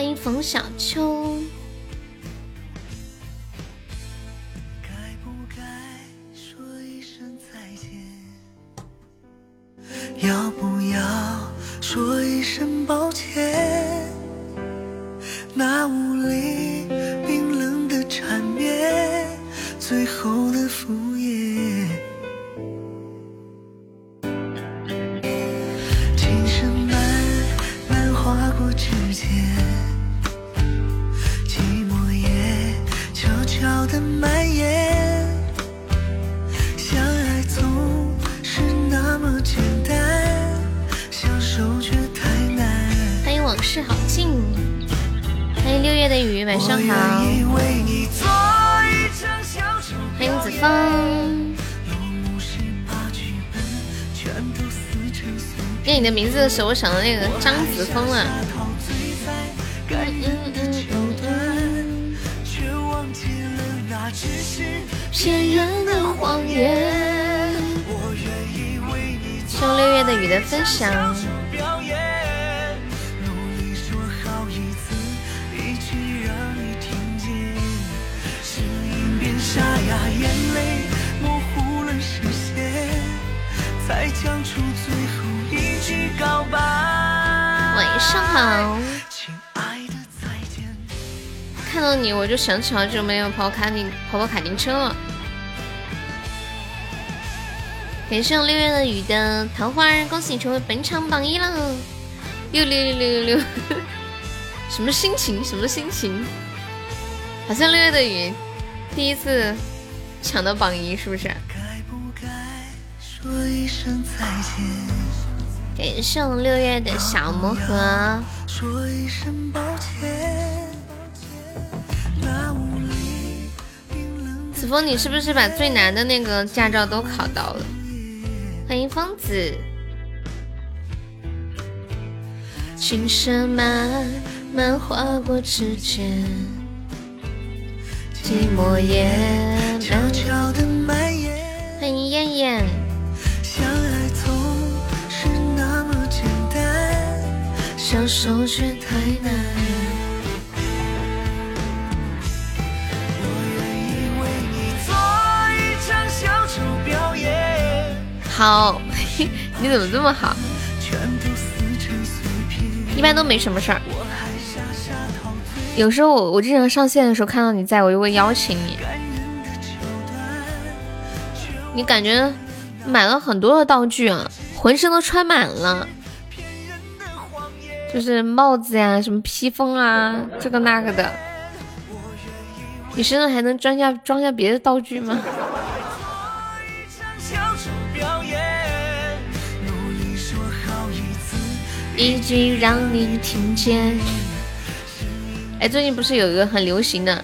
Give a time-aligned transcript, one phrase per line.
[0.00, 1.39] 欢迎冯小秋。
[56.50, 58.26] 时候，我想到那个张子枫啊。
[58.52, 59.30] 陶醉在
[59.88, 61.30] 感人的桥段，
[62.44, 63.22] 却忘记
[63.56, 64.82] 了那只是
[65.12, 67.54] 骗人的谎言。
[67.86, 71.14] 我愿意为你谢谢六月的雨的分享。
[92.30, 94.94] 就想起好久没有跑卡丁跑跑卡丁车了。
[98.08, 101.74] 感谢我六月的雨的桃花儿，恭喜你成为本场榜一了！
[102.52, 103.44] 六六六六六六，
[104.70, 105.44] 什么心情？
[105.44, 106.24] 什么心情？
[107.48, 108.32] 好像六月的雨
[108.94, 109.52] 第一次
[110.22, 111.26] 抢到榜一，是不是？
[111.48, 112.28] 该不该
[113.00, 114.24] 说一声再
[115.76, 115.94] 见？
[115.94, 119.60] 感谢我六月的小魔盒，说一声抱
[124.70, 127.66] 冰冷子枫，你是不是把最难的那个驾照都考到了？
[128.68, 129.52] 欢迎疯子。
[132.76, 134.06] 琴声慢
[134.54, 136.24] 慢划过指尖，
[138.22, 139.10] 寂寞也
[139.80, 141.36] 悄悄地蔓延。
[141.80, 142.64] 欢迎燕燕，
[143.42, 144.32] 相爱总
[145.08, 145.26] 是
[145.56, 149.69] 那么简单，相守却太难。
[158.40, 158.80] 好，
[159.60, 160.34] 你怎么这么好？
[162.96, 163.78] 一般都没什么事儿。
[165.76, 168.78] 有时候我我经常上线的时候看到你在，我就会邀请你。
[171.74, 172.32] 你感觉
[172.86, 175.86] 买了很多的道具啊，浑身都穿满了，
[177.92, 181.12] 就是帽子呀、什么披风啊，这个那个的。
[182.94, 185.18] 你身上还能装下装下别的道具吗？
[192.02, 193.94] 一句让你听见。
[195.60, 197.22] 哎，最近不是有一个很流行的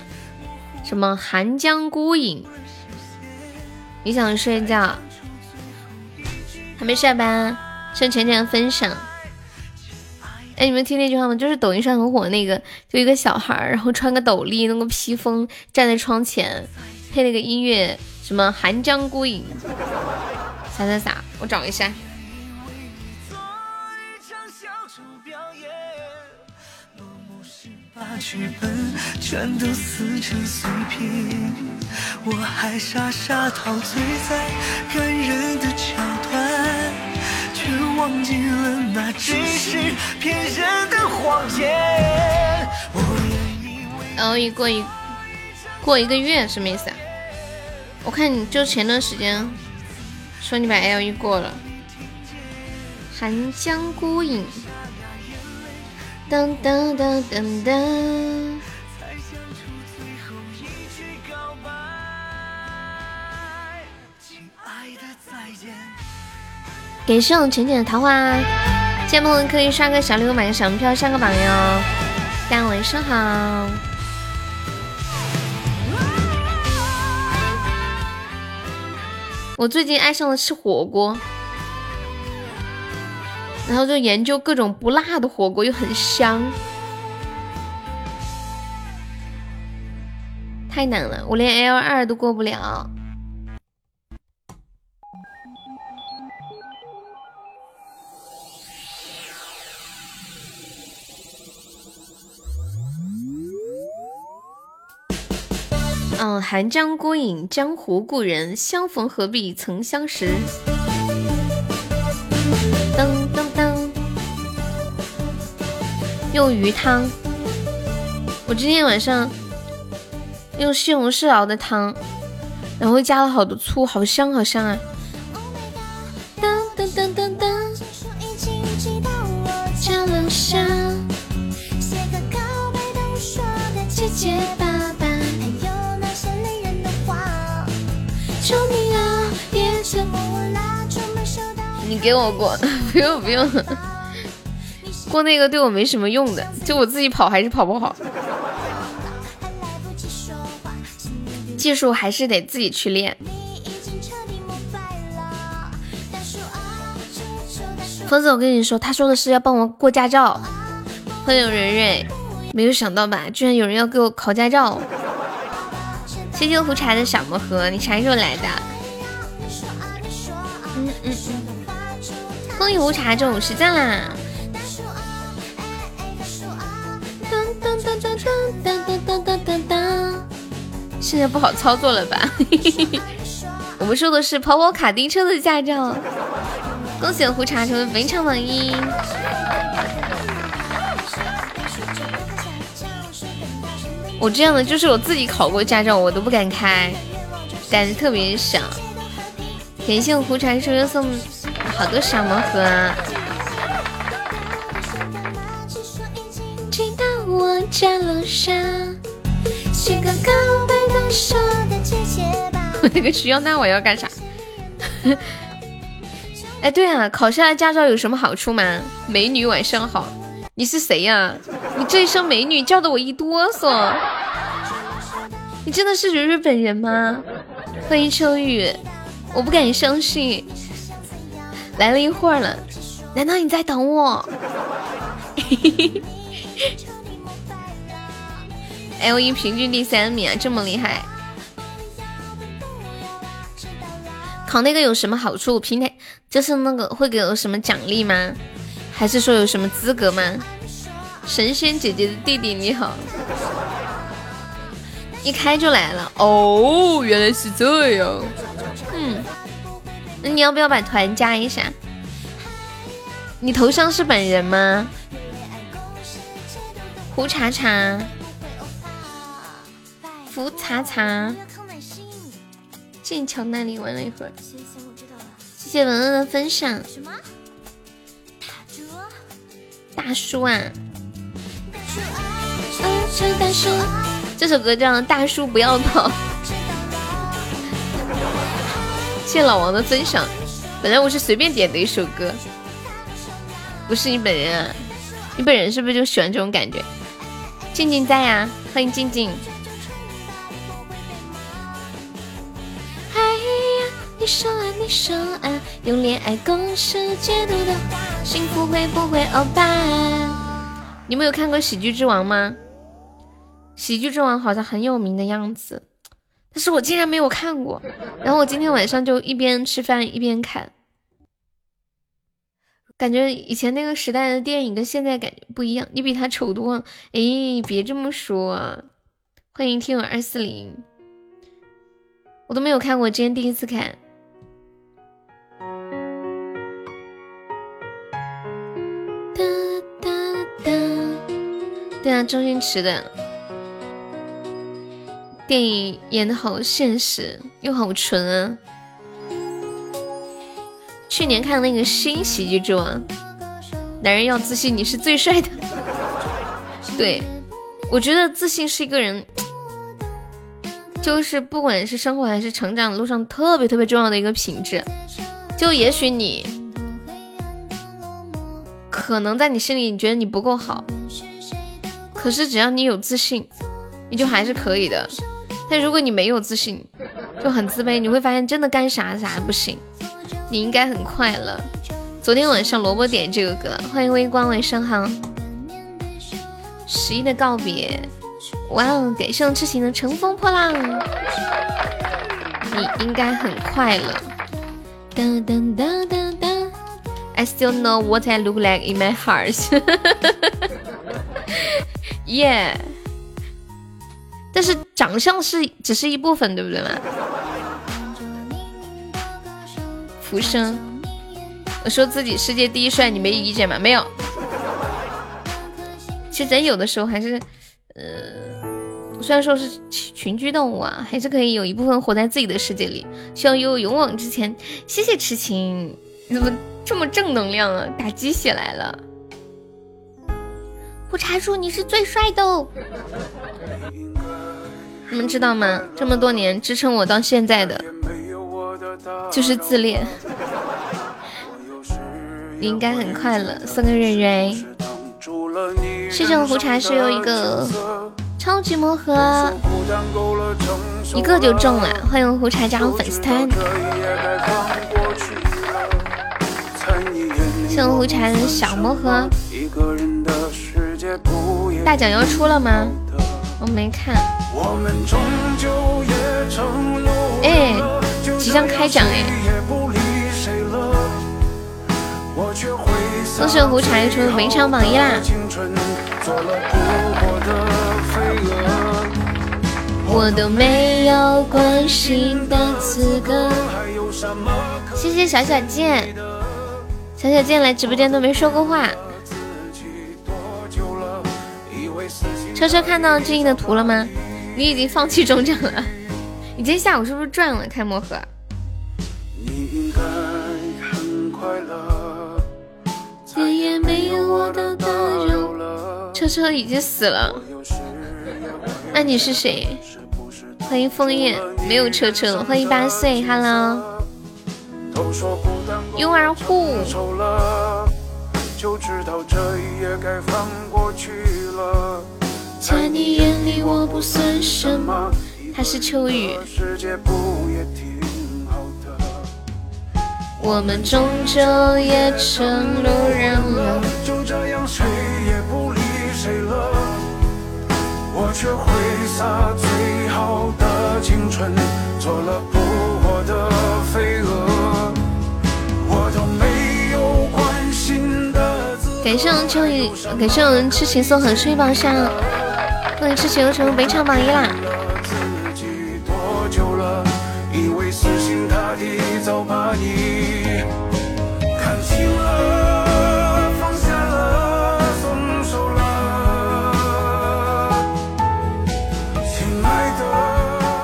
[0.85, 2.45] 什么寒江孤影？
[4.05, 4.95] 你想睡觉，
[6.77, 7.57] 还没下班，
[7.95, 8.95] 趁浅浅分享。
[10.57, 11.35] 哎，你们听那句话吗？
[11.35, 12.61] 就是抖音上很火那个，
[12.91, 16.69] 就一个小孩儿，然后穿个斗笠，弄个披风，站在窗前，
[17.15, 19.43] 配那个音乐，什么寒江孤影，
[20.77, 21.91] 啥啥啥，我找一下。
[28.19, 31.53] 剧本全都撕成碎片，
[32.25, 34.51] 我还傻傻陶醉在
[34.93, 35.95] 感人的桥
[36.29, 36.93] 段，
[37.55, 42.69] 却忘记了那只是骗人的谎言。
[42.93, 44.83] 我愿意为 L 一过一
[45.83, 46.97] 过一个月什么意思啊？
[48.03, 49.49] 我看你就前段时间
[50.41, 51.53] 说你把 L 一过了，
[53.19, 54.45] 寒江孤影，
[56.29, 57.73] 当当当当当，
[58.99, 59.63] 才想出
[59.97, 60.59] 最后一
[60.93, 61.71] 句告白，
[64.21, 65.73] 亲爱的再见。
[67.07, 68.35] 感谢我浅浅的桃花，
[69.07, 71.81] 见梦可以刷个小礼物，买个小门票上个榜哟。
[72.51, 73.71] 大家晚上好。
[79.57, 81.17] 我最近爱上了吃火锅，
[83.69, 86.43] 然后就研究各种不辣的火锅又很香。
[90.71, 92.91] 太难了我连 l 二都过不了。
[106.19, 110.29] 嗯寒江孤影江湖故人相逢何必曾相识？
[116.37, 117.09] 用鱼汤。
[118.47, 119.27] 我今天晚上
[120.59, 121.95] 用西红柿熬的汤，
[122.79, 124.79] 然后加了好多醋，好香好香啊！
[133.89, 134.67] 结结巴
[134.99, 136.29] 巴，还有那些
[136.63, 137.17] 人的话，
[138.71, 141.63] 你啊，别，我出门收到。
[141.89, 142.55] 你给我过，
[142.93, 143.51] 不 用不用。
[145.17, 147.97] 过那个对我没什么用的，就我自己跑还是跑不好，
[151.57, 153.17] 技术还是得自己去练。
[158.07, 160.39] 疯子，我跟你说，他说的是要帮我过驾照。
[161.25, 162.07] 欢迎蕊蕊，
[162.53, 164.79] 没有想到吧，居然有人要给我考驾照。
[166.35, 168.43] 谢谢胡茶的小魔盒，你啥时候来的？
[170.77, 171.17] 嗯嗯嗯。
[172.59, 174.11] 欢迎无茶种实战啦！
[177.87, 178.19] 噔噔
[178.65, 180.15] 噔噔噔噔噔，
[181.01, 182.29] 现在不好操作了吧？
[183.79, 185.97] 我们说的是跑跑卡丁车的驾照。
[187.01, 188.75] 恭喜胡茶成为本场榜一。
[194.19, 196.93] 我这样的就是我自己考过驾照，我都不敢开，
[197.71, 198.59] 胆子特别小。
[199.87, 201.07] 感谢胡茶叔叔送。
[201.77, 202.91] 好多小盲盒。
[212.83, 214.09] 我 那个需要，那我要干啥？
[216.63, 218.81] 哎，对啊，考下来驾照有什么好处吗？
[219.09, 220.07] 美女晚上好，
[220.55, 221.35] 你是谁呀？
[221.79, 223.93] 你这一声美女叫的我一哆嗦。
[225.65, 227.21] 你真的是蕊蕊本人吗？
[227.89, 228.71] 欢迎秋雨，
[229.35, 230.47] 我不敢相信。
[231.79, 232.57] 来了一会儿了，
[233.15, 234.27] 难道你在等我
[239.01, 241.03] ？L 一平均第三名啊，这么厉害！
[244.47, 245.59] 考那个有什么好处？
[245.61, 245.93] 平台
[246.31, 248.33] 就是那个会给我什么奖励吗？
[248.93, 250.23] 还是说有什么资格吗？
[251.27, 252.93] 神仙姐姐的弟弟你好，
[255.25, 258.23] 一开就来了哦，原来是这样，
[258.95, 259.23] 嗯。
[260.23, 261.65] 那你要不要把团加一下？
[263.41, 264.87] 你头像是本人吗？
[267.15, 267.99] 胡茶茶，
[270.37, 271.35] 福茶茶，
[273.03, 274.33] 剑桥那里玩了一会儿。
[275.57, 276.79] 谢谢文文的分享。
[279.95, 280.61] 大叔啊！
[283.41, 286.11] 大叔啊这首歌叫《大叔不要跑》。
[289.25, 290.23] 谢老王的分享，
[290.83, 292.31] 本来我是随便点的一首歌，
[293.89, 294.67] 不是你本人啊？
[295.39, 296.85] 你本人是不是就喜欢这种感觉？
[297.73, 299.31] 静静在呀，欢迎静静。
[304.27, 309.65] 你说啊，你说啊，用恋爱公式解读的话幸福会不会欧巴？
[311.07, 312.57] 你们有看过《喜剧之王》吗？
[313.81, 315.81] 《喜剧之王》好像很有名的样子。
[316.53, 317.81] 但是我竟然没有看过，
[318.21, 320.73] 然后我今天晚上就一边吃饭一边看，
[322.99, 325.87] 感觉以前那个时代的电影跟现在感觉不一样。
[325.93, 327.21] 你比他丑多了，哎，
[327.65, 328.83] 别这么说。
[329.55, 330.77] 欢迎听友二四零，
[332.49, 333.97] 我都没有看过，今天第一次看。
[342.07, 343.03] 对啊，周星驰的。
[345.49, 348.57] 电影演的好现实又好纯啊！
[351.09, 353.03] 去年看那个新喜剧之王，
[354.05, 355.49] 男人要自信，你是最帅的。
[356.97, 357.21] 对，
[357.91, 359.27] 我觉得自信是一个人，
[361.03, 364.81] 就是不管是生活还是成长路上特别特别重要的一个品质。
[365.59, 366.47] 就也许你
[368.91, 370.85] 可能在你心里你觉得你不够好，
[372.27, 373.47] 可是只要你有自信，
[374.11, 375.09] 你就还是可以的。
[375.71, 376.85] 但如果你没有自信，
[377.41, 379.79] 就很自卑，你会发现真的干啥啥不行。
[380.51, 381.57] 你应该很快乐。
[382.21, 385.09] 昨天晚上萝卜点这个歌，欢迎微光，晚上好。
[386.85, 387.97] 十一的告别，
[388.71, 389.15] 哇哦！
[389.17, 390.75] 感谢痴情的乘风破浪，
[392.75, 394.13] 你应该很快乐。
[395.15, 396.49] 哒哒哒哒哒
[397.37, 399.55] ，I still know what I look like in my heart。
[402.27, 402.77] Yeah。
[404.53, 406.89] 但是长相是只是一部分，对不对嘛？
[410.21, 410.79] 浮生，
[411.85, 413.79] 我说自己世界第一帅，你没意见吗？
[413.79, 414.05] 没有。
[416.31, 417.41] 其实人有的时候还是，
[417.95, 423.07] 呃，虽然说是群居动物啊，还是可以有一部分活在自己的世界里。
[423.35, 424.57] 希望有勇往直前。
[424.87, 425.97] 谢谢痴情，
[426.29, 426.51] 你怎么
[426.85, 427.87] 这么正能量啊？
[427.99, 428.99] 打鸡血来了。
[431.11, 432.67] 不查叔，你是最帅的。
[435.09, 435.81] 你们知道吗？
[435.97, 437.85] 这么多年支撑我到现在的。
[439.31, 440.07] 就是自恋，
[442.59, 443.59] 你应该很快乐。
[443.67, 444.57] 送个瑞瑞，
[446.11, 447.69] 谢谢我胡茶师有一个
[448.39, 449.53] 超级魔盒，
[451.15, 451.89] 一个就中了。
[452.11, 453.49] 欢迎胡茶加入粉丝团。
[457.69, 459.29] 谢谢胡茶的小魔盒，
[461.85, 462.87] 大奖要出了吗？
[463.61, 464.15] 我没看。
[467.43, 467.77] 哎。
[468.39, 469.25] 即将开奖哎！
[473.39, 475.15] 恭喜胡柴成为本场榜一啦！
[480.07, 483.51] 我都没有关心的资格。
[484.95, 486.15] 谢谢小小剑，
[487.17, 488.89] 小小剑来直播间都没说过话。
[492.55, 494.07] 车车看到志毅的图了吗？
[494.57, 495.85] 你已经放弃中奖了。
[496.57, 498.17] 你今天下午是不是赚了开魔盒？
[506.15, 507.35] 车车已经死了，
[508.95, 509.77] 那你是谁？
[510.61, 512.43] 欢迎枫叶，没有车车。
[512.45, 514.03] 欢迎八岁，Hello。
[518.67, 518.83] You are
[520.23, 522.03] who？
[522.59, 525.09] 在你眼里我不算什么。
[525.55, 526.37] 他是秋雨。
[530.43, 531.41] 我们终究
[531.79, 533.81] 也成路人了。
[534.05, 534.85] 就这样谁
[535.27, 535.81] 也不理
[536.13, 536.73] 谁了。
[538.19, 538.67] 我却挥
[539.07, 541.55] 洒最好的青春，
[542.01, 542.59] 做了扑
[549.07, 551.95] 感谢我们秋雨，感谢我们痴情送很睡宝箱，
[552.99, 554.49] 恭喜痴情又成为本场榜一啦！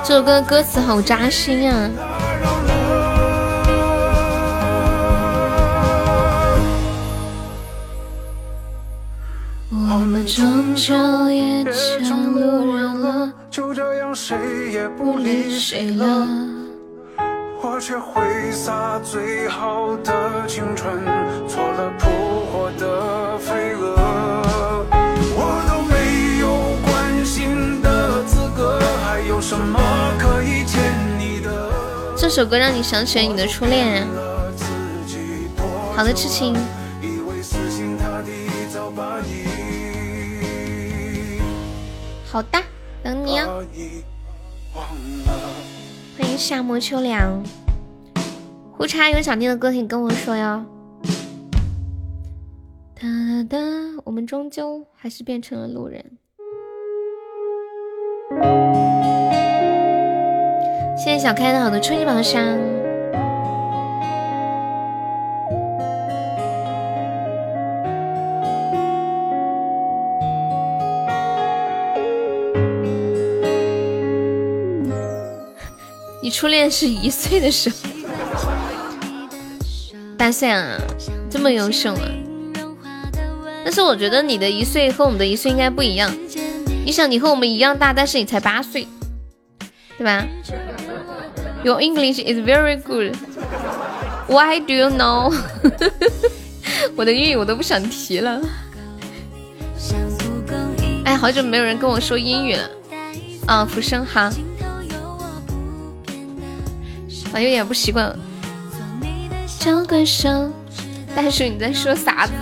[0.05, 1.89] 这首歌歌词好扎心啊！
[9.93, 10.91] 我们终究
[11.29, 11.63] 也
[12.03, 14.35] 成路人了，就这样谁
[14.71, 16.27] 也不理谁了。
[17.61, 20.99] 我却挥洒最好的青春，
[21.47, 22.09] 做了扑
[22.51, 23.95] 火的飞蛾。
[25.37, 26.47] 我都没有
[26.83, 29.79] 关心的资格，还有什么？
[32.17, 34.07] 这首歌让你想起了你的初恋。
[35.95, 36.55] 好的，痴情。
[42.33, 42.59] 好的，
[43.03, 43.63] 等你哦。
[46.17, 47.43] 欢迎夏末秋凉。
[48.71, 50.65] 胡茶有想听的歌，请跟我说哟。
[52.95, 53.57] 哒哒哒，
[54.03, 56.03] 我们终究还是变成了路人。
[60.97, 62.43] 谢谢小开的好的初级宝箱。
[76.23, 77.75] 你初恋是一岁的时候，
[80.17, 80.79] 八岁啊，
[81.29, 81.99] 这么优秀啊！
[83.65, 86.09] 但是我觉得你的一岁和我们的一岁应该不一样。
[86.85, 88.87] 你想，你和我们一样大，但是你才八岁，
[89.97, 90.25] 对吧
[91.61, 93.17] ？Your English is very good.
[94.29, 95.35] Why do you know?
[96.95, 98.39] 我的英语我都不想提了。
[101.03, 102.69] 哎，好久没有人跟我说英语了。
[103.45, 104.31] 啊，浮生好。
[107.33, 108.15] 我有点不习惯。
[109.59, 110.29] 交个手，
[111.15, 112.33] 大叔你在说啥子？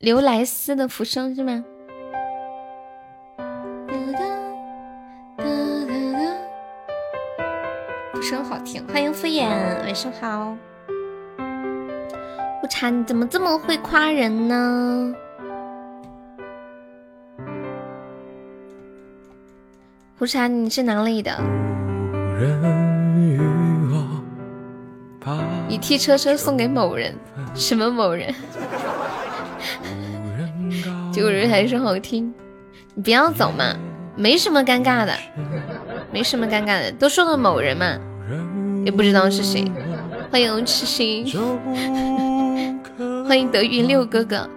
[0.00, 1.64] 刘莱斯的浮生是吗？
[8.12, 10.54] 浮生好听，欢迎敷衍，晚上好。
[12.60, 15.14] 不查你怎么这么会夸人呢？
[20.18, 21.65] 胡茶，你是哪里的？
[25.68, 27.14] 你替车车送给某人，
[27.54, 28.34] 什么某人？
[31.12, 32.32] 结果人还是好听，
[32.94, 33.74] 你不要走嘛，
[34.14, 35.12] 没什么尴尬的，
[36.12, 37.98] 没什么尴尬的，都说了某人嘛，
[38.84, 39.64] 也不知道是谁。
[40.30, 41.26] 欢迎痴心，
[43.26, 44.48] 欢迎德云六哥哥。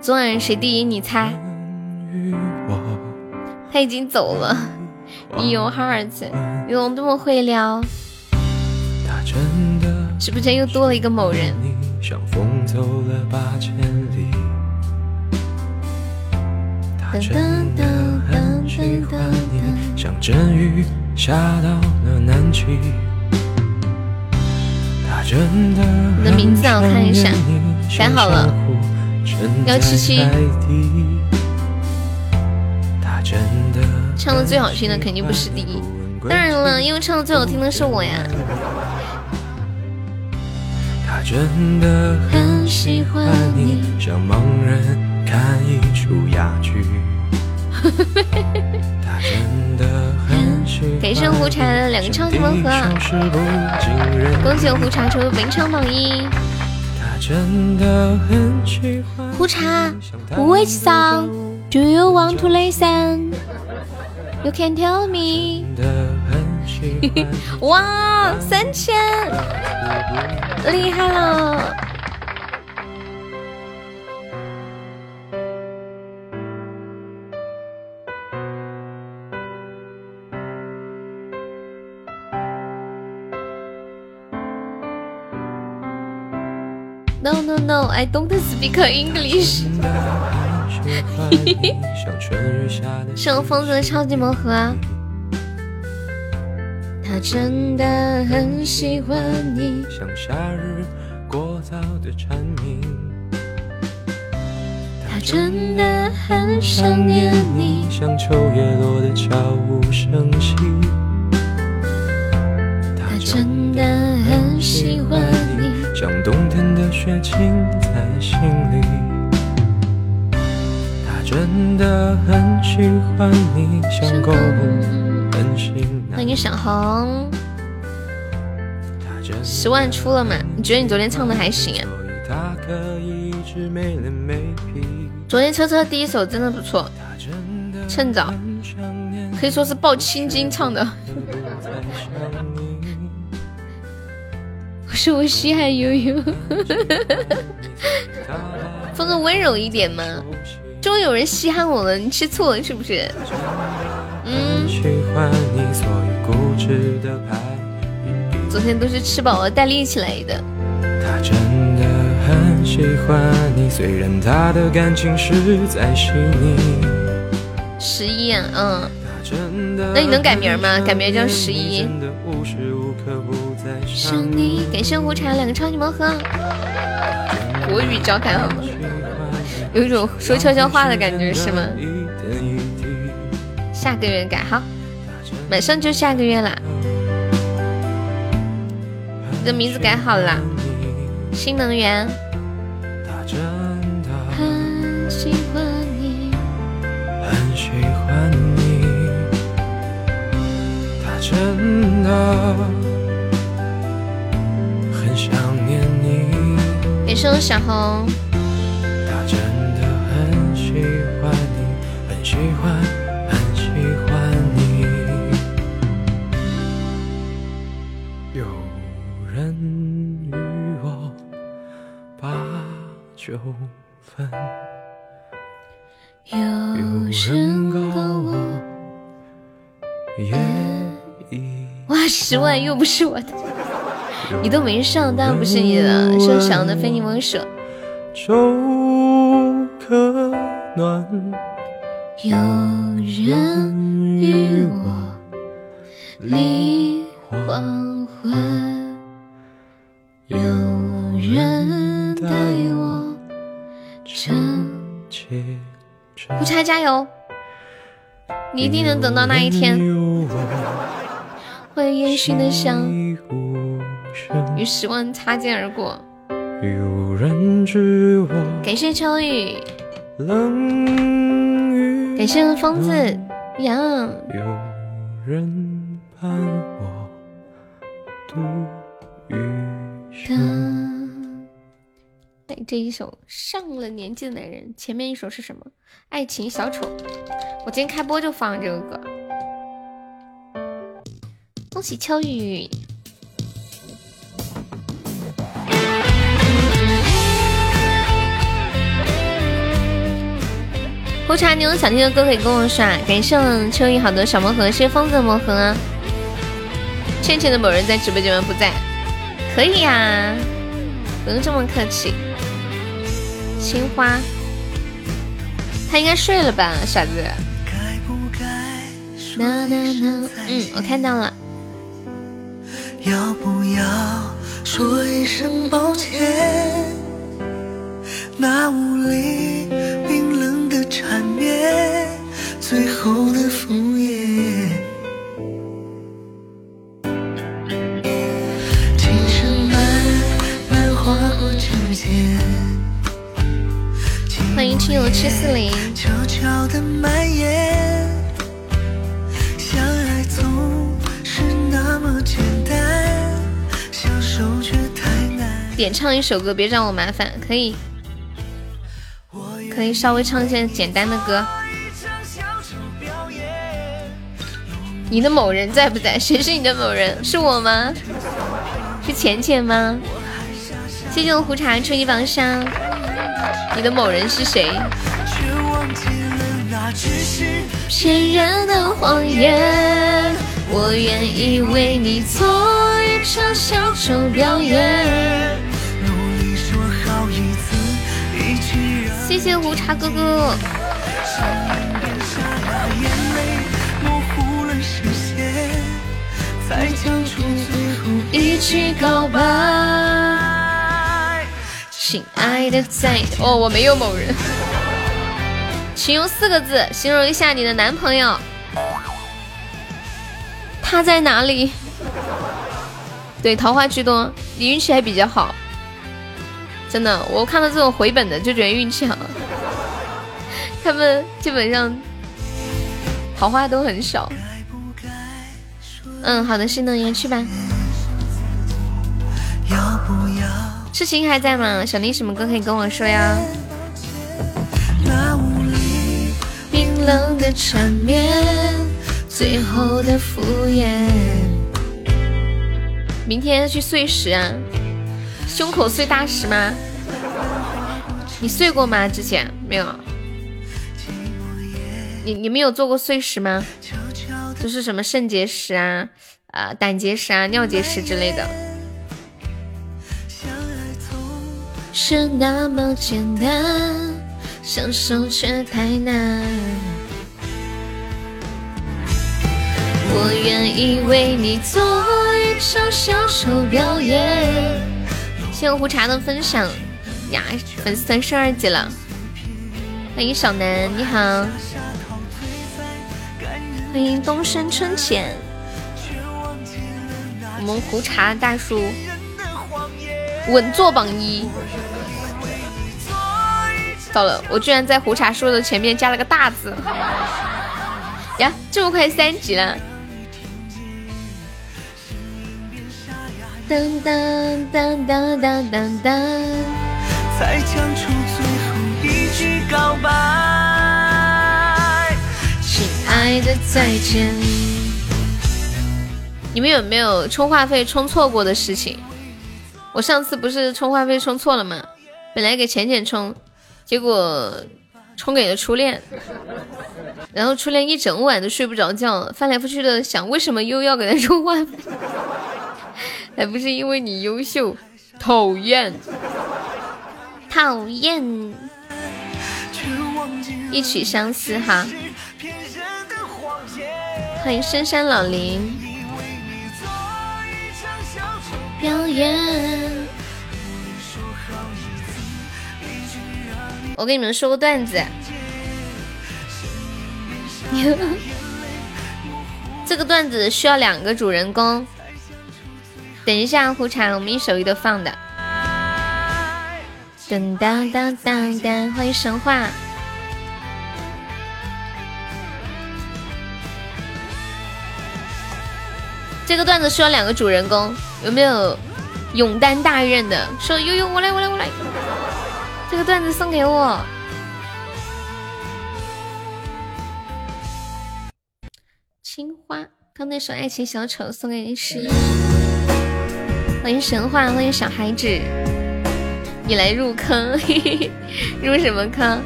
[0.00, 0.84] 昨晚谁第一？
[0.84, 1.32] 你猜？
[3.72, 4.56] 他已经走了。
[5.36, 6.08] 你有 heart，
[6.66, 7.80] 你怎么这么会撩？
[10.18, 11.54] 直播间又多了一个某人。
[25.52, 27.30] 你的名字我看一下，
[27.98, 28.52] 改好了，
[29.66, 30.26] 幺七七。
[34.22, 35.80] 唱的最好听的肯定不是第一，
[36.28, 38.22] 当然了，因为唱的最好听的是我呀。
[41.08, 43.24] 他真的很喜欢
[43.56, 46.84] 你，像盲人看一出哑剧。
[49.02, 52.70] 他真的很喜欢感谢胡茶的两个超级盲盒，
[54.42, 56.28] 恭喜胡茶成为本场榜一。
[57.00, 59.90] 他真的很喜欢胡茶
[60.36, 61.30] ，Which song
[61.70, 63.32] do you want to listen?
[64.43, 65.65] You can tell me。
[67.61, 68.93] 哇，三千，
[70.71, 71.73] 厉害了！
[87.21, 89.65] No no no，I don't speak English。
[93.16, 94.74] 是疯子的超级魔盒，
[97.04, 97.84] 他真的
[98.24, 99.18] 很喜欢
[99.54, 99.84] 你。
[99.90, 100.84] 像夏日
[101.28, 102.80] 过早的蝉鸣，
[105.08, 107.86] 他真的很想念你。
[107.90, 109.28] 像秋叶落的悄
[109.68, 110.56] 无声息，
[112.96, 115.20] 他真的很喜欢
[115.58, 115.70] 你。
[115.94, 117.34] 像冬天的雪浸
[117.80, 119.09] 在心里。
[121.30, 122.78] 真的很喜
[123.16, 127.30] 欢你，像狗很心欢迎小红，
[129.44, 130.34] 十万出了吗？
[130.56, 131.86] 你觉得你昨天唱的还行啊？
[135.28, 136.90] 昨天车车第一首真的不错，
[137.88, 138.34] 趁早，
[139.40, 140.84] 可以说是抱青筋唱的。
[144.88, 146.20] 我说我稀罕悠悠，
[148.92, 150.02] 风子温柔一点吗？
[150.80, 153.10] 终于有人稀罕我了，你吃醋了是不是？
[154.24, 154.66] 嗯。
[158.48, 160.42] 昨天都是吃饱了带力气来的。
[160.82, 161.32] 他真
[161.76, 161.84] 的
[162.26, 165.34] 很喜欢你，虽然他的感情实
[165.68, 166.56] 在细腻。
[167.78, 168.90] 十一啊，嗯。
[169.94, 170.80] 那你能改名吗？
[170.80, 171.86] 改名叫十一。
[173.86, 176.10] 想你，感谢胡茶两个超级盲盒。
[177.68, 178.56] 国语交谈好吗？
[179.72, 181.62] 有一种说悄悄话的感觉是吗？
[183.72, 184.60] 下个月改好，
[185.48, 186.54] 马上就下个月啦。
[189.30, 190.38] 你的名字改好了，
[191.32, 192.06] 新能源。
[194.36, 195.64] 很喜欢
[195.98, 196.30] 你，
[197.22, 197.70] 很喜
[198.06, 198.84] 欢你，
[201.04, 202.08] 他真的
[204.92, 205.32] 很想
[205.66, 206.56] 念你。
[207.06, 208.06] 感谢我小红。
[212.22, 212.72] 喜欢，
[213.28, 213.66] 很喜
[214.06, 214.86] 欢你。
[218.32, 218.44] 有
[219.34, 219.54] 人
[220.32, 220.34] 与
[220.82, 221.10] 我
[222.20, 222.30] 把
[223.16, 223.38] 酒
[224.00, 224.30] 分，
[226.26, 226.38] 有
[227.10, 227.78] 人告
[228.20, 228.34] 我
[230.18, 230.38] 夜
[231.30, 231.66] 已。
[231.88, 233.32] 哇，十万又不是我的，
[234.42, 236.18] 你都没上，当然不是你的。
[236.20, 237.38] 是小的非你莫属。
[240.76, 241.06] 暖。
[242.22, 245.16] 有人与我
[246.18, 248.96] 立黄昏，
[250.26, 250.38] 有
[251.18, 252.28] 人带
[252.74, 253.16] 我
[254.04, 254.70] 撑
[255.08, 255.58] 起。
[256.38, 257.06] 胡差加油，
[258.54, 259.78] 你一定能等到那一天。
[261.74, 262.86] 欢迎烟熏的香，
[264.56, 265.98] 与时光擦肩而过。
[268.62, 269.56] 感谢秋雨。
[272.16, 272.90] 感谢疯子
[273.58, 274.12] 羊，
[275.26, 276.30] 人伴
[276.78, 277.08] 我
[278.28, 278.36] 度
[279.28, 279.36] 余
[280.12, 281.48] 生。
[282.48, 285.64] 哎，这一首上了年纪的男人，前面一首是什么？
[286.10, 286.86] 爱情小丑。
[287.64, 289.00] 我今天开播就放这个歌。
[291.72, 292.68] 恭喜秋雨。
[301.30, 302.90] 胡茶，你有想听的歌可以跟我刷。
[303.06, 305.76] 感谢我秋雨好多小魔盒，谢谢疯子的魔盒啊。
[307.22, 308.44] 倩倩的某人在直播间吗？
[308.48, 308.72] 不在。
[309.54, 310.34] 可以呀，
[311.24, 312.14] 不用这么客气。
[313.60, 314.18] 青花，
[315.88, 317.10] 他应该睡了吧，傻子。
[319.38, 320.28] 嗯，
[320.74, 321.32] 我看到了。
[323.04, 323.84] 要不要
[324.64, 326.84] 说一声抱歉？
[328.36, 329.68] 那无力
[330.90, 332.08] 缠绵，
[332.60, 334.66] 最后的敷衍。
[338.98, 339.78] 琴声慢
[340.68, 342.10] 慢划过指尖，
[344.56, 345.70] 欢迎亲友七四零。
[345.94, 348.08] 悄悄的蔓延，
[349.56, 350.42] 相爱总
[351.22, 353.32] 是那么简单，
[353.92, 355.76] 相守却太难。
[355.76, 357.76] 点唱一首歌，别让我麻烦，可以，
[359.80, 361.42] 可以稍微唱一些简单的歌。
[365.08, 366.18] 你的某人在不在？
[366.18, 367.24] 谁是你的某人？
[367.24, 367.90] 是我吗？
[369.06, 369.96] 是浅浅吗？
[371.10, 372.62] 谢谢我胡茶初一榜上，
[373.74, 374.70] 你的某人是谁？
[377.88, 380.36] 骗人的谎言，
[380.68, 382.46] 我愿意为你做
[383.02, 385.58] 一场小丑表演。
[389.30, 390.56] 谢谢胡茶哥哥，
[398.32, 399.38] 一句告白。
[401.92, 404.34] 亲爱的在哦，我没有某人，
[405.94, 408.36] 请用四个字形容一下你的男朋友。
[410.82, 411.70] 他在哪里？
[413.40, 415.54] 对，桃花居多，你运气还比较好。
[416.90, 419.16] 真的，我看到这种回本的就觉得运气好。
[420.82, 421.94] 他们基本上
[423.38, 424.30] 桃花都很少。
[426.22, 427.36] 嗯，好的，新能源去吧。
[429.70, 429.76] 要
[430.06, 430.46] 不要
[430.92, 431.86] 痴情还在吗？
[431.86, 433.38] 想听什么歌可以跟我说呀。
[435.04, 436.34] 那无力
[436.72, 438.74] 冰冷的缠绵，
[439.28, 441.06] 最后的敷衍。
[443.26, 444.52] 明天去碎石啊？
[445.52, 446.72] 胸口碎大石吗？
[448.40, 449.06] 你碎过吗？
[449.06, 449.84] 之前没有。
[452.24, 453.62] 你你们有做过碎石吗？
[454.62, 456.08] 就是什么肾结石啊、
[456.52, 458.46] 啊胆结石啊、尿结石之类的。
[461.92, 463.94] 是那么简单，
[464.62, 466.42] 享受却太难。
[470.12, 471.82] 我愿意为你做
[472.36, 474.99] 一场小丑表演。
[475.60, 476.66] 谢我胡茶的分享
[477.32, 477.42] 呀，
[477.84, 478.90] 粉丝团十二级了，
[480.16, 481.46] 欢迎小南，你好，
[483.92, 485.36] 欢迎东升春浅，
[487.58, 488.82] 我们胡茶大叔
[490.48, 491.46] 稳坐榜一。
[494.10, 496.74] 糟了，我居然在胡茶说的前面加了个大字
[498.38, 498.50] 呀！
[498.72, 499.76] 这么快三级了？
[503.70, 504.12] 当当
[504.72, 506.12] 当当当当当！
[507.38, 510.08] 才讲出最后一句告白。
[512.60, 514.34] 亲爱的再见。
[516.52, 518.98] 你们有没有充话费充错过的事情？
[519.92, 521.80] 我上次不是充话费充错了吗？
[522.34, 523.32] 本来给浅浅充。
[523.84, 524.52] 结果
[525.16, 526.02] 充给了初恋，
[527.32, 531.78] 然后初恋一整晚都睡不着觉，翻来覆去的想为什么又要给他充话费，
[533.40, 534.76] 还不是因为你优秀，
[535.18, 535.94] 讨厌，
[537.48, 538.22] 讨厌，
[540.70, 541.86] 一曲相思哈，
[544.44, 545.72] 欢迎深山老林，
[548.78, 549.34] 表演。
[553.96, 555.02] 我给你们说个段子，
[559.88, 561.86] 这个段子需要两个主人公。
[563.24, 565.16] 等一下，胡茶，我们一首一个放的。
[567.28, 569.68] 噔当当当当，欢迎神话。
[576.44, 578.76] 这个段子需要两个主人公，有没有
[579.34, 580.48] 勇担大任的？
[580.58, 581.68] 说悠悠，我来，我来，我来。
[582.90, 584.04] 这个段子送给我。
[589.22, 592.59] 青花，刚那首《爱情小丑》送给你十一。
[593.82, 595.26] 欢迎神话，欢迎小孩子，
[596.66, 597.52] 你来入坑，
[598.62, 599.42] 入什么坑？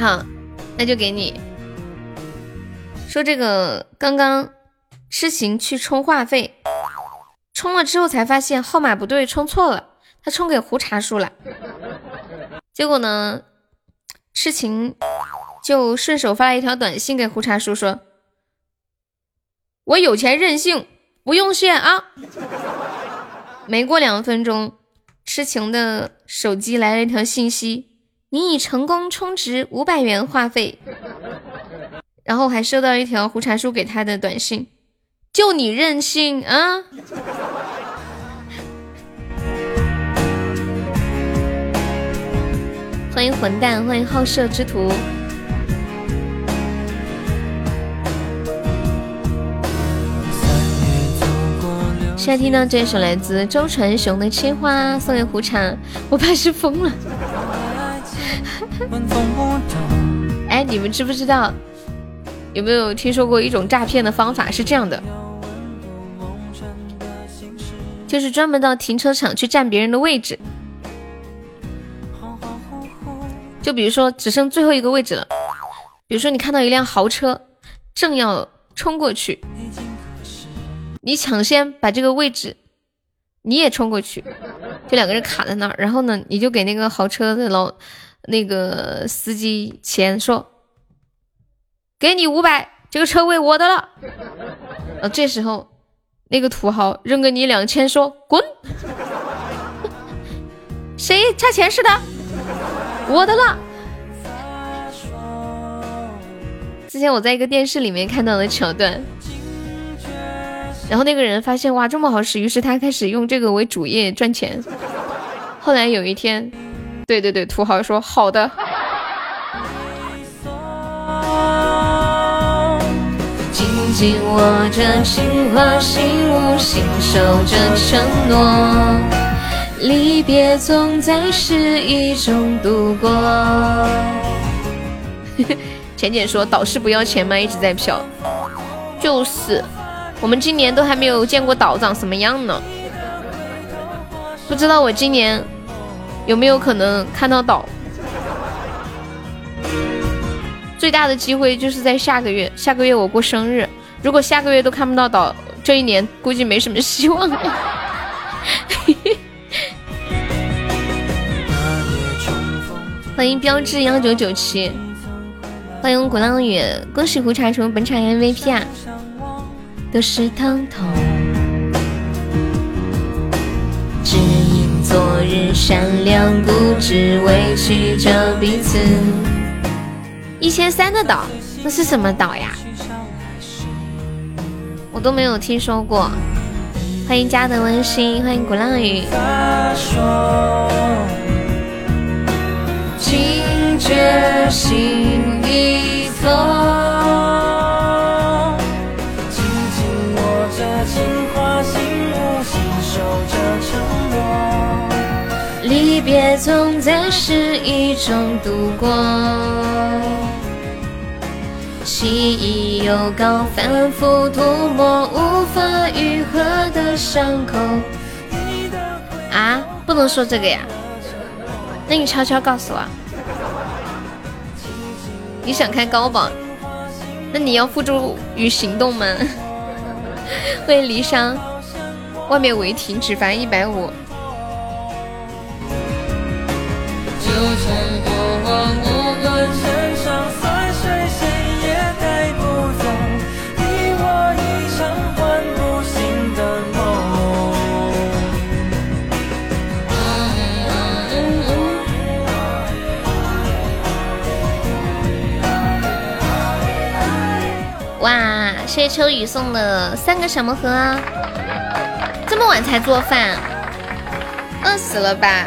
[0.00, 0.20] 好，
[0.76, 1.40] 那就给你。
[3.08, 4.52] 说这个刚刚
[5.10, 6.56] 痴情去充话费，
[7.54, 9.90] 充了之后才发现号码不对，充错了，
[10.24, 11.32] 他充给胡茶叔了。
[12.72, 13.42] 结果呢，
[14.34, 14.96] 痴情
[15.62, 18.00] 就顺手发了一条短信给胡茶叔说
[19.84, 20.88] ：“我有钱任性，
[21.24, 22.04] 不用谢啊。”
[23.66, 24.72] 没过两分钟，
[25.24, 27.90] 痴情的手机来了一条信息
[28.30, 30.78] ：“你已成功充值五百元话费。”
[32.24, 34.68] 然后还收到一条胡茶叔给他的短信，
[35.32, 36.84] 就你任性啊！
[43.14, 44.90] 欢迎混蛋，欢迎好色之徒。
[52.22, 55.76] 现在听到这首来自周传雄的《青花》，送给胡茶，
[56.08, 56.92] 我怕是疯了。
[60.48, 61.52] 哎，你们知不知道？
[62.52, 64.52] 有没有听说过一种诈骗的方法？
[64.52, 65.02] 是这样的，
[68.06, 70.38] 就是专门到停车场去占别人的位置。
[73.60, 75.26] 就比如说只剩最后一个位置了，
[76.06, 77.48] 比如说你看到一辆豪车
[77.92, 79.40] 正要冲过去，
[81.02, 82.56] 你抢先把这个位置
[83.42, 84.24] 你也冲过去，
[84.88, 87.74] 就两个人卡在那儿，然后呢，你就给那个豪车的老
[88.28, 90.48] 那个司机钱说。
[91.98, 93.88] 给你五百，这个车位我的了。
[95.00, 95.68] 呃，这时候
[96.30, 98.42] 那个土豪扔给你两千，说滚。
[100.98, 101.90] 谁差钱似的？
[103.08, 103.58] 我的了。
[106.88, 109.00] 之前我在一个电视里面看到的桥段，
[110.92, 114.62] 然后那个人发现哇这么好使，于是他开始用这个为主业赚钱。
[115.58, 116.52] 后来有一天，
[117.06, 118.50] 对对对，土豪说好的。
[123.50, 124.38] 紧紧握
[124.70, 125.24] 着情
[125.54, 128.36] 话，心无信守着承诺，
[129.80, 133.08] 离别总在失意中度过。
[135.96, 137.38] 浅浅说导师不要钱吗？
[137.38, 137.98] 一直在飘。
[139.00, 139.64] 就是，
[140.22, 142.62] 我们今年都还没有见过岛长什么样呢？
[144.48, 145.42] 不知道我今年
[146.26, 147.68] 有没有可能看到岛？
[150.78, 153.68] 最大的机会就是在下个月，下个月我过生日。
[154.00, 157.36] 如果下个月都看不到岛，这一年估计没什么希望了。
[163.16, 164.70] 欢迎标志幺九九七，
[165.80, 166.62] 欢迎鼓浪屿，
[166.94, 168.62] 恭喜胡茶成为本场 MVP 啊！
[169.92, 170.88] 都是疼痛，
[174.02, 176.50] 只因昨日善良固
[176.80, 178.78] 执，委屈着彼此。
[180.40, 181.26] 一千三的岛，
[181.62, 182.52] 那是什么岛呀？
[184.92, 186.10] 我都没有听说过，
[187.06, 189.02] 欢迎家的温馨，欢迎鼓浪屿。
[192.98, 195.20] 惊觉心
[205.72, 208.90] 离别总在失意中度过。
[211.82, 216.40] 记忆又高，反复涂抹无法愈合
[216.74, 217.56] 的伤口。
[219.32, 220.58] 啊，不能说这个呀？
[221.88, 222.84] 那你悄悄告诉我。
[225.42, 226.30] 你想开高榜，
[227.32, 229.06] 那你要付诸于行动吗？
[230.68, 231.34] 欢迎离殇，
[232.28, 233.90] 外面违停，只罚一百五。
[258.00, 258.10] 哇！
[258.66, 260.96] 谢谢秋雨送的三个小魔盒，
[262.26, 263.36] 这么晚才做饭，
[264.64, 265.46] 饿死了吧？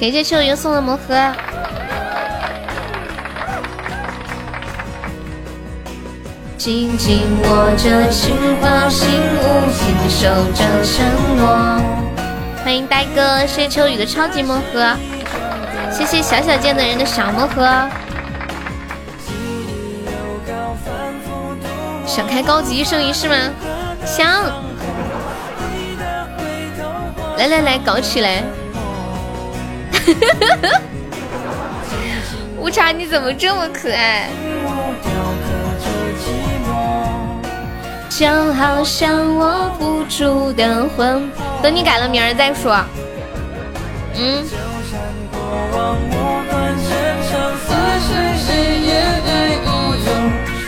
[0.00, 1.14] 感谢秋云送的魔盒。
[6.56, 11.78] 紧紧握着情话，心无心守着承诺。
[12.64, 14.96] 欢迎呆哥，谢谢秋雨的超级魔盒，
[15.92, 17.68] 谢谢小小贱的人的小魔盒。
[22.06, 23.36] 想开高级一生一世吗？
[24.06, 24.26] 想。
[27.36, 28.42] 来来来，搞起来！
[32.58, 34.28] 乌茶你怎么这么可爱？
[38.10, 41.32] 就好像握不住的魂，
[41.62, 42.84] 等你改了名儿再说。
[44.14, 44.44] 嗯。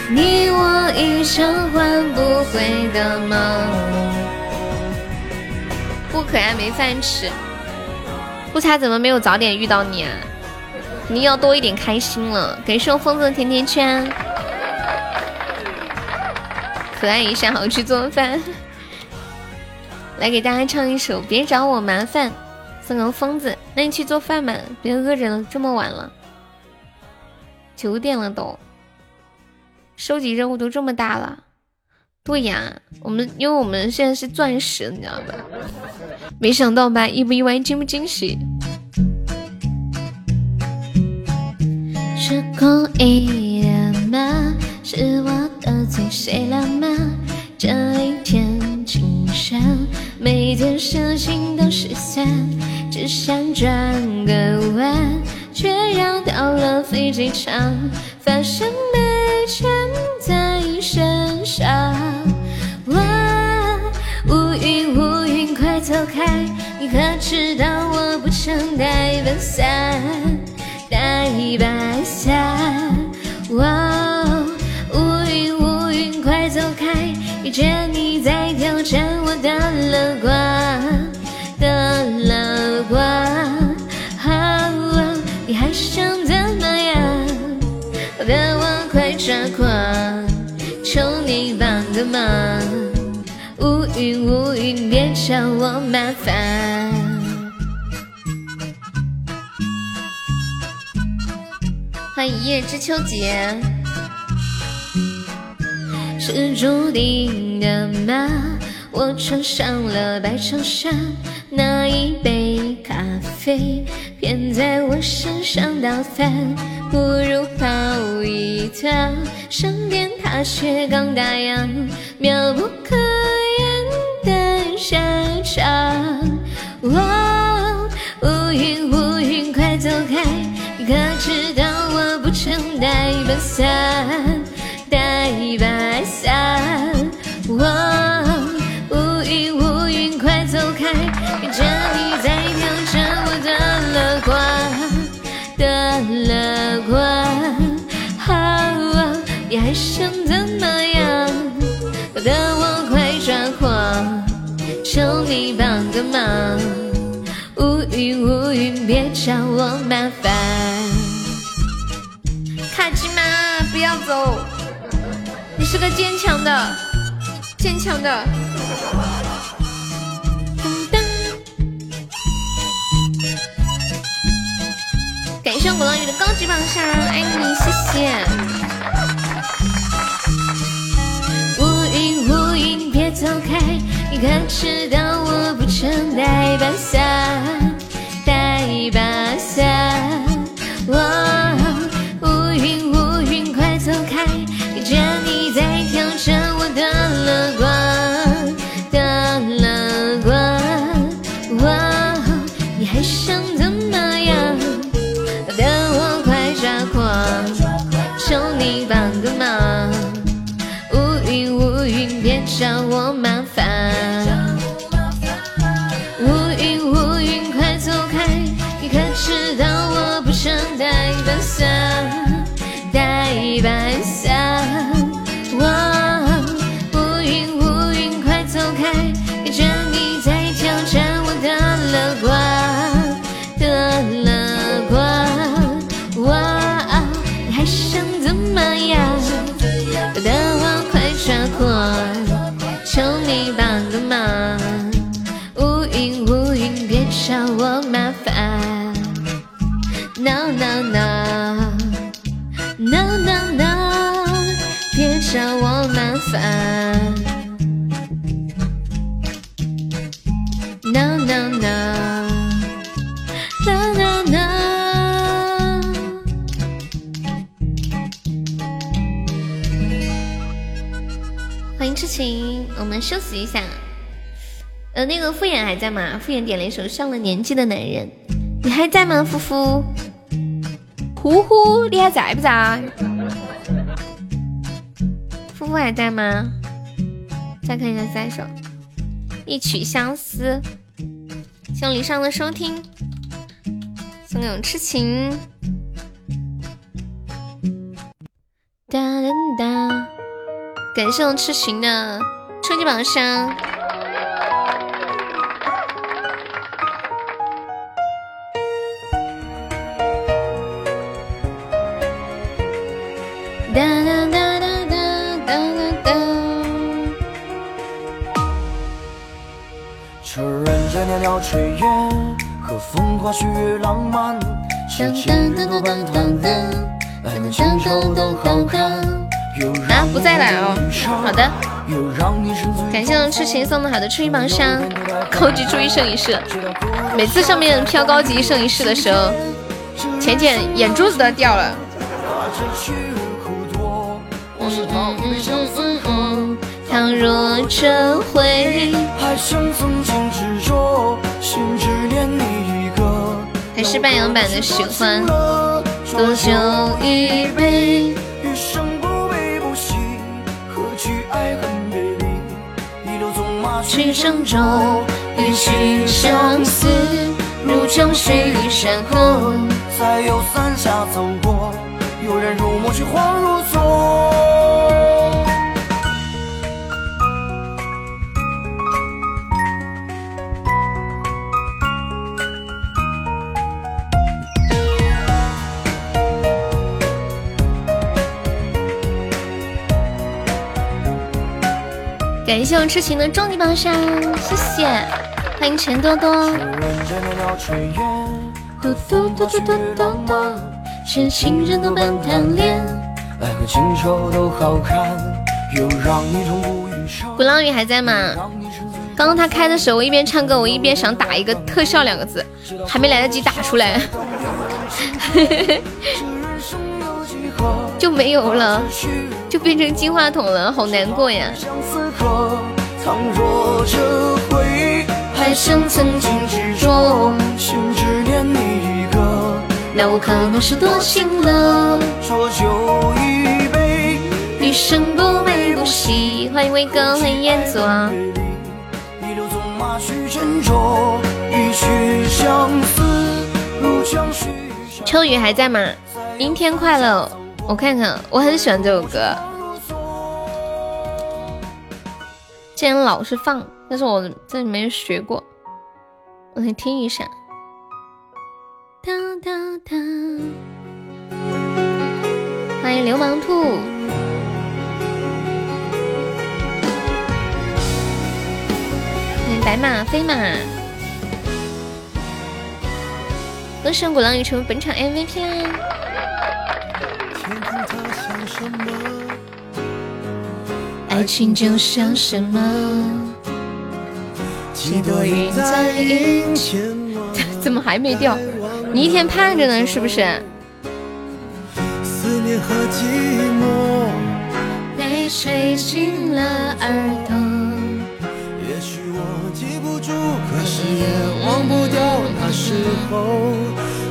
[0.08, 3.38] 你我一场换不回的梦。
[6.10, 7.30] 不可爱没饭吃，
[8.52, 10.10] 不猜怎么没有早点遇到你啊？
[11.06, 12.58] 肯定要多一点开心了。
[12.66, 14.10] 感谢我疯子的甜甜圈。
[17.00, 18.40] 可爱一下，好去做饭。
[20.18, 22.30] 来给大家唱一首《别找我麻烦》，
[22.80, 23.56] 送个疯子。
[23.74, 26.12] 那你去做饭吧，别饿着了，这么晚了，
[27.74, 28.56] 九点了都。
[29.96, 31.38] 收集任务都这么大了，
[32.24, 35.34] 对呀，我们因为我们现在是钻石，你知道吧？
[36.38, 37.08] 没想到吧？
[37.08, 37.58] 意不意外？
[37.58, 38.38] 惊不惊喜？
[42.16, 44.54] 是故意的吗？
[44.84, 46.86] 是我得罪谁了吗？
[47.58, 47.68] 这
[48.00, 49.60] 一天清晨，
[50.20, 52.24] 每件事情都失散，
[52.88, 53.68] 只想转
[54.24, 55.20] 个弯，
[55.52, 57.76] 却绕到了飞机场，
[58.20, 59.01] 发现没
[59.46, 59.68] 钱
[60.20, 61.66] 在身上。
[62.86, 63.00] 哇，
[64.28, 66.44] 乌云乌云快走开，
[66.80, 70.00] 你可知道我不曾带把伞，
[70.90, 72.56] 带把伞。
[73.50, 73.92] 哇。
[74.94, 74.98] 乌
[75.30, 76.86] 云乌云快走开！
[77.42, 79.48] 遇见你在挑战我的
[79.90, 81.10] 乐观
[81.58, 83.74] 的乐观。
[84.18, 84.30] 好，
[85.46, 86.92] 你还想怎么样？
[89.22, 89.64] 好的，我快抓狂，
[90.84, 92.20] 求你帮个忙。
[93.60, 96.92] 乌云乌云，别找我麻烦。
[102.14, 103.56] 欢迎一叶知秋姐。
[106.18, 108.28] 是注定的吗？
[108.90, 110.92] 我穿上了白衬衫，
[111.54, 112.94] 那一杯咖
[113.38, 113.84] 啡
[114.18, 116.32] 偏在我身上倒翻，
[116.90, 117.66] 不如跑
[118.24, 119.14] 一趟，
[119.50, 121.68] 身边踏雪刚打烊，
[122.16, 122.96] 妙不可
[123.58, 124.98] 言的下
[125.44, 125.60] 场。
[126.84, 127.88] 哇，
[128.22, 130.24] 乌云乌云快走开，
[130.78, 134.40] 你可知道我不曾带把伞。
[134.88, 136.94] 带把伞，
[137.48, 137.58] 乌
[149.74, 151.30] 想怎么样？
[152.14, 154.22] 搞得我快抓狂，
[154.84, 156.58] 求你帮个忙。
[157.56, 160.32] 乌云乌云别找我麻烦。
[162.76, 163.22] 卡基玛，
[163.70, 164.38] 不要走。
[165.56, 166.76] 你是个坚强的，
[167.58, 168.24] 坚强的。
[175.44, 177.54] 感谢鼓浪屿的高级榜上，爱你，
[184.22, 185.01] 开始的
[250.22, 251.74] No no no
[252.78, 253.66] no no no。
[254.94, 257.12] 别找我麻烦。
[260.84, 261.66] No no no
[263.66, 264.38] no no no。
[271.76, 273.60] 欢迎痴情，我们休息一下。
[274.94, 276.20] 呃，那个敷衍还在吗？
[276.24, 278.06] 敷衍点了一首《上了年纪的男人》，
[278.62, 279.24] 你还在吗？
[279.24, 279.82] 夫妇，
[281.22, 282.82] 呼呼，你还在不在？
[285.56, 286.50] 呼呼还在吗？
[287.62, 288.42] 再看一下下一首
[289.46, 290.60] 《一曲相思》，
[291.76, 292.82] 谢礼上的收听，
[294.26, 295.30] 送给我痴情。
[298.88, 300.08] 哒哒哒，
[300.96, 302.20] 感谢我痴情的
[302.64, 303.71] 初级榜上。
[329.88, 330.74] 啊，不在了哦。
[331.22, 331.48] 好的，
[332.92, 334.82] 感谢我痴情送的好的初一榜上，
[335.30, 336.36] 高级初一胜一世。
[337.16, 339.30] 每次上面飘高级胜一世的时候，
[340.20, 341.72] 浅浅眼珠子都要掉了。
[344.64, 346.58] 嗯嗯嗯嗯嗯，
[346.90, 349.36] 倘若这回还
[353.92, 356.50] 是半阳版的喜欢，多酒
[357.02, 358.14] 一杯。
[358.42, 359.92] 余生不悲不喜，
[360.74, 363.12] 何惧爱恨别离？
[363.12, 364.58] 一路纵马去郑州，
[365.36, 366.88] 一曲相思，
[367.66, 369.52] 入江水与山河。
[370.00, 371.70] 再有三峡走过，
[372.24, 374.51] 有人如梦却恍如昨。
[392.52, 393.94] 感谢我痴情的终极榜上，
[394.42, 394.84] 谢谢，
[395.58, 396.50] 欢迎陈多多。
[398.82, 400.34] 嘟嘟嘟嘟嘟嘟嘟，
[401.06, 402.78] 是情人多半贪恋。
[403.40, 405.16] 爱和情仇都好看，
[405.74, 407.34] 又让你痛不欲生。
[407.38, 408.12] 鼓浪屿还在吗？
[409.16, 412.44] 刚刚他开的时候，我一边唱歌，我一边想打一个特效两个字，
[412.86, 413.98] 还没来得及打出来，
[417.98, 418.82] 就没有了，
[419.52, 421.52] 就变成金话筒了，好难过呀。
[423.04, 429.60] 倘若这回还剩曾经执着，心只念你一个。
[429.92, 431.98] 那我可能是多情了。
[432.26, 434.16] 浊酒一杯，
[434.58, 436.50] 余生不悲不喜。
[436.54, 438.10] 欢迎威哥，欢迎彦祖啊。
[439.20, 443.02] 一路纵马去郑州，一曲相思
[443.82, 444.48] 如江水。
[445.04, 445.78] 秋雨还在吗？
[446.38, 447.30] 阴天快乐，
[447.68, 449.34] 我看看，我很喜欢这首歌。
[452.74, 455.42] 竟然老是放，但是我这里没学过，
[456.54, 457.24] 我来听一下。
[459.02, 459.50] 哒哒
[459.84, 459.96] 哒，
[462.82, 463.62] 欢迎流氓兔，
[469.38, 470.34] 欢迎白马飞马，
[473.82, 475.70] 歌声古浪屿成为本场 MVP 啦！
[481.08, 482.60] 爱情就像什么？
[484.72, 486.80] 几朵云在眼前。
[487.60, 488.36] 怎么还没掉？
[488.92, 490.42] 你一天盼着呢，是不是？
[492.02, 493.04] 思念和寂
[493.60, 493.62] 寞
[494.98, 496.90] 被吹进了耳
[497.28, 497.36] 朵。
[498.68, 499.18] 也许我
[499.54, 500.10] 记不住，
[500.50, 501.06] 可是也
[501.46, 502.00] 忘不掉
[502.40, 502.74] 那时
[503.08, 503.54] 候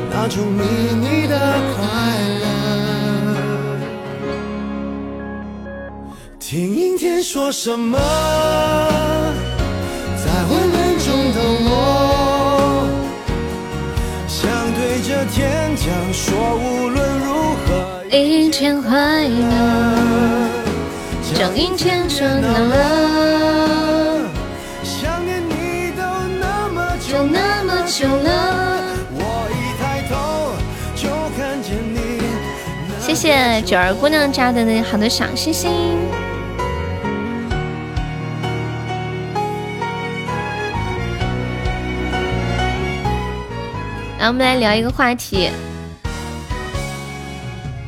[0.10, 0.64] 那种秘
[0.96, 1.36] 密的
[6.52, 7.98] 听阴天说什么，
[10.18, 12.86] 在混乱中的我，
[14.28, 20.50] 想对着天讲说，无论如何一天快乐，
[21.34, 24.20] 将阴天转凉了，
[24.84, 26.04] 想念你都
[26.38, 28.28] 那么久那么久了。
[29.14, 29.24] 我
[29.56, 30.52] 一抬头
[30.98, 32.20] 就看见你。
[33.00, 35.72] 谢谢九儿姑娘家的那好多小星星。
[44.22, 45.50] 来，我们来聊一个话题。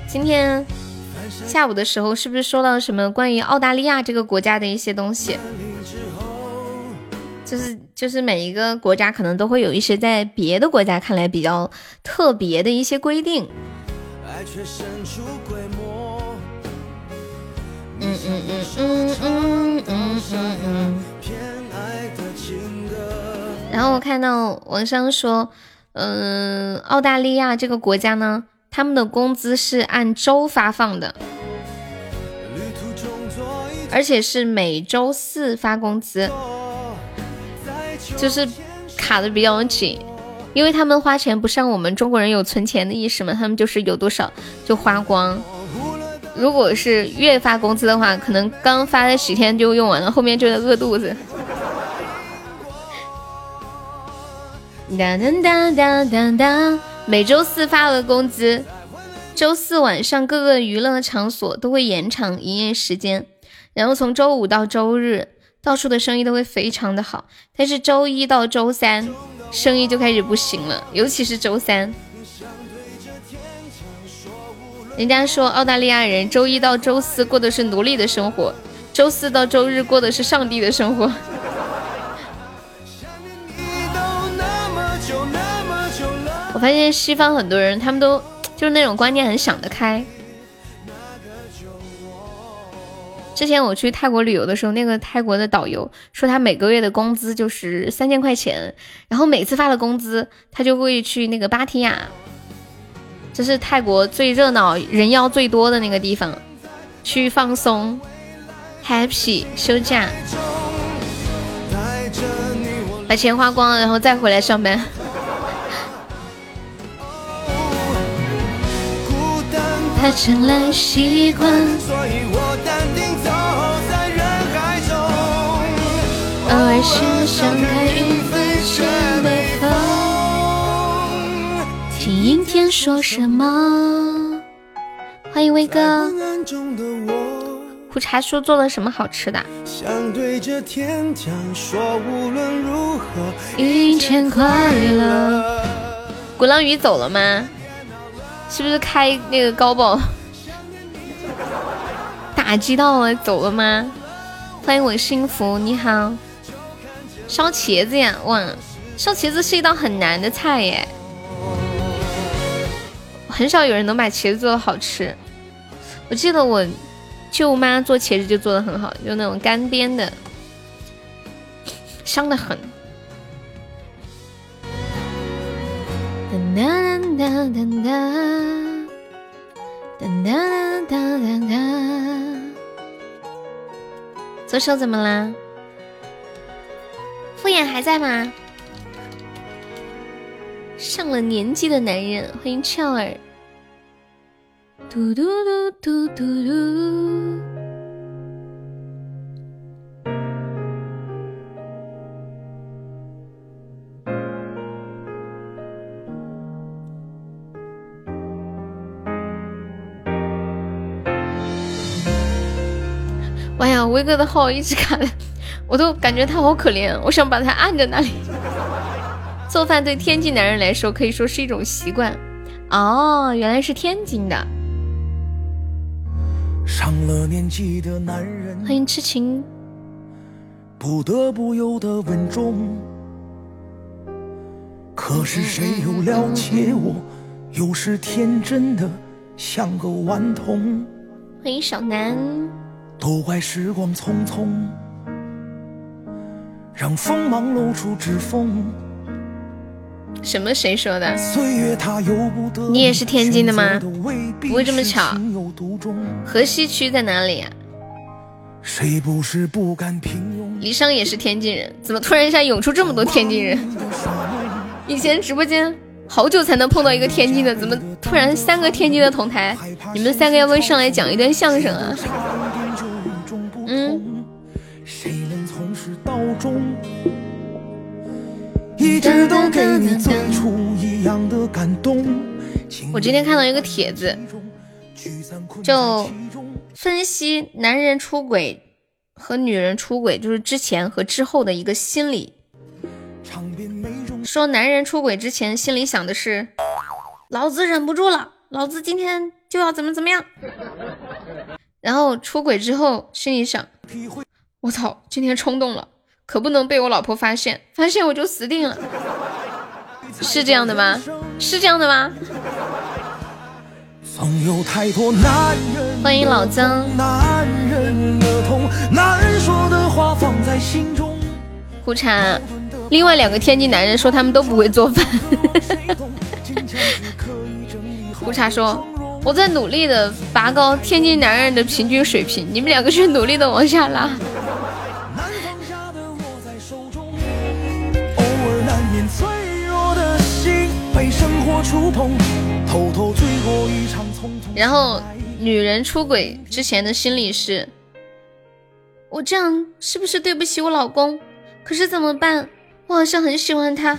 [0.07, 0.65] 今天
[1.45, 5.37] 下午的时候是不是说到什么关于澳大利亚这个国家的一些东西？
[7.45, 11.69] 就是就是每一个国家可能都会有一些在别的国家看来比较
[12.01, 13.47] 特别的一些规定。
[17.99, 20.95] 嗯嗯嗯嗯嗯嗯嗯嗯。
[23.71, 25.51] 然后我看到网上说，
[25.93, 31.13] 嗯，澳大利亚这个国家呢，他们的工资是按周发放的，
[33.91, 36.29] 而且是每周四发工资，
[38.17, 38.47] 就是
[38.97, 39.99] 卡的比较紧，
[40.53, 44.31] 因为他们花钱不像我们中国人有存钱的意识嘛，他们就是有多少
[44.65, 45.39] 就花光。
[46.35, 51.15] 如果是月发工资的话，可能刚发的几天就用完了，后面就在饿肚子。
[54.97, 58.63] 哒哒哒哒哒哒，每周四发了工资，
[59.33, 63.25] 周四晚上各个娱乐场所都会延长营业时间，
[63.73, 65.29] 然后从周五到周日，
[65.63, 67.25] 到处的生意都会非常的好，
[67.57, 69.09] 但是周一到周三
[69.51, 71.91] 生意就开始不行了，尤其是周三。
[74.95, 78.53] 人家说澳大利亚人周一到周四过的是奴隶的生活，
[78.93, 81.11] 周四到周日过的是上帝的生活。
[86.63, 88.17] 发现西方很多人，他们都
[88.55, 90.01] 就是那种观念很想得开。
[93.35, 98.73] 之前我去泰国旅游的时候，那个泰国的导游说他每个月的工资就是三千块钱，
[99.09, 102.07] 然后每次发了工资，他就会去那个芭提雅，
[103.33, 106.33] 这是泰国最热闹、人妖最多的那个地方，
[107.03, 107.99] 去放松、
[108.87, 110.07] happy 休假，
[113.05, 114.81] 把钱花光了，然后再回来上班。
[120.03, 121.49] 它成了习惯，
[121.79, 123.31] 所以我淡定走
[123.89, 124.19] 在人
[124.51, 124.91] 海中。
[126.49, 126.91] 偶尔是
[127.25, 128.85] 想看云飞向
[129.23, 129.63] 北方，
[131.97, 134.41] 听阴天说什么。
[135.31, 136.11] 欢迎威哥。
[137.89, 139.41] 苦茶叔做了什么好吃的？
[139.63, 143.05] 想对着天讲说无论如何
[143.55, 145.63] 一切快乐。
[146.37, 147.47] 鼓浪屿走了吗？
[148.55, 149.99] 是不是开那个高保
[152.37, 153.91] 打击到了走了吗？
[154.63, 156.13] 欢迎我幸福，你好。
[157.27, 158.47] 烧茄子呀，哇，
[158.95, 160.87] 烧茄子是一道很难的菜耶，
[163.27, 165.17] 很少有人能把茄子做的好吃。
[166.09, 166.63] 我记得我
[167.31, 170.13] 舅妈做茄子就做的很好，就那种干煸的，
[172.05, 172.55] 香的很。
[176.33, 176.39] 哒
[177.15, 177.93] 哒哒哒
[179.99, 180.07] 哒
[180.89, 181.53] 哒哒哒。
[184.47, 185.31] 左手怎么啦？
[187.37, 188.33] 敷衍还在吗？
[190.75, 193.15] 上了年纪的男人，欢迎俏儿。
[194.89, 197.32] 嘟嘟嘟嘟嘟嘟。
[213.63, 215.07] 哎呀，威哥的号一直卡的，
[215.65, 218.09] 我都感觉他好可怜，我想把他按在那里。
[219.47, 222.13] 做饭对天津男人来说可以说是一种习惯。
[222.71, 224.35] 哦，原来是天津的。
[226.67, 229.41] 上了年纪的男人，欢迎痴情。
[230.77, 232.75] 不得不有的稳重，
[234.93, 236.95] 可是谁又了解我？
[237.53, 238.89] 有时天真的
[239.37, 240.85] 像个顽童。
[241.41, 242.17] 欢迎小南。
[242.99, 244.47] 都怪时光匆匆，
[246.73, 248.63] 让锋芒露出指缝。
[250.21, 250.53] 什么？
[250.53, 251.15] 谁说的？
[252.71, 253.79] 你也是天津的吗？
[253.79, 255.17] 不会这么巧。
[256.25, 257.47] 河西区在哪里呀？
[260.61, 263.59] 李商也是天津人，怎么突然一下涌出这么多天津人？
[264.87, 265.75] 以前直播间
[266.07, 269.57] 好久才能碰到一个天津的，怎么突然三个天津的同台？
[269.93, 271.93] 你们三个要不要上来讲一段相声啊？
[273.67, 274.25] 嗯。
[282.91, 284.17] 我今天看到一个帖子，
[285.63, 286.09] 就
[286.75, 288.61] 分析男人出轨
[289.13, 292.33] 和女人出轨，就是之前和之后的一个心理。
[294.23, 296.47] 说男人出轨之前心里想的是，
[297.29, 300.23] 老子忍不住了，老子今天就要怎么怎么样。
[301.83, 303.67] 然后出轨之后心里想，
[304.61, 305.89] 我操，今天冲动了，
[306.25, 308.77] 可不能被我老婆发现，发现我就死定了。
[310.21, 310.97] 是这样的吗？
[311.37, 312.09] 是这样的吗？
[316.01, 316.85] 欢迎老曾。
[321.83, 322.39] 胡茶，
[322.91, 325.05] 另外两个天津男人说他们都不会做饭。
[328.23, 328.87] 胡茶说
[329.25, 334.09] ：“我在努力的拔高天津男人的平均水平，你们两个却努力的往下拉。”
[344.53, 345.01] 然后，
[345.39, 347.67] 女人出轨之前的心理是：
[349.09, 351.17] 我这样是不是对不起我老公？
[351.63, 352.49] 可是怎么办？
[352.87, 353.97] 我好像很喜欢他。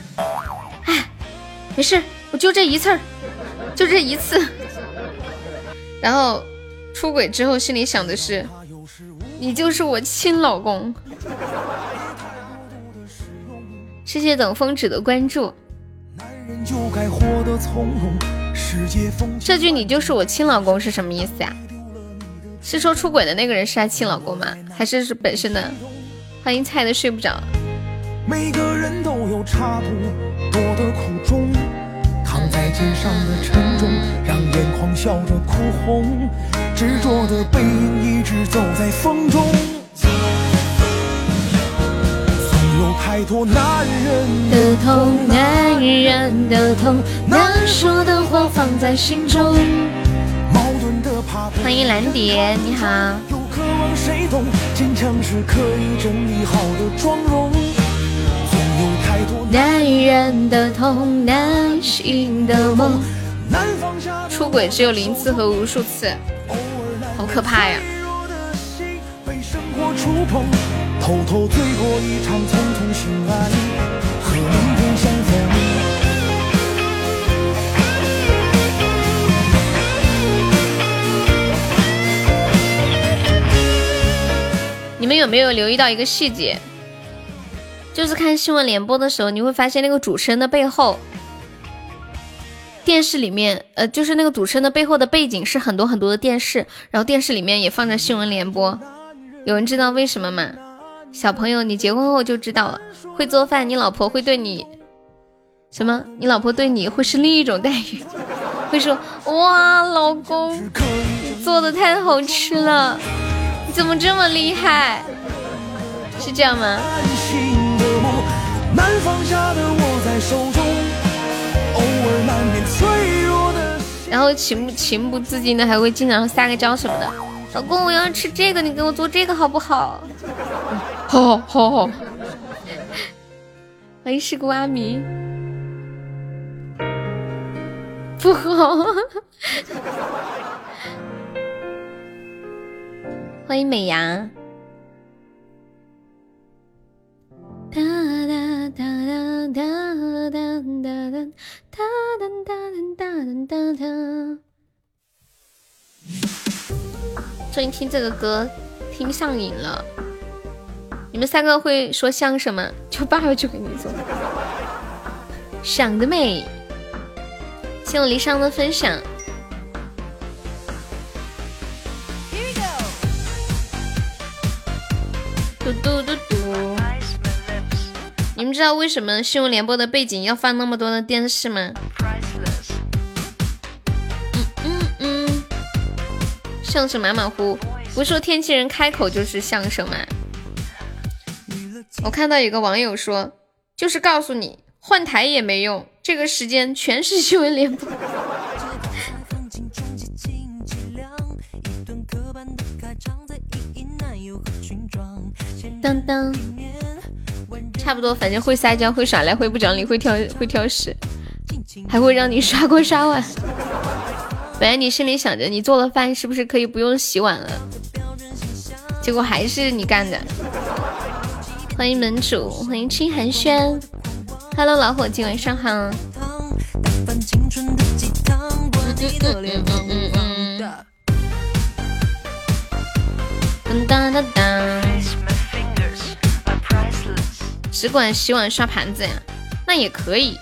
[0.85, 1.09] 哎，
[1.75, 3.01] 没事，我就这一次儿，
[3.75, 4.47] 就这一次。
[6.05, 6.45] 然后
[6.95, 8.47] 出轨之后，心里想的是：
[9.41, 10.95] 你就是我亲老公。
[14.05, 15.51] 谢谢等风止的关注。
[19.41, 21.51] 这句“你就是我亲老公”是什么意思呀？
[22.61, 24.47] 是说出轨的那个人是他亲老公吗？
[24.77, 25.73] 还是是本身的？
[26.45, 27.43] 欢迎菜的睡不着。
[28.29, 29.87] 每个人都有差不
[30.53, 31.51] 多的苦衷，
[32.23, 33.89] 扛在肩上的沉重，
[34.27, 36.31] 让眼眶笑着哭红，
[36.77, 39.43] 执着的背影一直走在风中。
[43.01, 46.97] 太多男人的痛，男人的痛，
[47.29, 49.57] 难说的话放在心中。
[51.63, 52.87] 欢迎蓝蝶，你好。
[59.51, 63.01] 男人的痛，男性的梦。
[64.35, 66.13] 出轨只有零次和无数次，
[67.17, 67.79] 好可怕呀！
[71.01, 73.33] 偷偷醉过一场，匆匆醒来，
[74.25, 74.43] 和明
[74.75, 75.31] 天相逢。
[84.99, 86.59] 你们有没有留意到一个细节？
[87.93, 90.99] 就是看新闻联播的时候，你会发现那个主持人的背后，
[92.85, 98.79] 电视里面，呃，就是那个主持人的背后的背景是很多很多的电视，然后电视里面也放着新闻联播。
[99.45, 100.51] 有人知道为什么吗？
[101.13, 102.81] 小朋友，你结婚后就知道了。
[103.17, 104.67] 会做饭，你老婆会对你
[105.71, 106.05] 什么？
[106.19, 108.05] 你老婆对你会是另一种待遇，
[108.71, 112.99] 会说哇，老公，你做的太好吃了，
[113.67, 115.03] 你怎么这么厉害？
[116.21, 116.79] 是这样吗？
[118.77, 120.65] 难放下的我在手中，
[121.75, 122.35] 偶尔难
[124.11, 127.11] 然后情不情不自禁的还会经常撒个娇什么的。
[127.55, 130.01] 老公，我要吃这个，你给我做这个好不好？
[131.09, 131.91] 好好好，
[134.05, 135.01] 欢迎师姑阿弥，
[138.19, 138.77] 不好。
[143.47, 144.29] 欢迎美牙。
[157.55, 158.51] 最近听这个歌
[158.93, 159.85] 听上瘾了。
[161.13, 162.69] 你们三个会说相声吗？
[162.91, 163.93] 就爸爸就给你做。
[165.63, 166.45] 想得美！
[167.85, 168.99] 谢我离殇的分享。
[175.61, 176.77] 嘟嘟嘟嘟。
[178.35, 181.71] 你们知道为什么新闻联播的背景要放那么多的电视吗？
[186.75, 187.57] 相声马马虎，
[187.95, 189.95] 不是说天气人开口就是相声吗？
[192.03, 193.31] 我看到有个网友说，
[193.77, 197.89] 就是告诉你换台也没用，这个时间全是新闻联播。
[205.81, 206.35] 当当，
[207.79, 210.93] 差不多，反正会撒娇，会耍赖，会不讲理，会挑，会挑食，
[211.89, 213.25] 还会让你刷锅刷碗。
[214.61, 217.51] 本来你心里想着你做了饭是不是可以不用洗碗了，
[219.03, 220.19] 结果还是你干的。
[221.77, 223.79] 欢迎门主，欢迎清寒轩
[224.57, 225.71] ，Hello 老伙计，晚上好。
[225.71, 225.93] 嗯
[229.23, 229.65] 嗯
[234.37, 234.73] 嗯
[237.73, 239.11] 只管洗碗刷盘子呀，
[239.67, 240.39] 那也可以。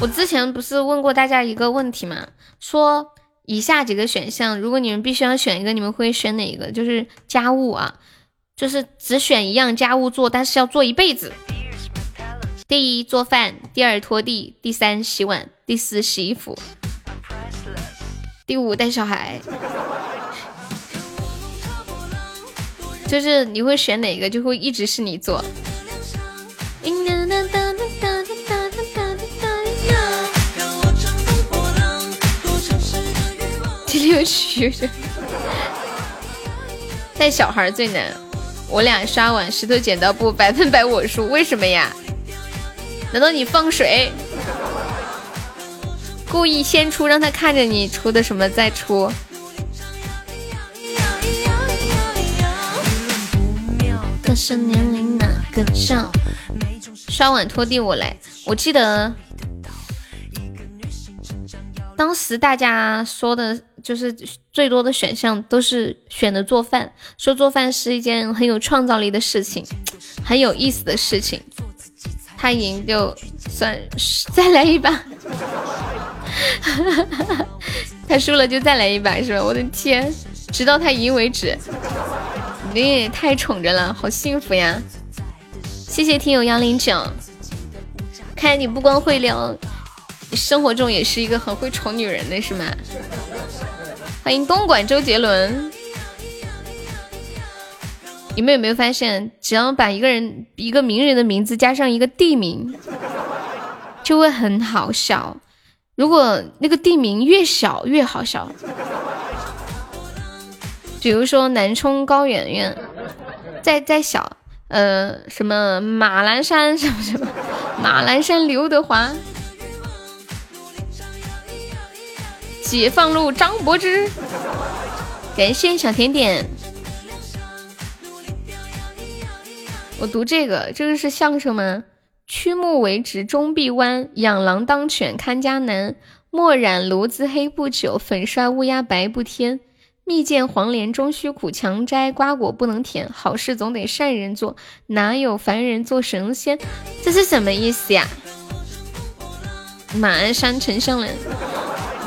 [0.00, 2.26] 我之前不是问过大家一个问题吗？
[2.58, 6.72] 说以下几个选项，如果你们必须要选一个，你们会选哪一个？
[6.72, 8.00] 就是家务啊，
[8.56, 11.32] 就是只选一样家务做，但是要做一辈子。
[12.68, 16.58] 第一做饭，第二拖地，第三洗碗，第四洗衣服，
[18.46, 19.40] 第五带小孩。
[23.06, 25.44] 就是你会选哪个，就会一直是你做。
[34.06, 34.72] 第六曲，
[37.18, 38.04] 带小孩最难。
[38.68, 41.90] 我俩刷碗石头剪刀布，百分百我输，为什么呀？
[43.12, 44.12] 难道你放水？
[46.30, 49.10] 故意先出，让他看着你出的什么再出？
[57.08, 59.12] 刷碗拖地我来，我记得
[61.96, 64.12] 当时大家说的就是
[64.52, 69.64] 最多的选项都是选的做饭，说做饭是一件很有创造力的事情，
[70.24, 71.40] 很有意思的事情。
[72.36, 73.16] 他赢就
[73.48, 73.78] 算
[74.34, 74.90] 再来一把，
[78.08, 79.40] 他输了就再来一把是吧？
[79.40, 80.12] 我的天，
[80.52, 81.56] 直到他赢为止。
[82.74, 84.82] 你也太宠着了，好幸福呀！
[85.62, 87.00] 谢谢听友幺零九，
[88.34, 89.56] 看来你不光会聊，
[90.32, 92.64] 生活中也是一个很会宠女人的是吗？
[94.26, 95.70] 欢迎东莞周杰伦。
[98.34, 102.74] 你们有没有发现，只要把一个人一个名人的名字加上一个地名，
[104.02, 105.36] 就会很好笑。
[105.94, 108.50] 如果那个地名越小越好笑，
[111.00, 112.76] 比如说南充高圆圆，
[113.62, 114.28] 再再小，
[114.66, 117.28] 呃，什么马栏山什么什么，
[117.80, 119.08] 马栏山刘德华，
[122.66, 124.10] 解放路张柏芝，
[125.36, 126.44] 感谢小甜点。
[130.00, 131.84] 我读这个，这个是相声吗？
[132.26, 135.94] 曲目为直终必弯，养狼当犬看家难。
[136.30, 139.60] 墨染炉子黑不久，粉刷乌鸦白不天。
[140.04, 143.08] 蜜饯黄连终须苦，强摘瓜果不能甜。
[143.14, 144.56] 好事总得善人做，
[144.88, 146.58] 哪有凡人做神仙？
[147.04, 148.08] 这是什么意思呀？
[149.94, 151.14] 马鞍山丞相人，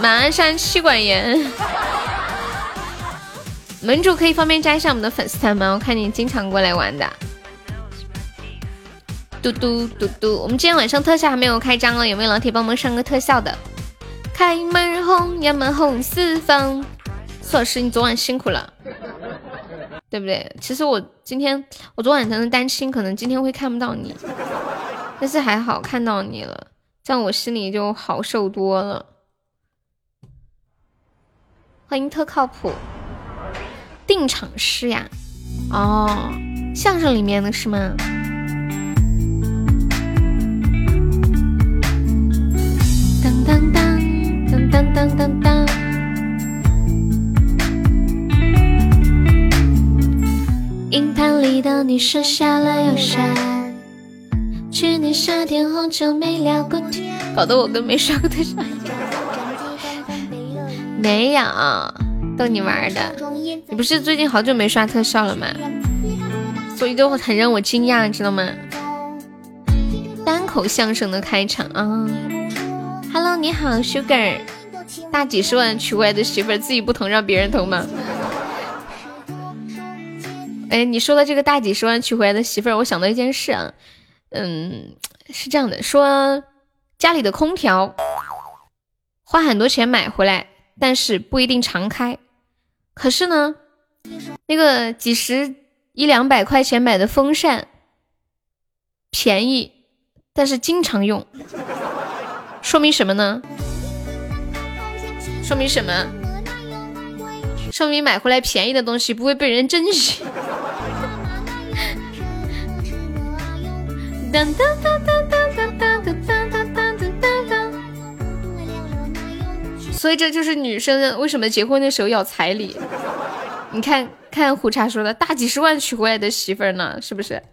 [0.01, 1.37] 马鞍山妻管严。
[3.81, 5.73] 门主可以方便加一下我们的粉丝团吗？
[5.73, 7.07] 我看你经常过来玩的。
[9.41, 13.55] 嘟嘟嘟嘟，我们今天晚上特效还没有开张了，有没有老铁帮忙上个特效的？
[14.33, 16.83] 开门红，呀门红四方。
[17.41, 18.71] 苏老师，你昨晚辛苦了，
[20.09, 20.55] 对不对？
[20.61, 21.63] 其实我今天，
[21.95, 24.13] 我昨晚可能单亲，可能今天会看不到你，
[25.19, 26.67] 但是还好看到你了，
[27.03, 29.05] 这样我心里就好受多了。
[31.89, 32.71] 欢迎特靠谱，
[34.05, 35.07] 定场诗呀？
[35.71, 36.31] 哦，
[36.75, 37.79] 相声里面的是吗？
[43.23, 45.65] 当当当当当当当。
[50.91, 53.19] 硬盘里的你剩下了又删。
[54.71, 59.08] 去年夏天好久没聊过天，搞得我跟没上过特效一样。
[61.01, 61.41] 没有，
[62.37, 63.15] 逗你玩的。
[63.67, 65.47] 你不是最近好久没刷特效了吗？
[66.77, 68.47] 所以就很让我惊讶，知道吗？
[70.25, 72.07] 单口相声的开场啊。
[73.13, 74.39] Hello，你好，Sugar，
[75.11, 77.85] 大几十万娶回来的媳妇儿自己不疼，让别人疼吗？
[80.69, 83.73] 哎，你说的这个大几十万娶回来的媳妇儿，我想到一件事啊，
[84.31, 84.93] 嗯，
[85.29, 86.43] 是这样的，说
[86.97, 87.95] 家里的空调
[89.23, 90.47] 花很多钱买回来，
[90.79, 92.17] 但是不一定常开，
[92.93, 93.55] 可是呢，
[94.47, 95.55] 那个几十
[95.93, 97.67] 一两百块钱买的风扇
[99.11, 99.71] 便宜，
[100.33, 101.27] 但是经常用。
[102.61, 103.41] 说明什么呢？
[105.43, 106.07] 说明什么？
[107.71, 110.23] 说明买回来便宜的东西不会被人珍惜。
[119.99, 122.73] 所以这就是女生为什么结婚的时候要彩礼。
[123.71, 127.43] 你看看胡茶说的大几十万娶回来的媳妇儿呢，是不是？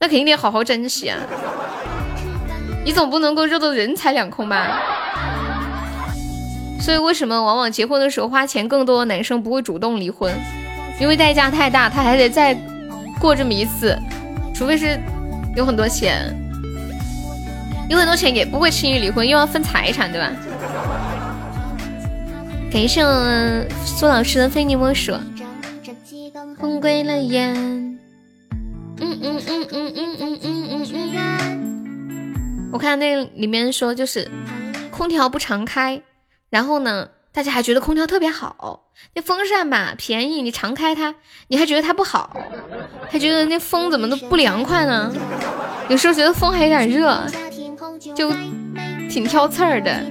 [0.00, 1.16] 那肯定得好好珍惜啊。
[2.84, 4.82] 你总不能够热得人财两空吧？
[6.80, 10.34] 所以为什么往往结婚的时候花钱更多的男生不会主动离婚？
[11.00, 12.58] 因为代价太大，他还得再
[13.20, 13.96] 过这么一次，
[14.52, 14.98] 除非是
[15.54, 16.34] 有很多钱，
[17.88, 20.32] 有很多钱也不会轻易离婚，又要分财产，对吧？
[22.74, 25.14] 感谢我苏老师的非你莫属。
[26.58, 27.54] 风归了眼。
[27.54, 27.98] 嗯
[28.98, 32.70] 嗯嗯嗯嗯嗯嗯嗯。
[32.72, 34.28] 我看那里面说就是
[34.90, 36.02] 空调不常开，
[36.50, 38.82] 然后呢，大家还觉得空调特别好。
[39.14, 41.14] 那风扇吧便宜，你常开它，
[41.46, 42.36] 你还觉得它不好，
[43.08, 45.14] 还觉得那风怎么都不凉快呢？
[45.88, 47.24] 有时候觉得风还有点热，
[48.16, 48.32] 就
[49.08, 50.02] 挺挑刺儿的。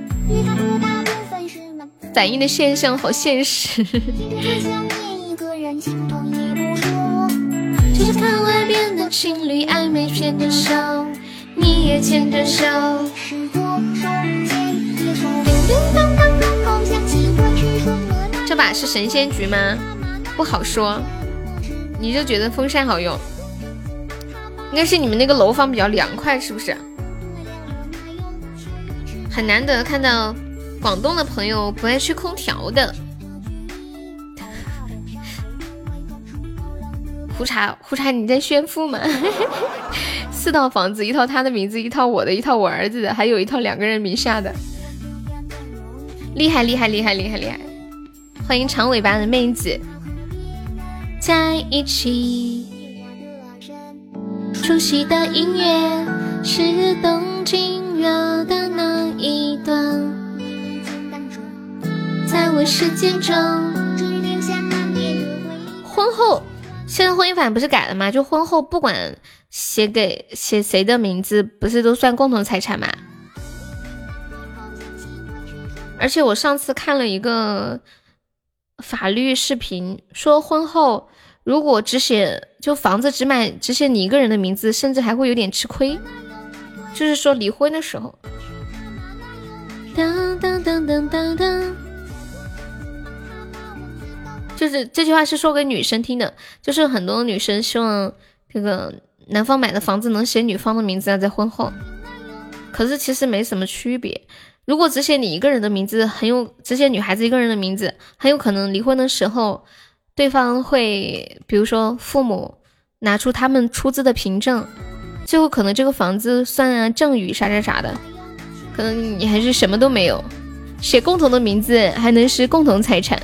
[2.14, 3.84] 反映的现象好现实。
[18.46, 19.58] 这把是神仙局吗？
[20.38, 21.02] 不好说。
[22.00, 23.18] 你就觉得风扇好用？
[24.72, 26.76] 应该是你们那个楼房比较凉快，是不是？
[29.32, 30.36] 很难得看到。
[30.84, 32.94] 广东的朋友不爱吹空调的，
[37.38, 39.00] 胡茶胡茶，你在炫富吗？
[40.30, 44.54] 四套房子，一套他的名字，一套我的，一套我儿子的，还有一套两个人名下的，
[46.36, 47.58] 厉害厉害厉害厉害厉害！
[48.46, 49.80] 欢迎长尾巴的妹子，
[51.22, 52.68] 在一起。
[54.54, 56.06] 熟悉的音乐
[56.44, 60.23] 是动静热的那一段。
[62.34, 63.36] 在我世界中，
[65.84, 66.42] 婚后
[66.88, 68.10] 现在婚姻法不是改了吗？
[68.10, 69.16] 就婚后不管
[69.52, 72.88] 写给写谁的名字，不是都算共同财产吗？
[76.00, 77.80] 而且我上次看了一个
[78.84, 81.10] 法律视频，说婚后
[81.44, 86.00] 如果只写就房子只买只写你一个人的名字，甚至还会有点吃亏。
[86.96, 88.18] 就是说离婚的时候。
[89.96, 91.83] 当当当当当当。
[94.56, 98.14] 就是这句话是说给女生听的，就是很多女生希望
[98.52, 98.94] 这个
[99.28, 101.72] 男方买的房子能写女方的名字啊，在婚后，
[102.72, 104.22] 可是其实没什么区别。
[104.66, 109.66] 如果只写你一个人的名字，很有只写女孩子一个人的名字，很有可能离婚的时候，
[110.16, 112.56] 对方会比如说父母
[113.00, 114.66] 拿出他们出资的凭证，
[115.26, 117.94] 最后可能这个房子算啊赠与啥啥啥的，
[118.74, 120.24] 可能你还是什么都没有。
[120.80, 123.22] 写共同的名字还能是共同财产。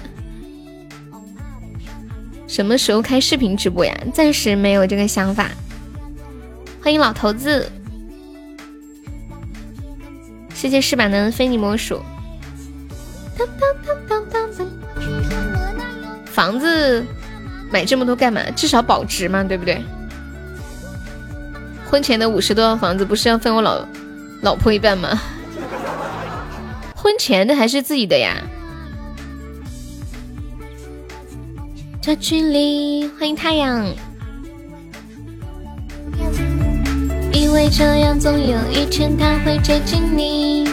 [2.50, 3.95] 什么时候开视频直播呀？
[4.12, 5.52] 暂时没有这个想法。
[6.82, 7.72] 欢迎老头子，
[10.56, 12.02] 谢谢翅膀的非你莫属。
[16.26, 17.06] 房子
[17.72, 18.41] 买这么多干嘛？
[18.56, 19.80] 至少保值嘛，对不对？
[21.86, 23.86] 婚前的五十多套房子不是要分我老
[24.41, 25.22] 老婆一半吗？
[26.95, 28.41] 婚前的还是自己的呀。
[32.10, 33.86] 的距离，欢迎太阳。
[37.32, 40.68] 以为这样总有一天他会接近你。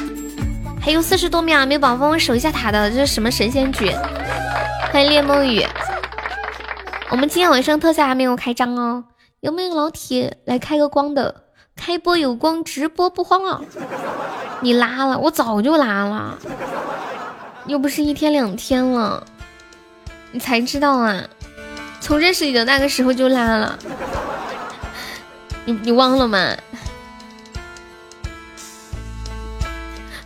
[0.81, 3.91] 还有四十多秒，没有宝宝帮我守一下塔的，这是什么神仙局？
[4.91, 5.63] 欢迎猎梦雨。
[7.11, 9.05] 我们今天晚上特效还没有开张哦，
[9.41, 11.43] 有没有老铁来开个光的？
[11.77, 13.61] 开播有光，直播不慌啊！
[14.63, 16.39] 你拉了，我早就拉了，
[17.67, 19.23] 又不是一天两天了。
[20.33, 21.25] 你才知道啊！
[22.01, 23.79] 从认识你的那个时候就拉了，
[25.65, 26.55] 你你忘了吗？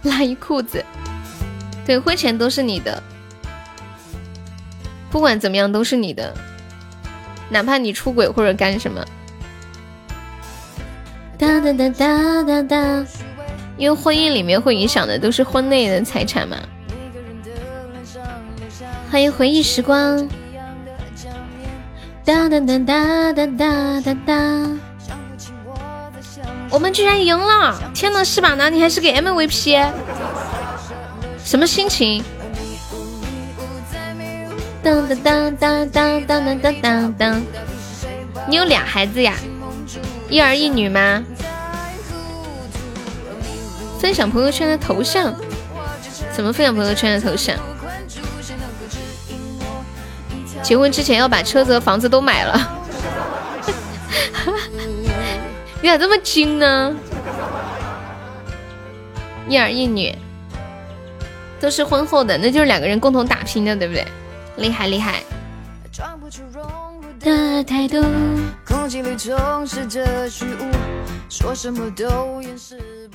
[0.02, 0.84] 拉一裤子，
[1.86, 3.02] 对，婚前都是你的，
[5.10, 6.34] 不管怎么样都是你的，
[7.48, 9.04] 哪怕你出轨或者干什么。
[11.38, 13.06] 哒哒哒哒哒哒，
[13.78, 16.56] 因为婚姻里面会影响的都是婚内的财产嘛。
[19.10, 20.28] 欢迎回忆时光。
[22.24, 24.70] 哒哒哒哒哒哒哒哒。
[26.70, 27.76] 我们居然赢了！
[27.92, 28.54] 天呐，是吧？
[28.56, 29.84] 那你还是个 MVP，
[31.44, 32.22] 什么心情？
[34.80, 37.42] 当当当当当当当当当。
[38.46, 39.34] 你有俩孩子呀？
[40.28, 41.24] 一儿一女吗？
[43.98, 45.34] 分享朋友圈的头像？
[46.32, 47.56] 怎么分享朋友圈的头像？
[50.62, 52.78] 结婚之前要把车子和房子都买了，
[55.82, 56.94] 你咋这么精呢？
[59.48, 60.14] 一儿一女，
[61.58, 64.06] 都是婚后的，那就是两个人共同打拼的，对不对？
[64.56, 65.22] 厉害厉害！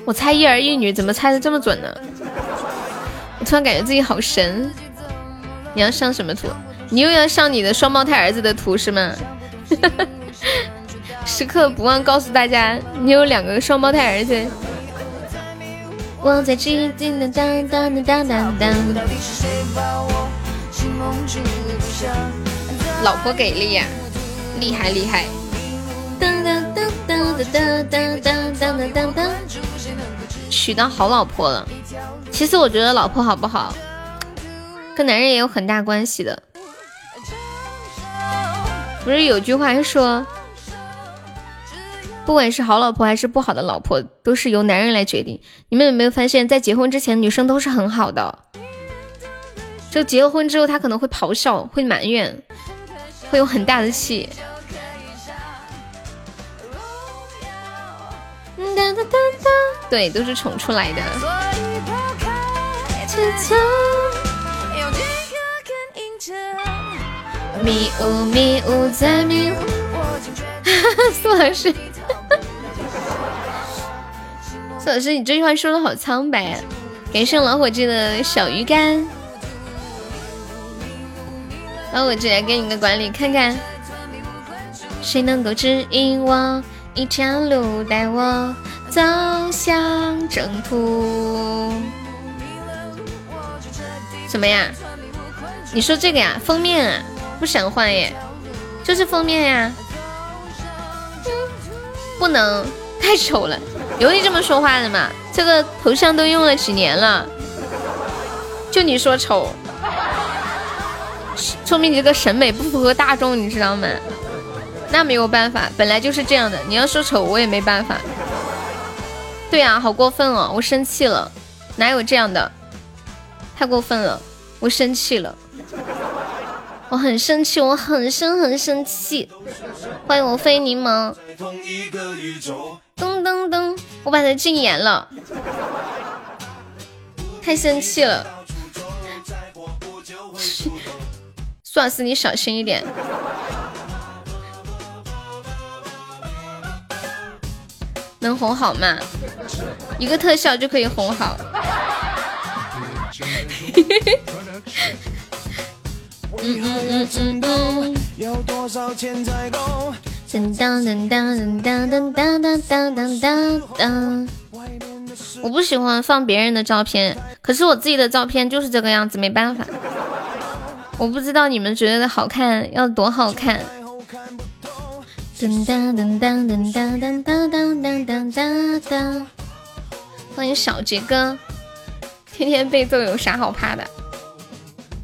[0.03, 1.87] 我猜一儿一女，怎么猜的这么准呢？
[3.39, 4.69] 我突然感觉自己好神。
[5.73, 6.47] 你要上什么图？
[6.95, 9.11] 你又要上你的双胞胎儿子的图是吗？
[11.27, 14.45] 时刻不忘告诉大家，你有两个双胞胎儿子。
[16.21, 18.73] 我在静静的当当当当当。
[23.03, 23.83] 老婆给力呀，
[24.61, 25.25] 厉害厉害。
[26.17, 29.25] 当当当当当当当当当当。
[30.49, 31.67] 娶到好老婆了。
[32.31, 33.75] 其实我觉得老婆好不好，
[34.95, 36.41] 跟男人也有很大关系的。
[39.05, 40.25] 不是有句话说，
[42.25, 45.39] 不管是好老婆还是不好的老婆，都是由男人来决定。
[45.69, 48.39] 你们有没有发现，在结婚之前，女生都是很好的，
[49.91, 52.35] 就结了婚之后，她可能会咆哮，会埋怨，
[53.29, 54.27] 会有很大的气。
[58.57, 59.03] 哒哒哒
[59.43, 59.49] 哒，
[59.87, 61.01] 对，都是宠出来的。
[67.63, 69.55] 迷雾迷雾在迷雾，
[71.21, 71.73] 苏老师，
[74.79, 76.59] 苏老师，你这句话说的好苍白。
[77.13, 79.05] 感谢老伙计的小鱼干，
[81.93, 83.57] 老伙计来给你个管理看看，
[85.01, 86.61] 谁能够指引我
[86.93, 88.53] 一条路，带我
[88.89, 89.01] 走
[89.51, 91.73] 向征途？
[94.29, 94.67] 什么呀？
[95.73, 96.37] 你说这个呀？
[96.43, 97.01] 封面啊？
[97.45, 98.11] 不想换耶，
[98.83, 99.71] 就是封面呀，
[102.17, 102.65] 不能
[102.99, 103.55] 太丑了，
[103.99, 105.11] 有你这么说话的吗？
[105.31, 107.23] 这个头像都用了几年了，
[108.71, 109.53] 就你说丑，
[111.63, 113.87] 说明你这个审美不符合大众，你知道吗？
[114.89, 116.57] 那没有办法，本来就是这样的。
[116.67, 117.97] 你要说丑，我也没办法。
[119.51, 121.31] 对呀，好过分哦，我生气了，
[121.75, 122.51] 哪有这样的？
[123.55, 124.19] 太过分了，
[124.59, 125.35] 我生气了。
[126.95, 129.29] 我很生气，我很生很生气。
[130.07, 131.13] 欢迎我飞柠檬。
[132.95, 135.05] 噔噔噔，我把它禁言了。
[137.43, 138.25] 太生气了。
[141.65, 142.81] 苏老师，你小心一点。
[148.19, 148.97] 能哄好吗？
[149.99, 151.35] 一个特效就可以哄好。
[156.47, 157.95] 嗯嗯嗯嗯嗯。
[160.29, 164.27] 噔当噔当噔当噔当噔当噔当当。
[165.41, 169.65] 我不喜欢放别人的照片，可是我自己的照片就是这个样子，没办法。
[170.99, 173.59] 我不知道你们觉得好看要多好看。
[175.39, 179.27] 噔当噔当噔当噔当当当当当当。
[180.35, 181.35] 欢迎小杰哥，
[182.31, 183.83] 天天被揍有啥好怕的？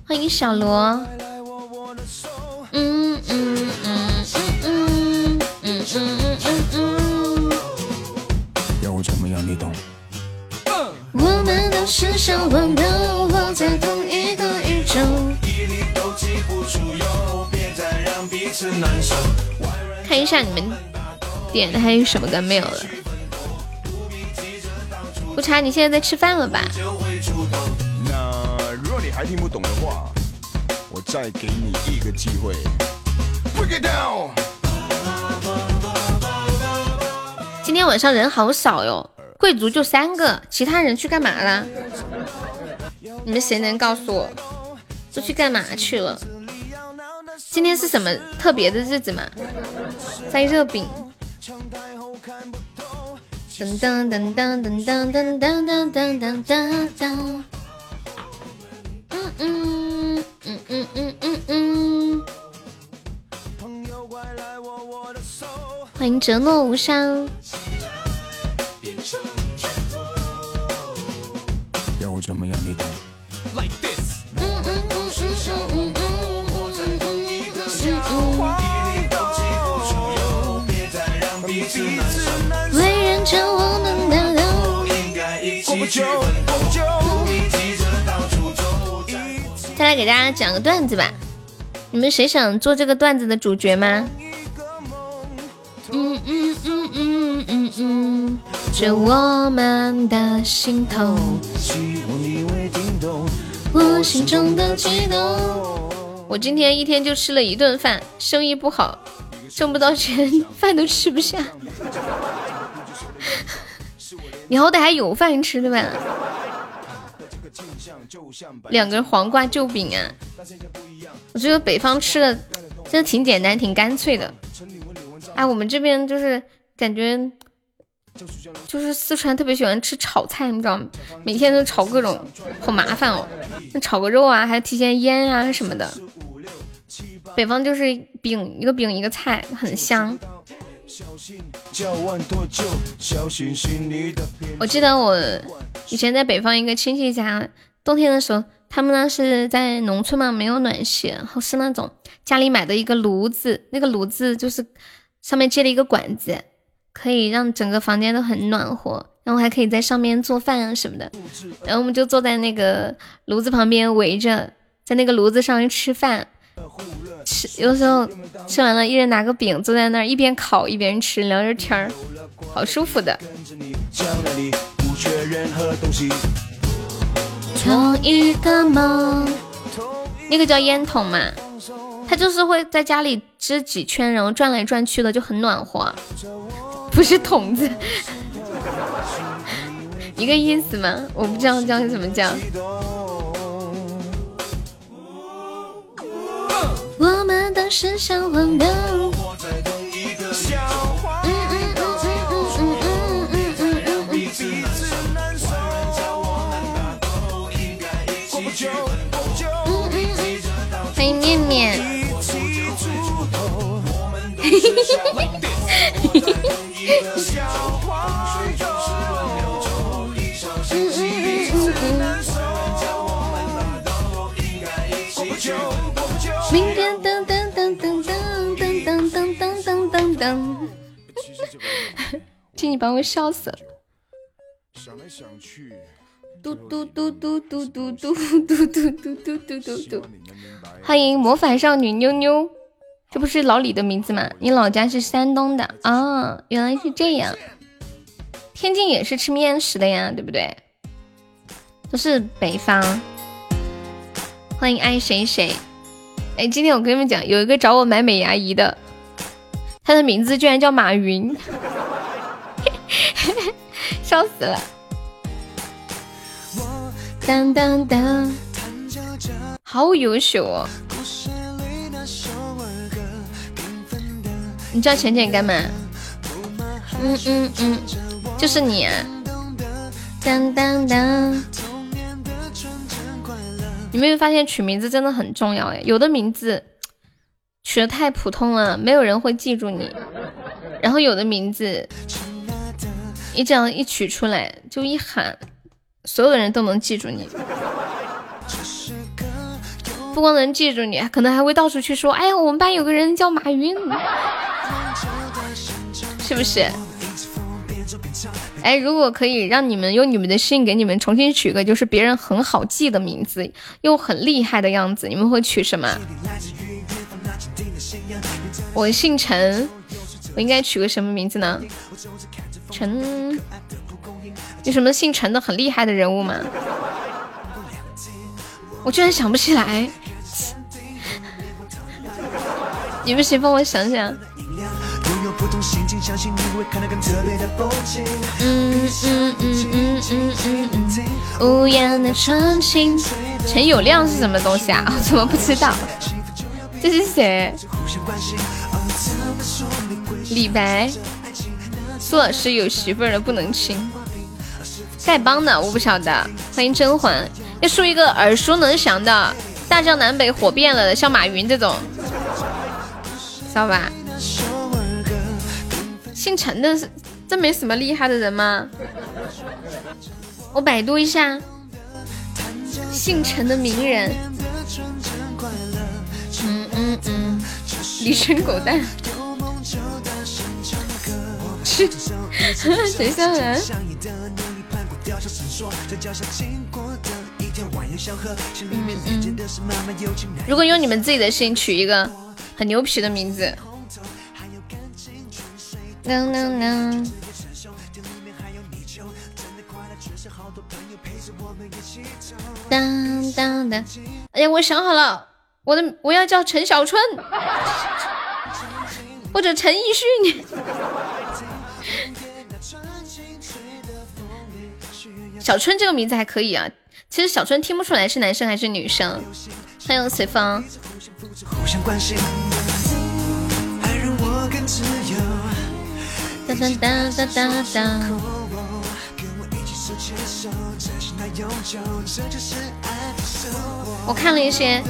[0.07, 1.01] 欢迎小罗。
[2.71, 4.25] 嗯嗯嗯嗯
[4.63, 7.51] 嗯嗯嗯嗯嗯嗯。
[8.81, 9.71] 要我怎么样你懂？
[11.13, 14.99] 我们都是小朋友，活在同一个宇宙。
[20.07, 20.63] 看一下你们
[21.53, 22.85] 点的还有什么歌没有了？
[25.35, 26.61] 不查，你现在在吃饭了吧？
[28.05, 30.10] 那如果你还听不懂的话。
[31.11, 32.55] 再给你一个机会。
[37.65, 41.65] 今天晚上人好少哟，贵族就三个，其他人去干嘛啦？
[43.25, 44.29] 你们谁能告诉我，
[45.13, 46.17] 都去干嘛去了？
[47.49, 48.09] 今天是什么
[48.39, 49.23] 特别的日子吗？
[50.31, 50.87] 在热饼。
[53.51, 57.43] 噔噔噔噔噔噔噔噔噔噔噔噔。
[60.43, 61.41] 嗯嗯嗯嗯。
[61.47, 62.25] 嗯
[65.93, 67.29] 欢迎折诺无伤。
[72.13, 72.83] 我怎么样你都
[74.43, 74.61] 我
[83.85, 84.01] 的
[85.67, 87.00] 我不
[89.81, 91.11] 再来给大家讲个段子吧，
[91.89, 94.07] 你们谁想做这个段子的主角吗？
[95.89, 98.39] 嗯嗯嗯嗯嗯嗯，
[98.71, 101.17] 这我们的心头，
[103.73, 105.17] 我心中的悸动。
[106.27, 108.99] 我今天一天就吃了一顿饭，生意不好，
[109.49, 111.39] 挣不到钱，饭都吃不下。
[114.47, 115.83] 你好歹还有饭吃对吧？
[118.69, 120.11] 两根黄瓜就饼啊！
[121.33, 122.33] 我觉得北方吃的
[122.89, 124.33] 真的挺简单、挺干脆的。
[125.35, 126.41] 哎，我们这边就是
[126.75, 127.17] 感觉，
[128.67, 130.85] 就是四川特别喜欢吃炒菜，你知道吗？
[131.23, 132.19] 每天都炒各种，
[132.59, 133.27] 好麻烦哦。
[133.73, 135.89] 那炒个肉啊，还要提前腌啊什么的。
[137.35, 137.81] 北方就是
[138.21, 140.17] 饼一个饼一个菜，很香。
[144.59, 145.17] 我记得我
[145.89, 147.47] 以前在北方一个亲戚家，
[147.83, 151.89] 冬天的时候，他们呢是在农村嘛，没有暖气，然后是那种
[152.23, 154.65] 家里买的一个炉子，那个炉子就是
[155.21, 156.37] 上面接了一个管子，
[156.93, 161.11] 可以让整个房间都很暖和，然后还可以在上面做饭啊什么的。
[161.65, 164.53] 然后我们就坐在那个炉子旁边，围着
[164.83, 166.27] 在那个炉子上面吃饭。
[167.25, 168.07] 吃，有时候
[168.47, 171.91] 吃完了，一人拿个饼，坐在那儿一边烤一边吃，聊着天儿，
[172.53, 173.17] 好舒服的。
[177.63, 179.27] 同一个梦，
[180.29, 181.19] 那个叫烟筒嘛，
[182.07, 185.93] 它就是会在家里织几圈，然后转来转去的，就很暖和。
[186.91, 187.69] 不是筒子，
[190.17, 191.03] 一个意思吗？
[191.13, 192.29] 我不知道叫怎么叫。
[196.97, 198.65] 我们都是相忘的。
[210.95, 211.79] 欢迎面面。
[226.51, 230.27] 明天噔噔噔噔噔噔噔噔噔噔噔，
[232.55, 233.57] 静静把我笑死了。
[236.43, 240.03] 嘟嘟嘟嘟嘟嘟嘟嘟嘟嘟嘟嘟嘟嘟。
[240.81, 242.49] 欢迎魔法少女妞妞，
[243.11, 244.27] 这不是老李的名字吗？
[244.39, 246.41] 你老家是山东的啊？
[246.47, 247.35] 原来是这样。
[248.55, 250.57] 天津也是吃面食的呀，对不对？
[251.91, 252.81] 都是北方。
[254.59, 255.55] 欢迎爱谁谁。
[256.37, 258.75] 哎，今天我跟你们讲，有一个找我买美牙仪的，
[259.83, 261.37] 他的名字居然叫马云，
[264.01, 264.59] 笑死了！
[267.25, 268.33] 当当当，
[269.63, 270.67] 好优秀哦！
[274.73, 275.53] 你叫浅浅干嘛？
[277.01, 277.77] 嗯嗯嗯，
[278.37, 278.87] 就是你。
[280.23, 281.43] 当当当。
[283.91, 285.81] 你没有发现取名字真的很重要哎？
[285.85, 286.63] 有的名字
[287.63, 289.89] 取的太普通了，没有人会记住你。
[290.81, 291.87] 然后有的名字，
[293.35, 295.37] 你这样一取出来，就一喊，
[296.05, 297.27] 所有的人都能记住你。
[300.13, 303.75] 不光能记住你，可能还会到处去说：“哎呀，我们班有个人叫马云，
[306.19, 306.69] 是不是？”
[308.61, 313.51] 哎，如果可以让你们用你们的姓给你们重新取个，就是别人很好记的名字，
[313.81, 315.89] 又很厉害的样子，你们会取什么？
[318.73, 319.67] 我姓陈，
[320.35, 321.59] 我应该取个什么名字呢？
[322.69, 323.39] 陈，
[324.63, 326.35] 有什么姓陈的很厉害的人物吗？
[328.83, 329.87] 我居然想不起来，
[333.05, 334.11] 你们谁帮我想想？
[338.39, 340.89] 嗯嗯嗯嗯嗯嗯
[341.39, 342.97] 嗯，无言的传情。
[343.47, 344.85] 陈友谅是什么东西啊？
[344.95, 345.73] 我怎么不知道？
[346.81, 347.53] 这是谁？
[350.29, 350.89] 李白。
[351.99, 353.91] 苏老师有媳妇儿了不能亲。
[355.05, 356.11] 丐帮的我不晓得。
[356.55, 357.27] 欢迎甄嬛。
[357.61, 359.35] 要说一个耳熟能详的，
[359.69, 361.75] 大江南北火遍了的，像马云这种，
[363.49, 363.91] 知道吧？
[366.13, 366.89] 姓陈的是
[367.27, 368.65] 真没什么厉害的人吗？
[370.53, 371.39] 我百度一下，
[372.91, 374.11] 姓陈的名人，
[376.43, 377.41] 嗯嗯嗯，
[378.01, 378.83] 李生狗蛋，
[381.63, 381.89] 陈
[382.91, 383.61] 陈香兰。
[390.47, 392.09] 如果用你们自己的声音取一个
[392.57, 393.55] 很牛皮的名字。
[396.03, 397.11] 能能能。
[402.69, 403.85] 当当当。
[404.31, 405.27] 哎呀，我想好了，
[405.63, 406.99] 我的我要叫陈小春，
[409.31, 410.43] 或者陈奕迅。
[415.41, 416.69] 小春这个名字还可以啊，
[417.09, 419.23] 其实小春听不出来是男生还是女生。
[419.87, 420.63] 欢迎随风。
[426.47, 428.09] 哒哒哒哒哒哒。
[434.05, 434.83] 我看了一些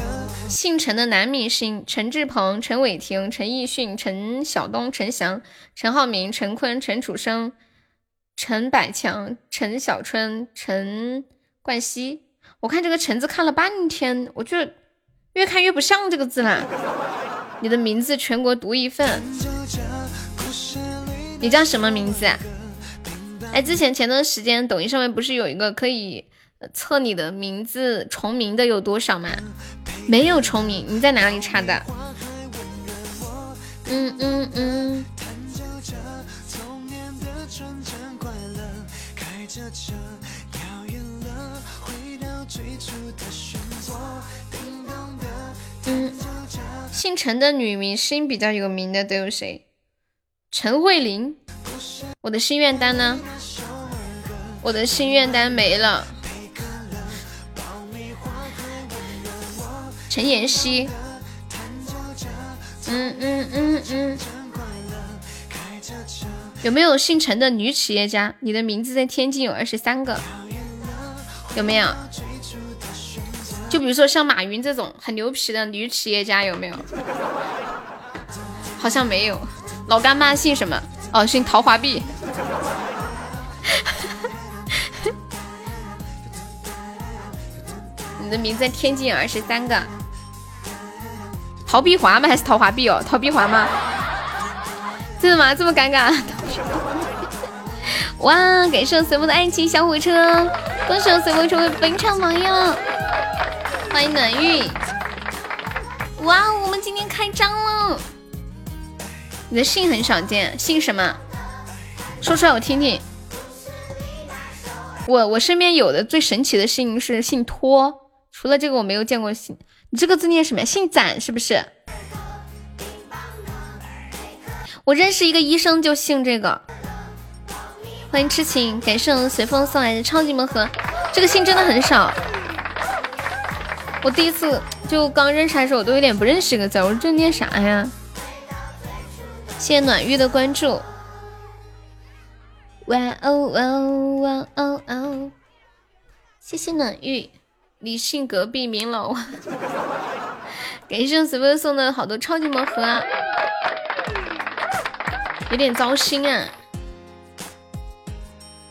[0.50, 5.42] 姓陈的男明星：陈志朋、陈伟霆、陈奕迅、陈晓东、陈翔、
[5.74, 7.54] 陈浩民、陈坤、陈楚生、
[8.44, 11.24] 陈百强、陈小春、陈
[11.62, 12.24] 冠希。
[12.60, 14.58] 我看这个“陈”字看了半天，我就
[15.34, 16.68] 越看越不像这个字了。
[17.60, 19.22] 你的名字全国独一份，
[21.40, 22.36] 你叫什么名字啊？
[23.54, 26.26] 哎，之前前段时间抖音上面不是有一个可以
[26.74, 29.30] 测你的名字重名的有多少吗？
[30.08, 31.80] 没有重名，你在哪里查的？
[33.86, 35.06] 嗯嗯嗯。
[45.94, 46.14] 嗯，
[46.90, 49.68] 姓陈的女明星比较有名的都有谁？
[50.50, 51.36] 陈慧琳。
[52.22, 53.20] 我的心愿单呢？
[54.62, 56.08] 我的心愿单没了。
[60.10, 60.88] 陈妍希。
[62.88, 64.18] 嗯嗯嗯嗯。
[66.64, 68.36] 有没有姓陈的女企业家？
[68.40, 70.18] 你的名字在天津有二十三个，
[71.58, 71.94] 有没有？
[73.72, 76.76] 就比如说像马云这种很牛皮的女企业家，有没有？
[78.78, 79.40] 好像没有。
[79.88, 80.78] 老干妈姓什么？
[81.14, 82.04] 哦，姓陶华碧。
[88.20, 89.82] 你的名字天津有二十三个。
[91.66, 92.28] 陶碧华吗？
[92.28, 93.02] 还是陶华碧哦？
[93.10, 93.66] 陶碧华吗？
[95.22, 95.56] 真的吗？
[95.56, 96.14] 这么尴尬？
[98.20, 98.36] 哇！
[98.68, 100.46] 感谢随风的爱情小火车，
[100.88, 102.76] 恭喜我随风成为本场榜样。
[103.92, 104.64] 欢迎暖玉！
[106.24, 108.00] 哇，我们今天开张了。
[109.50, 111.14] 你的姓很少见，姓什么？
[112.22, 113.00] 说出来我听听。
[115.08, 117.94] 我我身边有的最神奇的姓是姓托，
[118.32, 119.58] 除了这个我没有见过姓。
[119.90, 120.66] 你这个字念什么呀？
[120.66, 121.66] 姓展是不是？
[124.86, 126.62] 我认识一个医生就姓这个。
[128.10, 130.68] 欢迎痴情，感谢我随风送来的超级魔盒，
[131.12, 132.10] 这个姓真的很少。
[134.04, 134.60] 我第一次
[134.90, 137.88] 就刚认识的时候，我都有点不认识这个字，我说这念啥呀？
[139.60, 140.82] 谢谢暖玉的关注。
[142.88, 145.32] 哇哦哇哦哇哦哦！
[146.40, 147.30] 谢谢暖玉，
[147.80, 149.14] 你姓隔壁明老。
[150.90, 153.04] 感谢随风送的好多超级魔盒，
[155.52, 156.50] 有点糟心啊。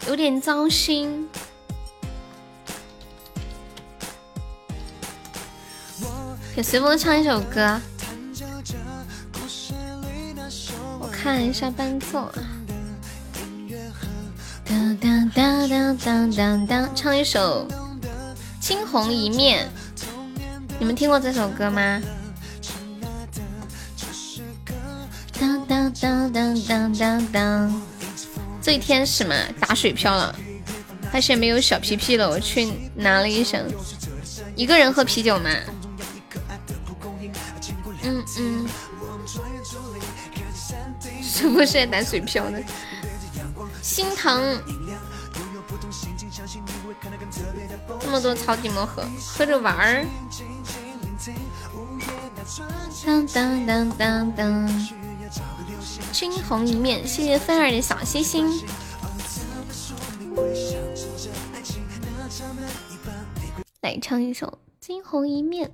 [0.09, 1.29] 有点糟心，
[6.61, 7.81] 给随风唱一首歌。
[11.01, 12.31] 我看一下伴奏。
[14.63, 17.67] 当当当当当当当，唱一首
[18.61, 19.67] 《惊鸿一面》。
[20.79, 21.99] 你们听过这首歌吗？
[25.41, 27.83] 当当当当当当当。
[28.61, 30.37] 最天使嘛，打水漂了。
[31.11, 33.63] 发现没有小皮皮了，我去拿了一箱。
[34.55, 35.49] 一个人喝啤酒吗？
[41.49, 42.63] 不是打水漂的？
[43.83, 44.61] 心疼。
[48.01, 50.05] 这么多超级魔盒，喝着玩儿。
[53.07, 54.69] 当当当当当。
[56.13, 58.47] 惊鸿一面，谢谢菲儿的小心心。
[63.81, 64.47] 来唱一首
[64.85, 65.69] 《惊鸿一面》。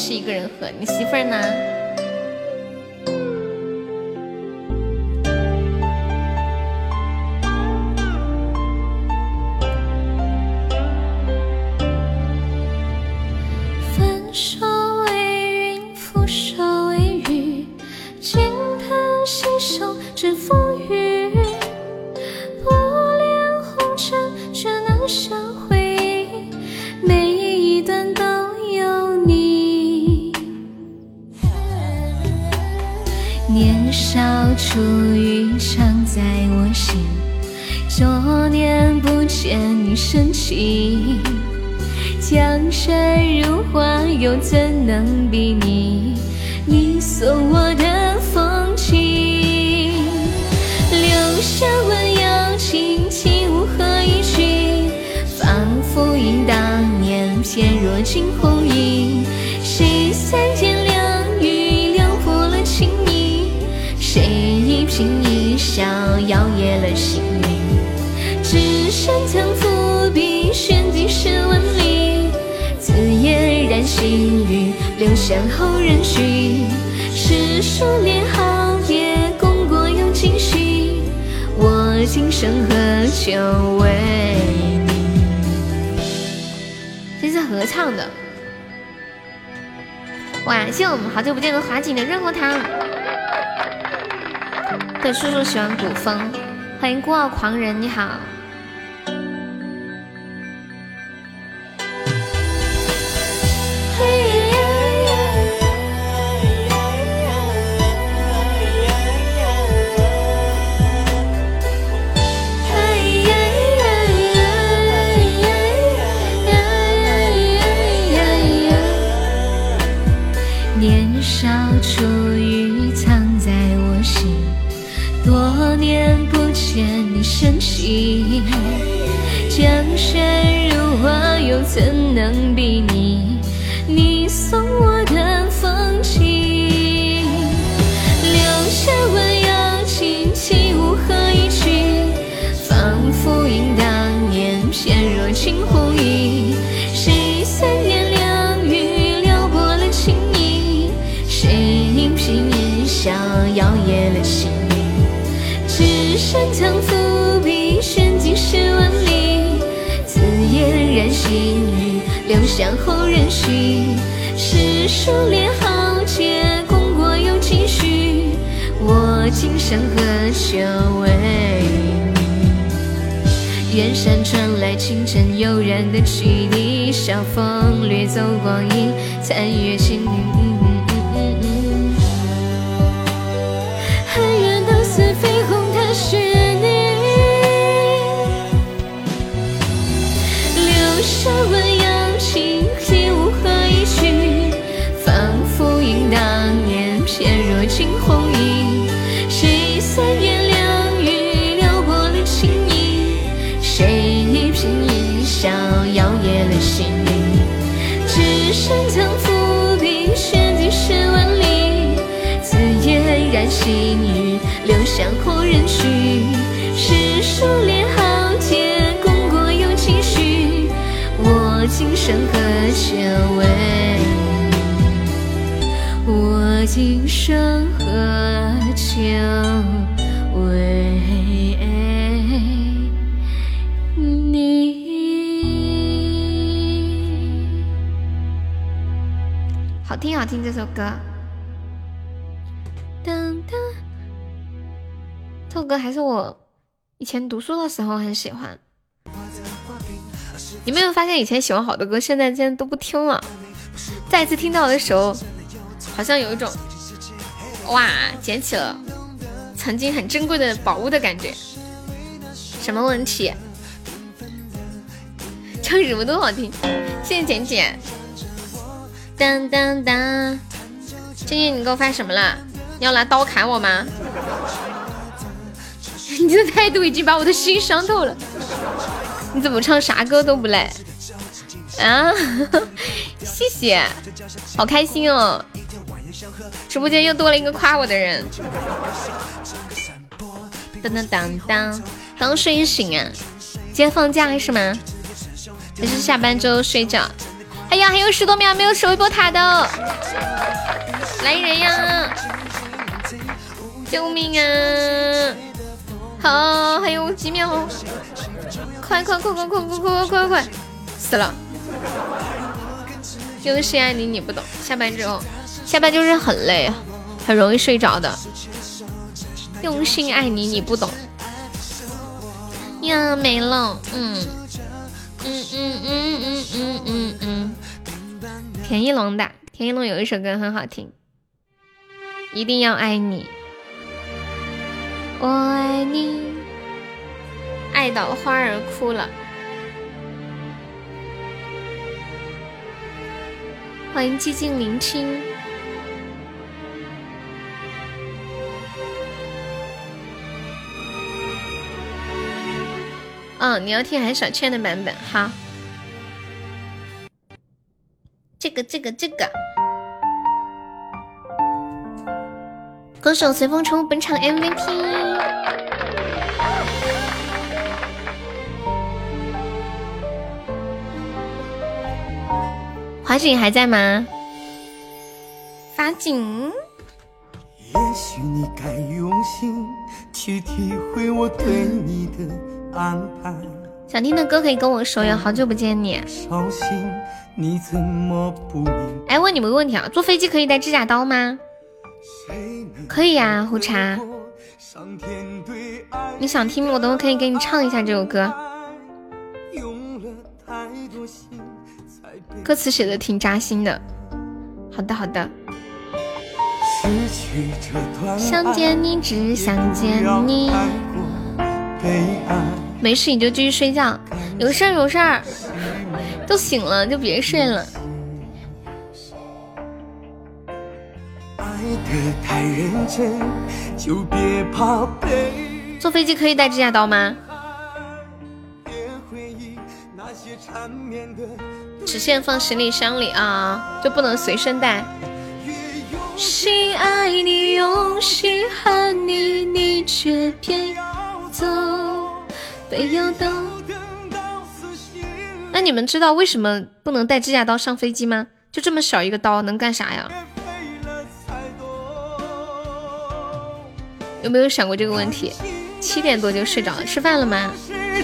[0.00, 1.79] 是一个人喝，你媳妇儿呢？
[95.80, 96.30] 古风。
[96.78, 98.19] 欢迎孤傲狂人，你好。
[215.00, 216.26] 江湖人许
[216.76, 220.68] 是数列豪杰，功过有期许？
[221.16, 222.38] 我今生何
[222.74, 222.98] 求？
[223.38, 223.46] 为
[226.06, 227.82] 我今生何
[228.76, 229.00] 求？
[230.38, 231.00] 为
[233.96, 234.36] 你。
[239.82, 240.82] 好听，好听这首歌。
[245.70, 246.36] 歌还是我
[246.98, 248.58] 以前读书的时候很喜欢。
[250.64, 253.22] 你没有发现以前喜欢好多歌，现在竟然都不听了。
[254.08, 255.16] 再次听到的时候，
[255.96, 256.50] 好像有一种
[257.68, 257.88] 哇，
[258.20, 258.76] 捡起了
[259.56, 261.32] 曾经很珍贵的宝物的感觉。
[262.34, 263.32] 什么问题？
[265.62, 266.50] 唱什么都好听。
[267.04, 267.78] 谢谢简简。
[269.16, 270.36] 当当当，
[271.14, 272.36] 静静，你给我发什么了？
[272.80, 273.86] 你要拿刀砍我吗？
[276.20, 278.14] 你的态度已经把我的心伤透了。
[279.32, 280.70] 你怎么唱啥歌都不赖
[281.80, 282.12] 啊？
[283.24, 283.82] 谢谢，
[284.56, 285.42] 好开心哦！
[286.68, 288.24] 直播间又多了一个夸我的人。
[290.82, 291.82] 当当当当，
[292.18, 293.06] 刚睡醒啊？
[293.72, 294.72] 今天放假是吗？
[295.78, 297.02] 还是下班之后睡觉？
[297.70, 299.38] 哎呀，还有十多秒没有守一波塔的，
[301.22, 302.14] 来人呀！
[303.90, 305.36] 救命啊！
[306.20, 307.68] 好，还有几秒。
[308.80, 310.44] 快快快快快快快快快快！
[310.98, 311.32] 死了！
[313.44, 315.20] 用心爱你你不懂，下班之后，
[315.64, 316.70] 下班就是很累，
[317.26, 318.18] 很容易睡着的。
[319.62, 320.90] 用心爱你你不懂
[322.82, 323.78] 呀，没了。
[323.94, 324.26] 嗯
[325.24, 327.54] 嗯嗯嗯嗯嗯嗯嗯。
[328.66, 330.92] 田一龙的，田一龙有一首歌很好听，
[332.34, 333.26] 一定要爱你，
[335.20, 336.32] 我爱你。
[337.74, 339.08] 爱到花儿哭了。
[343.92, 345.20] 欢迎寂静聆听。
[353.38, 355.32] 嗯你要听韩小倩的版本哈
[358.38, 359.30] 这个这个这个。
[363.00, 365.09] 歌手随风冲本场 mvp
[373.02, 374.06] 华锦还在吗？
[375.74, 376.52] 法锦。
[377.72, 379.66] 也许你该用心
[380.12, 383.34] 去体会我对你的安排。
[383.88, 386.00] 想听的歌可以跟我说呀，好久不见你。
[387.34, 388.64] 你怎么不
[389.08, 391.38] 哎，问你们个问题啊，坐飞机可以带指甲刀吗？
[392.88, 393.98] 可以呀，胡茶。
[396.18, 398.30] 你想听，我都可以给你唱一下这首歌。
[402.44, 403.80] 歌词写的挺扎心的。
[404.70, 405.28] 好的，好的。
[408.18, 410.50] 想见你，只想见你。
[412.80, 413.98] 没事，你就继续睡觉。
[414.38, 415.22] 有事儿，有事儿。
[416.26, 417.66] 都醒了就别睡了。
[425.78, 427.14] 坐飞机可以带指甲刀吗？
[431.86, 434.84] 只限放行李箱里啊，就不能随身带。
[436.16, 440.84] 心爱你，用心恨你，你却偏要
[441.30, 441.46] 走，
[442.68, 443.50] 非要等。
[445.52, 448.26] 那你们知道为什么不能带指甲刀上飞机吗？
[448.52, 450.10] 就这么小一个刀能干啥呀？
[454.22, 455.32] 有没有想过这个问题？
[455.80, 457.52] 七点多就睡着了，吃饭了吗？
[457.68, 458.02] 还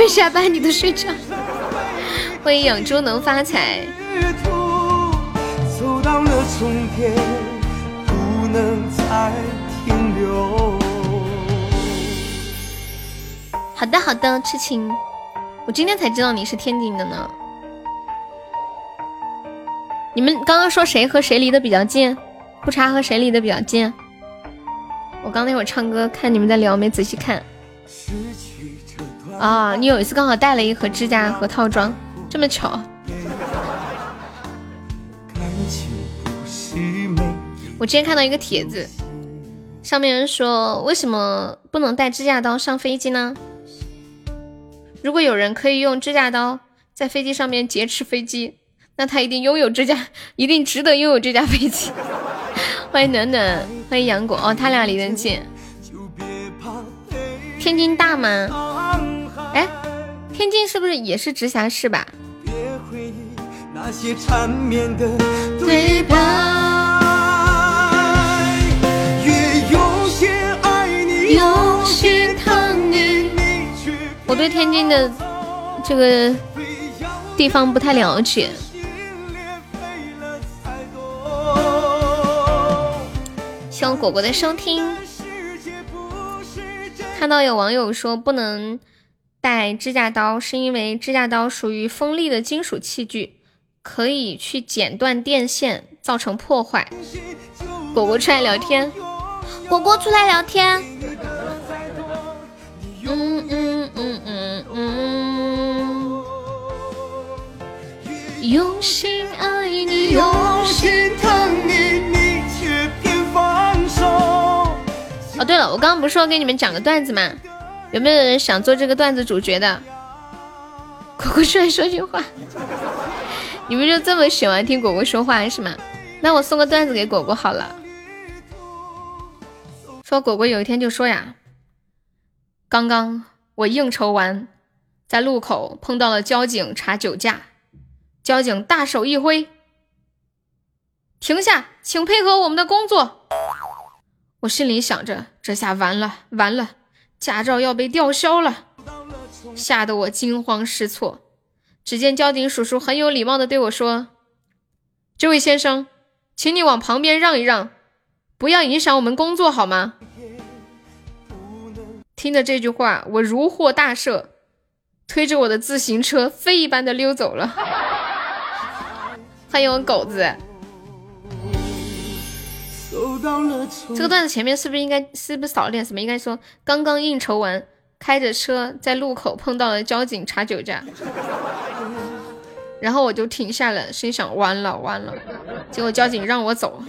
[0.00, 1.10] 没下班你都睡着，
[2.42, 3.86] 欢迎养猪能发财。
[13.74, 14.90] 好的好的，痴情，
[15.66, 17.30] 我今天才知道你是天津的呢。
[20.14, 22.16] 你们刚刚说谁和谁离得比较近？
[22.64, 23.92] 不差和谁离得比较近？
[25.22, 27.42] 我刚那会儿唱歌，看你们在聊，没仔细看。
[29.40, 31.90] 啊，你有一次刚好带了一盒指甲盒套装，
[32.28, 32.78] 这么巧。
[37.78, 38.86] 我今天看到一个帖子，
[39.82, 43.34] 上面说为什么不能带指甲刀上飞机呢？
[45.02, 46.60] 如果有人可以用指甲刀
[46.92, 48.58] 在飞机上面劫持飞机，
[48.96, 51.90] 那他一定拥有这架， 一定值得拥有这架飞机。
[52.92, 55.40] 欢迎暖暖，欢迎杨果哦，他俩离得近。
[57.58, 58.69] 天津大吗？
[59.52, 59.68] 哎，
[60.32, 62.06] 天津是不是也是直辖市吧？
[74.26, 75.10] 我对天津的
[75.84, 76.32] 这个
[77.36, 78.50] 地方不太了解。
[83.70, 84.96] 希望果果的收听。
[87.18, 88.78] 看到有网友说不能。
[89.40, 93.36] 带指甲刀是因为指甲刀属于锋利的金属器具，
[93.82, 96.86] 可以去剪断电线，造成破坏。
[97.94, 98.92] 果果出来聊天，
[99.68, 100.82] 果果出来聊天。
[103.06, 106.24] 嗯嗯嗯嗯嗯。
[108.42, 114.04] 用心爱你，用心疼你，你却偏放手。
[115.38, 117.30] 哦，对了，我刚刚不是说给你们讲个段子吗？
[117.92, 119.82] 有没有人想做这个段子主角的？
[121.16, 122.22] 果果出来说句话。
[123.68, 125.76] 你们就这么喜欢听果果说话是吗？
[126.20, 127.76] 那我送个段子给果果好了。
[130.04, 131.34] 说果果有一天就说呀，
[132.68, 134.48] 刚刚我应酬完，
[135.06, 137.42] 在路口碰到了交警查酒驾，
[138.22, 139.48] 交警大手一挥，
[141.20, 143.26] 停下，请配合我们的工作。
[144.40, 146.70] 我心里想着，这下完了，完了。
[147.20, 148.68] 驾照要被吊销了，
[149.54, 151.20] 吓得我惊慌失措。
[151.84, 154.08] 只见交警叔叔很有礼貌的对我说
[155.18, 155.86] ：“这位先生，
[156.34, 157.68] 请你往旁边让一让，
[158.38, 159.94] 不要影响我们工作好吗？
[162.16, 164.24] 听着这句话，我如获大赦，
[165.06, 167.54] 推着我的自行车飞一般的溜走了。
[169.50, 170.36] 欢迎我狗子。
[173.94, 176.00] 这个段子前面是不是应该是不是少了点什么？
[176.00, 177.62] 应该说刚刚应酬完，
[177.98, 180.82] 开着车在路口碰到了交警查酒驾，
[182.80, 185.12] 然后我就停下了，心想完了完了，
[185.70, 186.82] 结果交警让我走。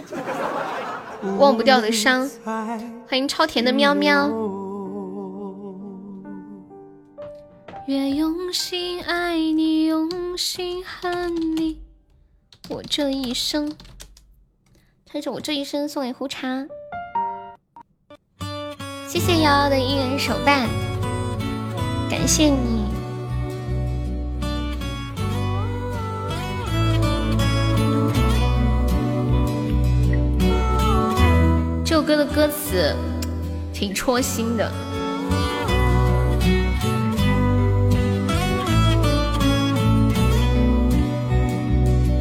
[1.38, 4.28] 忘不掉的伤，欢迎超甜的喵喵。
[7.86, 11.82] 越用心爱你，用心恨你，
[12.70, 13.72] 我这一生。
[15.12, 16.66] 唱着我这一生送给胡茶，
[19.10, 20.70] 谢谢瑶瑶的姻缘手办，
[22.10, 22.86] 感谢你。
[31.84, 32.96] 这首歌的歌词
[33.74, 34.72] 挺戳心的。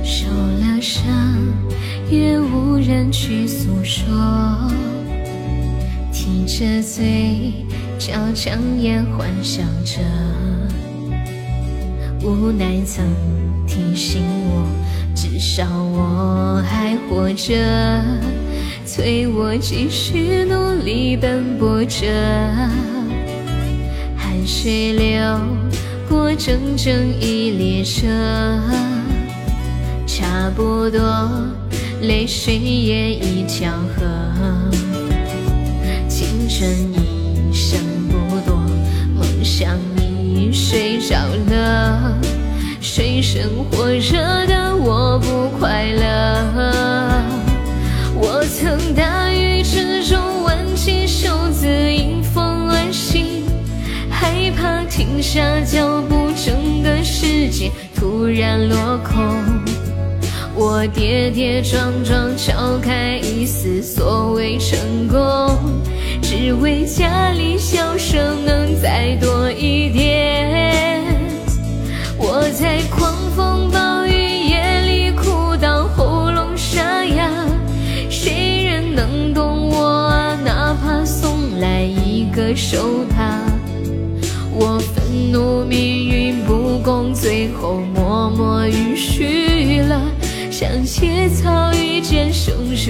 [0.02, 0.26] 受
[0.58, 1.69] 了伤。
[2.10, 4.04] 也无人去诉说，
[6.12, 7.52] 提着嘴
[8.00, 10.00] 角强颜欢笑着，
[12.20, 13.04] 无奈曾
[13.64, 14.66] 提醒我，
[15.14, 17.54] 至少我还活着，
[18.84, 22.08] 催我继续努力奔波着，
[24.16, 25.40] 汗水流
[26.08, 28.08] 过整整一列车，
[30.08, 31.00] 差不多。
[32.02, 34.06] 泪水也已交合，
[36.08, 37.78] 青春一生
[38.08, 38.56] 不多，
[39.14, 41.16] 梦想已睡着
[41.50, 42.18] 了，
[42.80, 47.22] 水深火热的我不快乐。
[48.14, 53.44] 我曾大雨之中挽起袖子迎风而行，
[54.08, 59.36] 害怕停下脚步，整个世界突然落空。
[60.62, 65.56] 我跌跌撞撞敲开一丝所谓成功，
[66.20, 67.56] 只为家里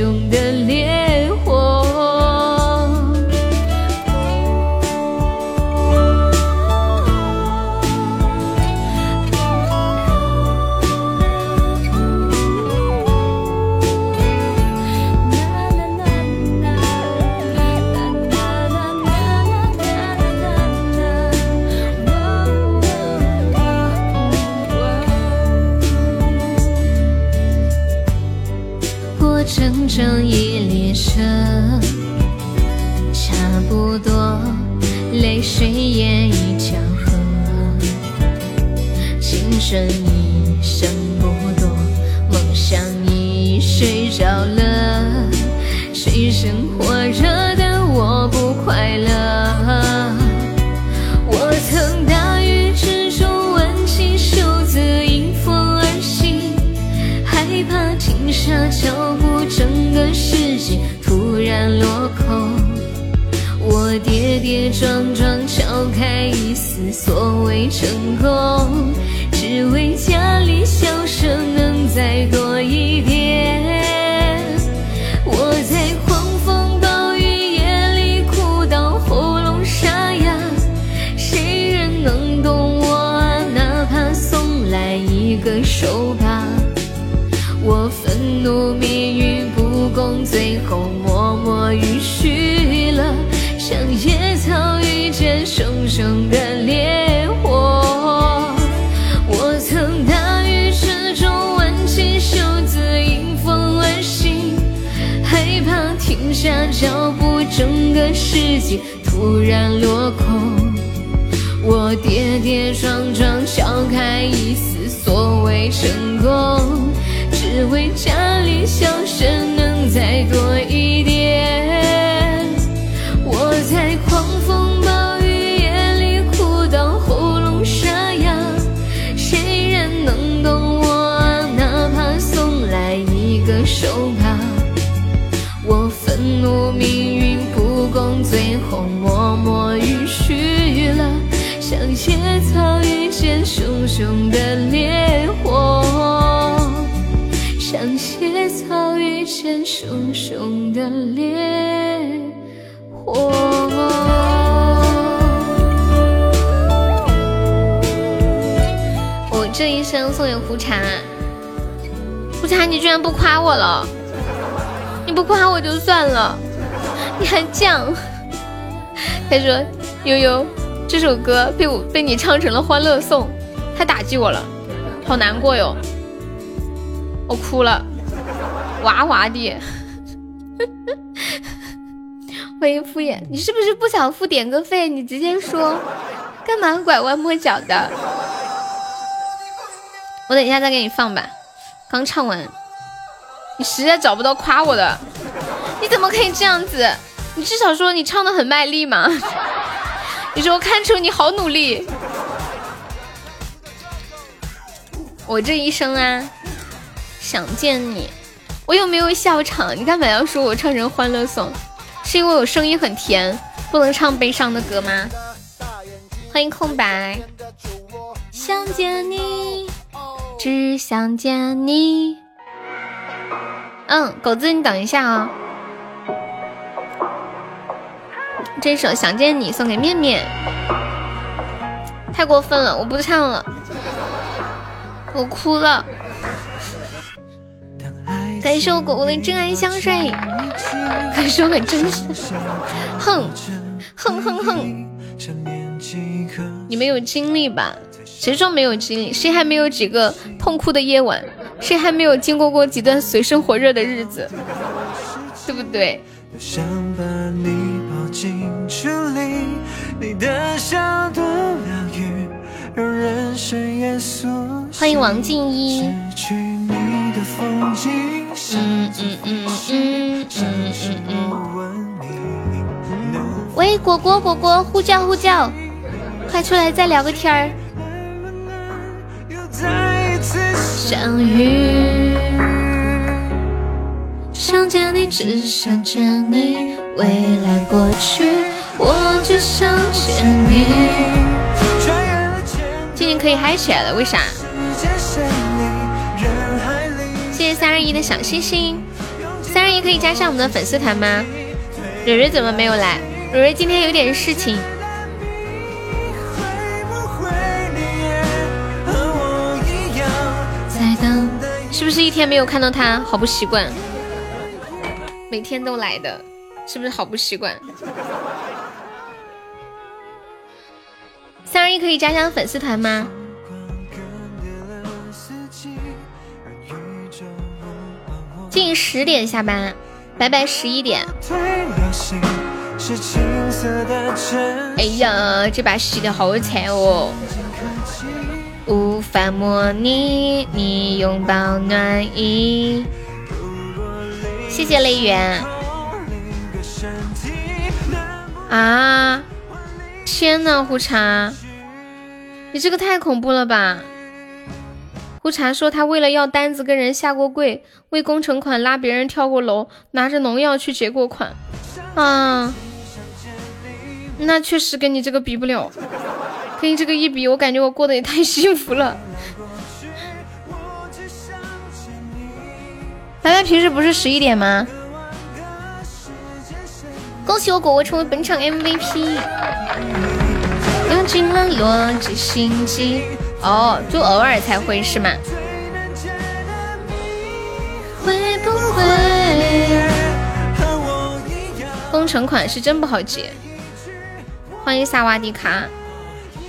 [0.01, 1.10] 熊的脸。
[171.51, 173.29] 被我被你唱成了欢乐颂，
[173.77, 174.43] 太打击我了，
[175.07, 175.75] 好难过哟，
[177.29, 177.83] 我哭了，
[178.83, 179.55] 哇哇的。
[182.61, 184.89] 欢迎敷衍，你是不是不想付点歌费？
[184.89, 185.75] 你直接说，
[186.47, 187.91] 干嘛拐弯抹角的？
[190.29, 191.25] 我等一下再给你放吧，
[191.91, 192.39] 刚唱完，
[193.59, 194.99] 你实在找不到夸我的，
[195.81, 196.87] 你怎么可以这样子？
[197.35, 199.09] 你至少说你唱的很卖力嘛。
[200.35, 201.87] 你说我看出你好努力，
[205.27, 206.31] 我这一生啊，
[207.21, 208.09] 想见你，
[208.65, 211.53] 我又没有笑场，你干嘛要说我唱成欢乐颂？
[212.05, 213.39] 是因为我声音很甜，
[213.71, 215.09] 不能唱悲伤的歌吗？
[216.33, 217.21] 欢迎空白，
[218.31, 219.69] 想见你，
[220.39, 222.17] 只想见你。
[223.89, 225.31] 嗯，狗子，你等一下啊。
[228.61, 230.23] 这首《想见你》送给面面，
[232.13, 233.43] 太过分了，我不唱了，
[235.15, 235.83] 我哭了。
[238.43, 240.11] 感谢我果果的真爱香水，
[241.15, 242.05] 感谢我很真实。
[242.99, 243.31] 哼
[243.97, 244.87] 哼哼哼，
[246.69, 247.75] 你没有经历吧？
[248.05, 249.11] 谁说没有经历？
[249.11, 251.25] 谁还没有几个痛哭的夜晚？
[251.61, 254.29] 谁还没有经过过几段水深火热的日子？
[255.47, 256.03] 对不对？
[264.79, 265.83] 欢迎王静一。
[265.83, 266.13] 嗯
[268.99, 270.25] 嗯嗯嗯嗯
[271.09, 271.15] 嗯。
[273.55, 275.51] 喂，果果果果，呼叫呼叫，
[276.31, 277.49] 快出来再聊个天儿。
[280.53, 282.15] 相遇，
[284.33, 287.07] 想见你，只想见你，未
[287.47, 288.29] 来过去。
[288.77, 290.67] 我只想见你。
[292.95, 294.19] 今天可以嗨起来了，为啥？
[297.33, 298.79] 谢谢三二一的小心心。
[299.43, 301.25] 三二一可以加上我们的粉丝团吗？
[302.05, 302.99] 蕊蕊怎么没有来？
[303.33, 304.59] 蕊蕊今天有点事情。
[311.73, 313.67] 是不是一天没有看到他，好不习惯？
[315.31, 316.21] 每天都来的，
[316.73, 317.59] 是不是好不习惯？
[321.45, 323.09] 三二一可以加上粉丝团吗？
[328.49, 329.75] 近十点下班，
[330.17, 331.05] 拜拜十一点。
[334.77, 337.13] 哎呀，这把洗的好惨哦！
[338.67, 342.87] 无法模拟你拥抱暖意。
[344.49, 345.60] 谢谢泪源。
[348.51, 349.23] 啊！
[350.05, 351.33] 天呐，胡茶，
[352.53, 353.79] 你这个太恐怖了吧！
[355.23, 361.33] 胡茶说他为了要单子跟人下过跪，为工程款拉别人跳过楼，拿着农药去结过款。
[361.95, 362.53] 啊，
[364.19, 365.71] 那确实跟你这个比不了，
[366.61, 368.97] 跟你这个一比，我感觉我过得也太幸福了。
[373.23, 374.67] 白白平时不是十一点吗？
[377.31, 379.17] 恭喜我果果成为本场 MVP，
[380.91, 383.03] 用尽了逻辑心机
[383.41, 385.09] 哦，就偶尔才会是吗？
[388.05, 388.83] 会不会？
[391.93, 393.31] 工程款是真不好结。
[394.65, 395.69] 欢迎萨瓦迪卡，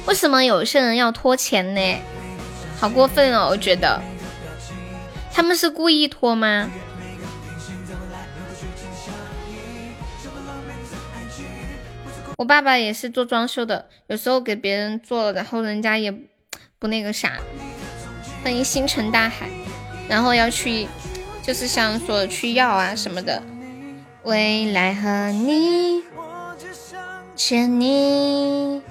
[0.07, 1.97] 为什么有些人要拖钱呢？
[2.79, 4.01] 好过分哦，我觉得
[5.31, 6.71] 他们是故意拖吗？
[12.41, 16.11] 我爸爸也是做装修的，有时候给别人做，然后人家也
[16.79, 17.33] 不那个啥。
[18.43, 19.47] 欢迎星辰大海，
[20.09, 20.87] 然后要去，
[21.43, 23.43] 就是想说去要啊什么的。
[24.23, 26.01] 未来和你
[27.35, 28.81] 见你，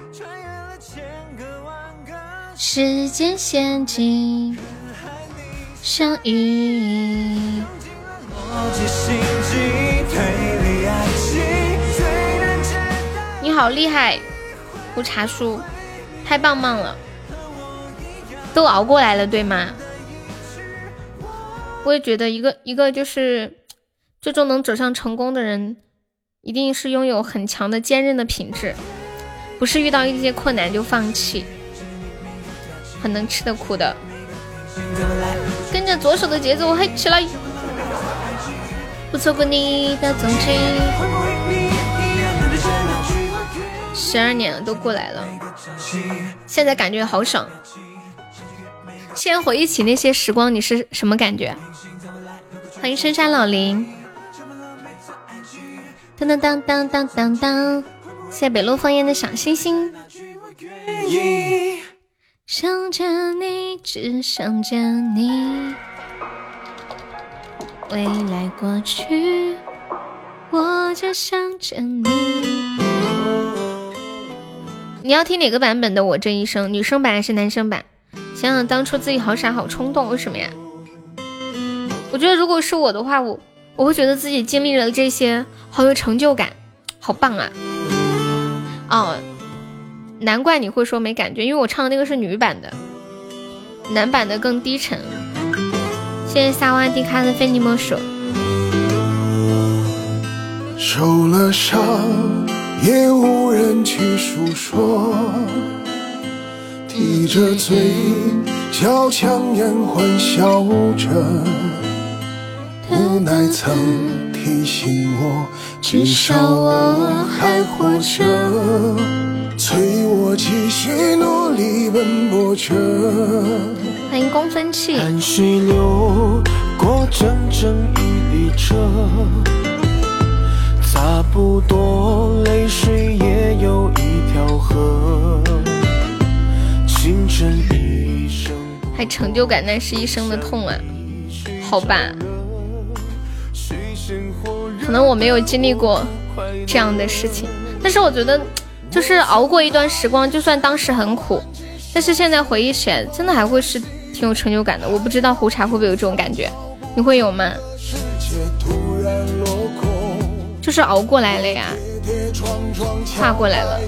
[2.57, 4.57] 时间陷进
[5.83, 7.61] 相遇。
[13.61, 14.19] 好厉害，
[14.95, 15.61] 胡茶叔，
[16.25, 16.97] 太棒棒了！
[18.55, 19.69] 都熬过来了，对吗？
[21.85, 23.59] 我也觉得一个一个就是
[24.19, 25.77] 最终能走向成功的人，
[26.41, 28.75] 一定是拥有很强的坚韧的品质，
[29.59, 31.45] 不是遇到一些困难就放弃，
[33.03, 33.95] 很能吃的苦的。
[35.71, 37.23] 跟着左手的节奏嘿起来，
[39.13, 41.70] 不错过你的踪迹。
[44.03, 45.29] 十二年了，都过来了，
[46.47, 47.47] 现在感觉好爽。
[49.15, 51.55] 现在回忆起那些时光，你是什么感觉？
[52.81, 53.87] 欢迎深山老林，
[56.19, 57.83] 当当当当当当当，
[58.31, 59.93] 谢谢北路烽烟的小星星。
[62.47, 65.75] 想着你，只想着你，
[67.91, 69.57] 未来过去，
[70.51, 72.50] 我就想着你。
[75.03, 76.67] 你要听哪个版本的《我这一生》？
[76.69, 77.85] 女生版还是男生版？
[78.35, 80.51] 想想当初自己好傻好冲动，为什么呀？
[82.13, 83.39] 我觉得如果是我的话，我
[83.77, 86.51] 我会觉得自己经历了这些，好有成就感，
[86.99, 87.51] 好棒啊！
[88.91, 89.17] 哦，
[90.19, 92.71] 难怪你会说没感觉，因为我唱的那个是女版的，
[93.93, 94.99] 男版的更低沉。
[96.27, 97.97] 谢谢萨瓦迪卡的非你莫属。
[100.79, 101.81] 受了伤，
[102.83, 105.15] 也无人去诉说，
[106.89, 107.93] 提着嘴
[108.73, 110.65] 角强颜欢笑
[110.97, 111.09] 着。
[112.89, 113.77] 无奈曾
[114.33, 115.47] 提醒我，
[115.83, 118.25] 至少我还活着，
[119.59, 122.75] 催我继续努力奔波着。
[124.11, 124.97] 欢迎公分气。
[124.97, 126.43] 汗水流
[126.79, 128.75] 过整整一列车，
[130.83, 132.20] 差不多
[139.01, 140.77] 还成就感，那是一生的痛啊！
[141.63, 142.13] 好吧。
[144.85, 146.05] 可能我没有经历过
[146.67, 147.49] 这样的事情，
[147.83, 148.39] 但是我觉得，
[148.91, 151.43] 就是熬过一段时光，就算当时很苦，
[151.95, 153.81] 但是现在回忆起来，真的还会是
[154.13, 154.87] 挺有成就感的。
[154.87, 156.51] 我不知道胡茶会不会有这种感觉，
[156.95, 157.51] 你会有吗？
[160.61, 161.69] 就是熬过来了呀，
[163.19, 163.81] 跨过来了。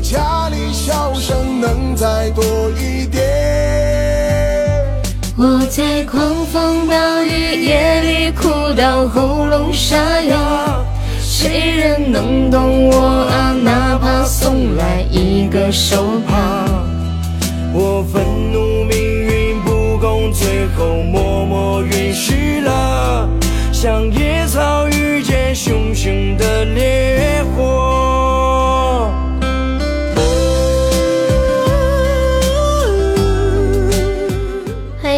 [0.00, 2.44] 家里笑声能再多
[2.78, 3.22] 一点
[5.36, 10.84] 我在狂风暴雨夜里哭到喉咙沙哑，
[11.20, 13.52] 谁人能懂我啊？
[13.62, 16.64] 哪怕送来一个手帕。
[17.74, 23.28] 我愤怒命运不公，最后默默允许了，
[23.72, 28.15] 像野草遇见熊熊的烈火。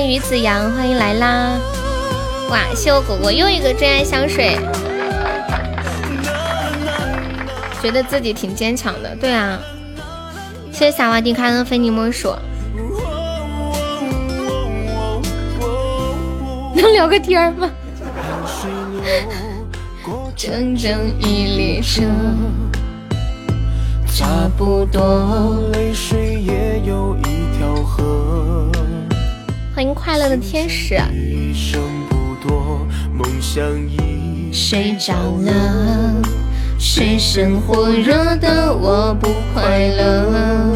[0.08, 1.58] 于子阳，欢迎来啦！
[2.48, 4.58] 哇，谢我果果又一个真爱香水，
[7.82, 9.14] 觉得自己挺坚强的。
[9.16, 9.58] 对啊，
[10.72, 12.34] 谢谢萨瓦迪卡的非你莫属。
[16.74, 17.70] 能聊个天吗？
[20.34, 20.90] 整整
[21.20, 22.04] 一列车，
[24.06, 25.68] 差不多。
[25.74, 28.70] 泪水也有一条河。
[29.78, 30.98] 欢迎快乐的天使。
[34.50, 35.14] 睡着
[35.44, 36.20] 了，
[36.80, 40.74] 水深火热的我不快乐。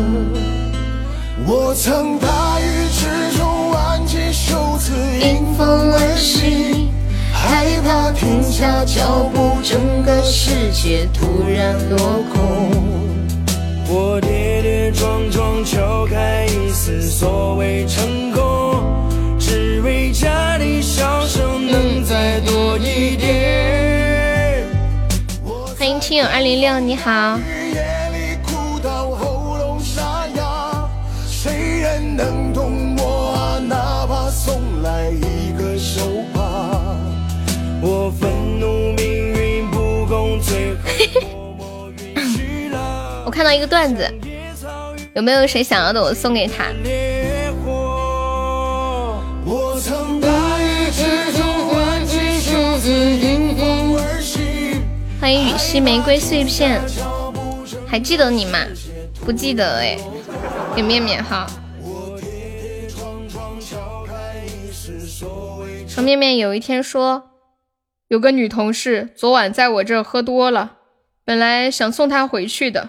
[1.45, 6.89] 我曾大雨之中挽起袖子迎风而行，
[7.33, 12.71] 害怕停下脚步，整个世界突然落空。
[13.89, 14.62] 我跌跌
[14.93, 18.43] 撞撞敲开一丝所谓成功。
[20.13, 24.67] 家里笑声能再多一点。
[25.79, 27.39] 欢迎听友二零六，你好。
[43.25, 44.09] 我看到一个段子，
[45.15, 46.03] 有没有谁想要的？
[46.03, 46.65] 我送给他。
[55.21, 56.81] 欢迎雨溪玫瑰碎片，
[57.87, 58.59] 还记得你吗？
[59.25, 59.99] 不记得哎，
[60.75, 61.47] 给面面哈。
[65.87, 67.25] 说面面有一天说，
[68.09, 70.79] 有个女同事昨晚在我这喝多了，
[71.23, 72.89] 本来想送她回去的，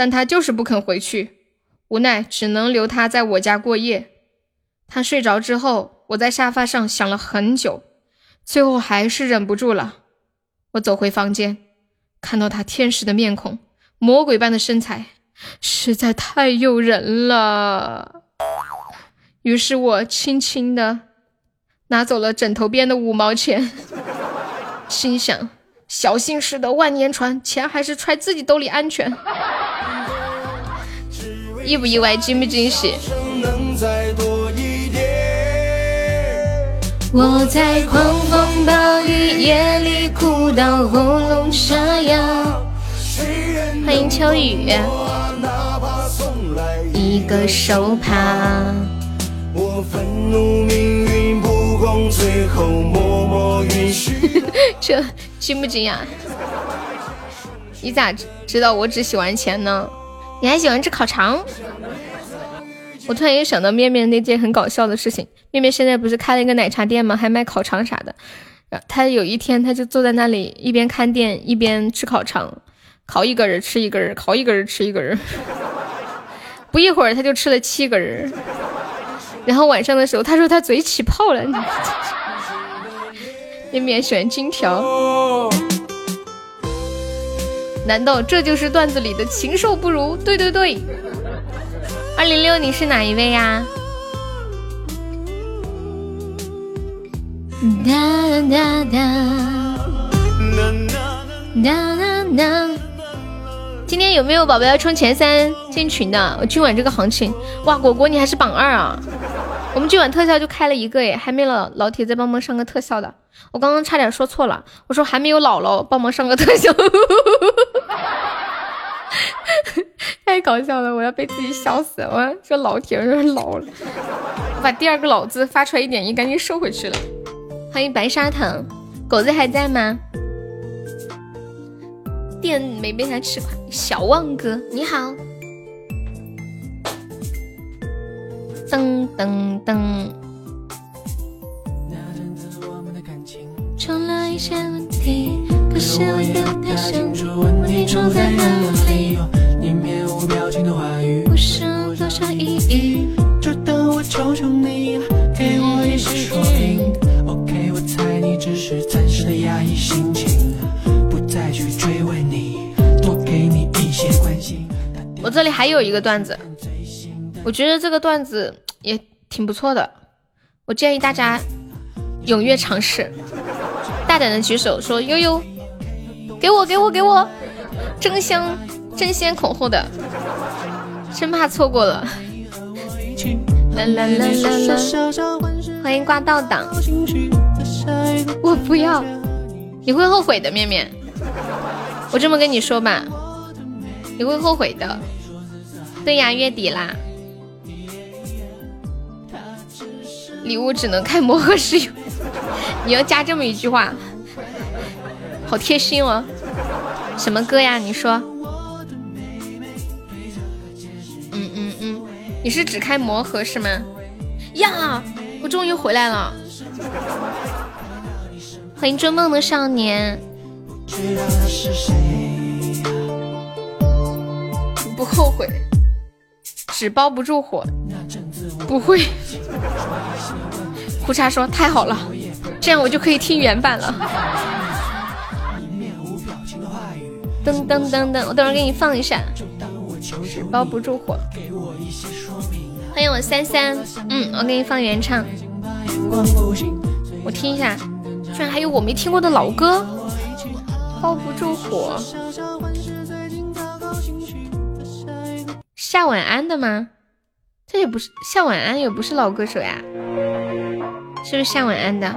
[0.00, 1.40] 但他就是不肯回去，
[1.88, 4.12] 无奈只能留他在我家过夜。
[4.88, 7.82] 他睡着之后，我在沙发上想了很久，
[8.42, 9.98] 最后还是忍不住了。
[10.70, 11.58] 我走回房间，
[12.22, 13.58] 看到他天使的面孔，
[13.98, 15.04] 魔鬼般的身材，
[15.60, 18.22] 实在太诱人了。
[19.42, 21.00] 于是我轻轻的
[21.88, 23.70] 拿走了枕头边的五毛钱，
[24.88, 25.50] 心想：
[25.86, 29.14] 小心驶得万年船，钱还是揣自己兜里安全。
[31.70, 32.16] 意不意外？
[32.16, 32.96] 惊不惊喜？
[37.12, 42.18] 我在狂风暴雨夜里哭到喉咙沙哑。
[43.86, 44.68] 欢迎秋雨，
[46.92, 48.74] 一个手帕。
[54.80, 55.04] 这
[55.38, 55.98] 惊不惊讶？
[57.80, 58.12] 你咋
[58.44, 59.88] 知道我只喜欢钱呢？
[60.40, 61.44] 你还喜欢吃烤肠？
[63.06, 65.26] 我突然又想到面面那件很搞笑的事情。
[65.50, 67.16] 面面现在不是开了一个奶茶店吗？
[67.16, 68.14] 还卖烤肠啥的。
[68.86, 72.62] 他有一天他就坐在那里一边看店一边吃烤肠，
[73.04, 75.18] 烤一根儿吃一根儿，烤一根儿吃一根儿。
[76.70, 78.30] 不一会儿他就吃了七根儿。
[79.44, 81.44] 然后晚上的时候他说他嘴起泡了。
[83.72, 85.50] 面 面喜欢金条。
[87.86, 90.16] 难道这就是段子里的禽兽不如？
[90.16, 90.78] 对对对。
[92.16, 93.64] 二零六，你是哪一位呀？
[97.84, 97.92] 哒
[98.50, 98.98] 哒哒
[101.62, 102.70] 哒哒哒。
[103.86, 106.38] 今天有没有宝宝要冲前三进群的？
[106.40, 107.34] 我今晚这个行情，
[107.64, 108.98] 哇，果果你还是榜二啊！
[109.72, 113.14] 我们今晚特效就开了一个耶，还没老老铁再帮忙上个特效的。
[113.52, 116.72] 我刚刚差点说错了，我说还没有姥姥帮忙上个特效。
[120.26, 122.10] 太搞笑了，我要被自己笑死了！
[122.12, 123.66] 我说老铁，说老了，
[124.56, 126.96] 我把第二个老字发出来一点音，赶紧收回去了。
[127.72, 128.64] 欢迎白砂糖，
[129.08, 129.98] 狗子还在吗？
[132.40, 133.48] 店没被他吃垮。
[133.70, 135.14] 小旺哥你好。
[138.70, 140.12] 噔噔噔。
[143.76, 145.40] 出了一些问题，
[145.72, 148.44] 可是我有点想问你住在哪
[148.88, 149.18] 里。
[149.60, 151.64] 你面无表情的话语，不是
[151.96, 153.08] 多少意义。
[153.42, 155.00] 就当我求求你，
[155.36, 156.92] 给我一些说明。
[157.26, 160.54] OK，我猜你只是暂时的压抑心情，
[161.10, 162.72] 不再去追问你，
[163.02, 164.68] 多给你一些关心。
[165.22, 166.38] 我这里还有一个段子，
[167.44, 168.98] 我觉得这个段子也
[169.28, 169.88] 挺不错的，
[170.66, 171.40] 我建议大家
[172.26, 173.10] 踊跃尝试。
[174.06, 175.42] 大胆的举手说悠悠，
[176.40, 177.26] 给我给我给我，
[178.00, 178.56] 争相
[178.96, 179.86] 争先恐后的，
[181.12, 182.06] 生怕错过了。
[183.76, 185.38] 啦啦啦啦啦！
[185.82, 186.66] 欢迎挂倒档，
[188.42, 189.02] 我不要，
[189.82, 190.90] 你会后悔的，面面。
[192.10, 193.04] 我这么跟你说吧，
[194.18, 194.98] 你会后悔的。
[196.04, 196.90] 对呀，月底啦，
[200.50, 201.94] 礼物只能开魔盒使用。
[202.84, 203.94] 你要加这么一句话，
[205.46, 206.24] 好贴心哦！
[207.16, 207.78] 什么歌呀？
[207.78, 208.20] 你说？
[211.30, 212.02] 嗯嗯嗯，
[212.42, 213.68] 你是只开魔盒是吗？
[214.54, 215.00] 呀，
[215.40, 216.34] 我终于回来了！
[218.76, 220.20] 欢迎追梦的少年。
[224.96, 225.46] 不后悔，
[226.72, 227.64] 纸包不住火，
[228.66, 229.06] 不会。
[231.06, 231.98] 胡茶说太好了。
[232.60, 233.94] 这样我就可以听原版了。
[237.44, 239.22] 噔噔噔噔，我等会儿给你放一下。
[240.00, 241.18] 纸包不住火。
[242.92, 243.78] 欢迎我三三，
[244.08, 245.24] 嗯，我给你放原唱。
[247.24, 247.76] 我听一下，
[248.22, 249.84] 居然还有我没听过的老歌。
[251.00, 251.96] 包不住火。
[255.74, 256.88] 夏晚安的吗？
[257.72, 259.76] 这也不是夏晚安，也不是老歌手呀。
[261.24, 262.12] 是不是夏晚安的？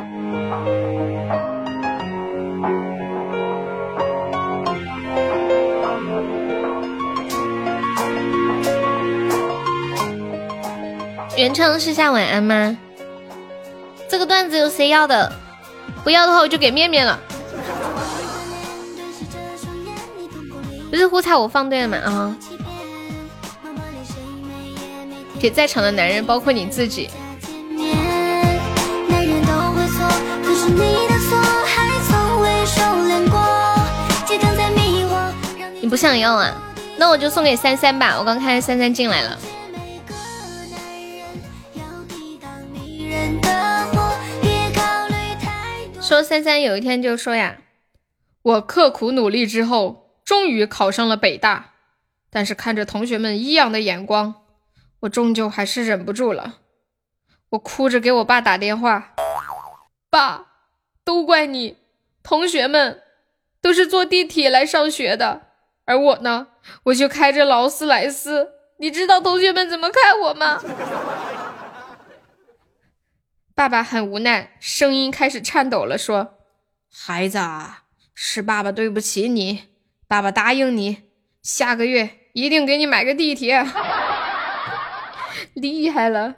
[11.38, 12.75] 原唱是夏晚安吗？
[14.09, 15.31] 这个段子有谁要的？
[16.03, 17.19] 不要的话我就给面面了。
[20.89, 21.97] 不是胡彩我放对了吗？
[21.97, 22.38] 啊！
[25.44, 27.10] 给在场的男人，包括你自己。
[35.82, 36.49] 你不想要啊？
[36.95, 39.38] 那我就送给三三吧，我刚看见三三进来了。
[45.99, 47.57] 说三三有一天就说呀，
[48.44, 51.72] 我刻苦努力之后，终于考上了北大，
[52.30, 54.36] 但是看着同学们异样的眼光，
[55.03, 56.59] 我终究还是忍不住了。
[57.49, 59.13] 我哭着给我爸打电话，
[60.09, 60.47] 爸，
[61.03, 61.77] 都怪你，
[62.23, 63.03] 同学们
[63.61, 65.47] 都是坐地铁来上学的，
[65.85, 66.47] 而我呢，
[66.85, 70.61] 我就开着劳斯莱斯，你知道同学们怎么看我吗？
[73.53, 76.35] 爸爸很无奈，声音开始颤抖了，说
[76.91, 77.38] ：“孩子，
[78.15, 79.65] 是爸爸对不起你，
[80.07, 81.03] 爸爸答应你，
[81.43, 83.63] 下个月一定给你买个地铁。”
[85.53, 86.34] 厉害了！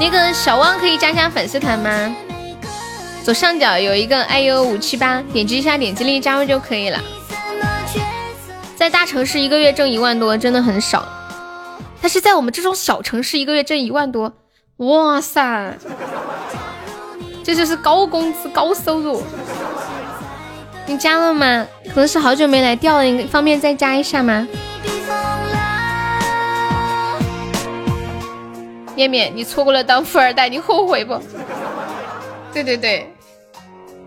[0.00, 2.16] 那个小汪可以加加粉丝团吗？
[3.22, 6.98] 左上角有一个 iu 五七八，点击一下点击率加入就可以了。
[8.76, 11.06] 在大城市一个月挣一万多真的很少，
[12.00, 14.32] 但是在我们这种小城市一个月挣一万多，
[14.78, 15.76] 哇塞，
[17.44, 19.22] 这就是高工资高收入。
[20.88, 21.66] 你加了吗？
[21.92, 24.48] 可能是好久没来掉了，你方便再加一下吗？
[28.96, 31.20] 面面，你错过了当富二代，你后悔不？
[32.54, 33.12] 对对对，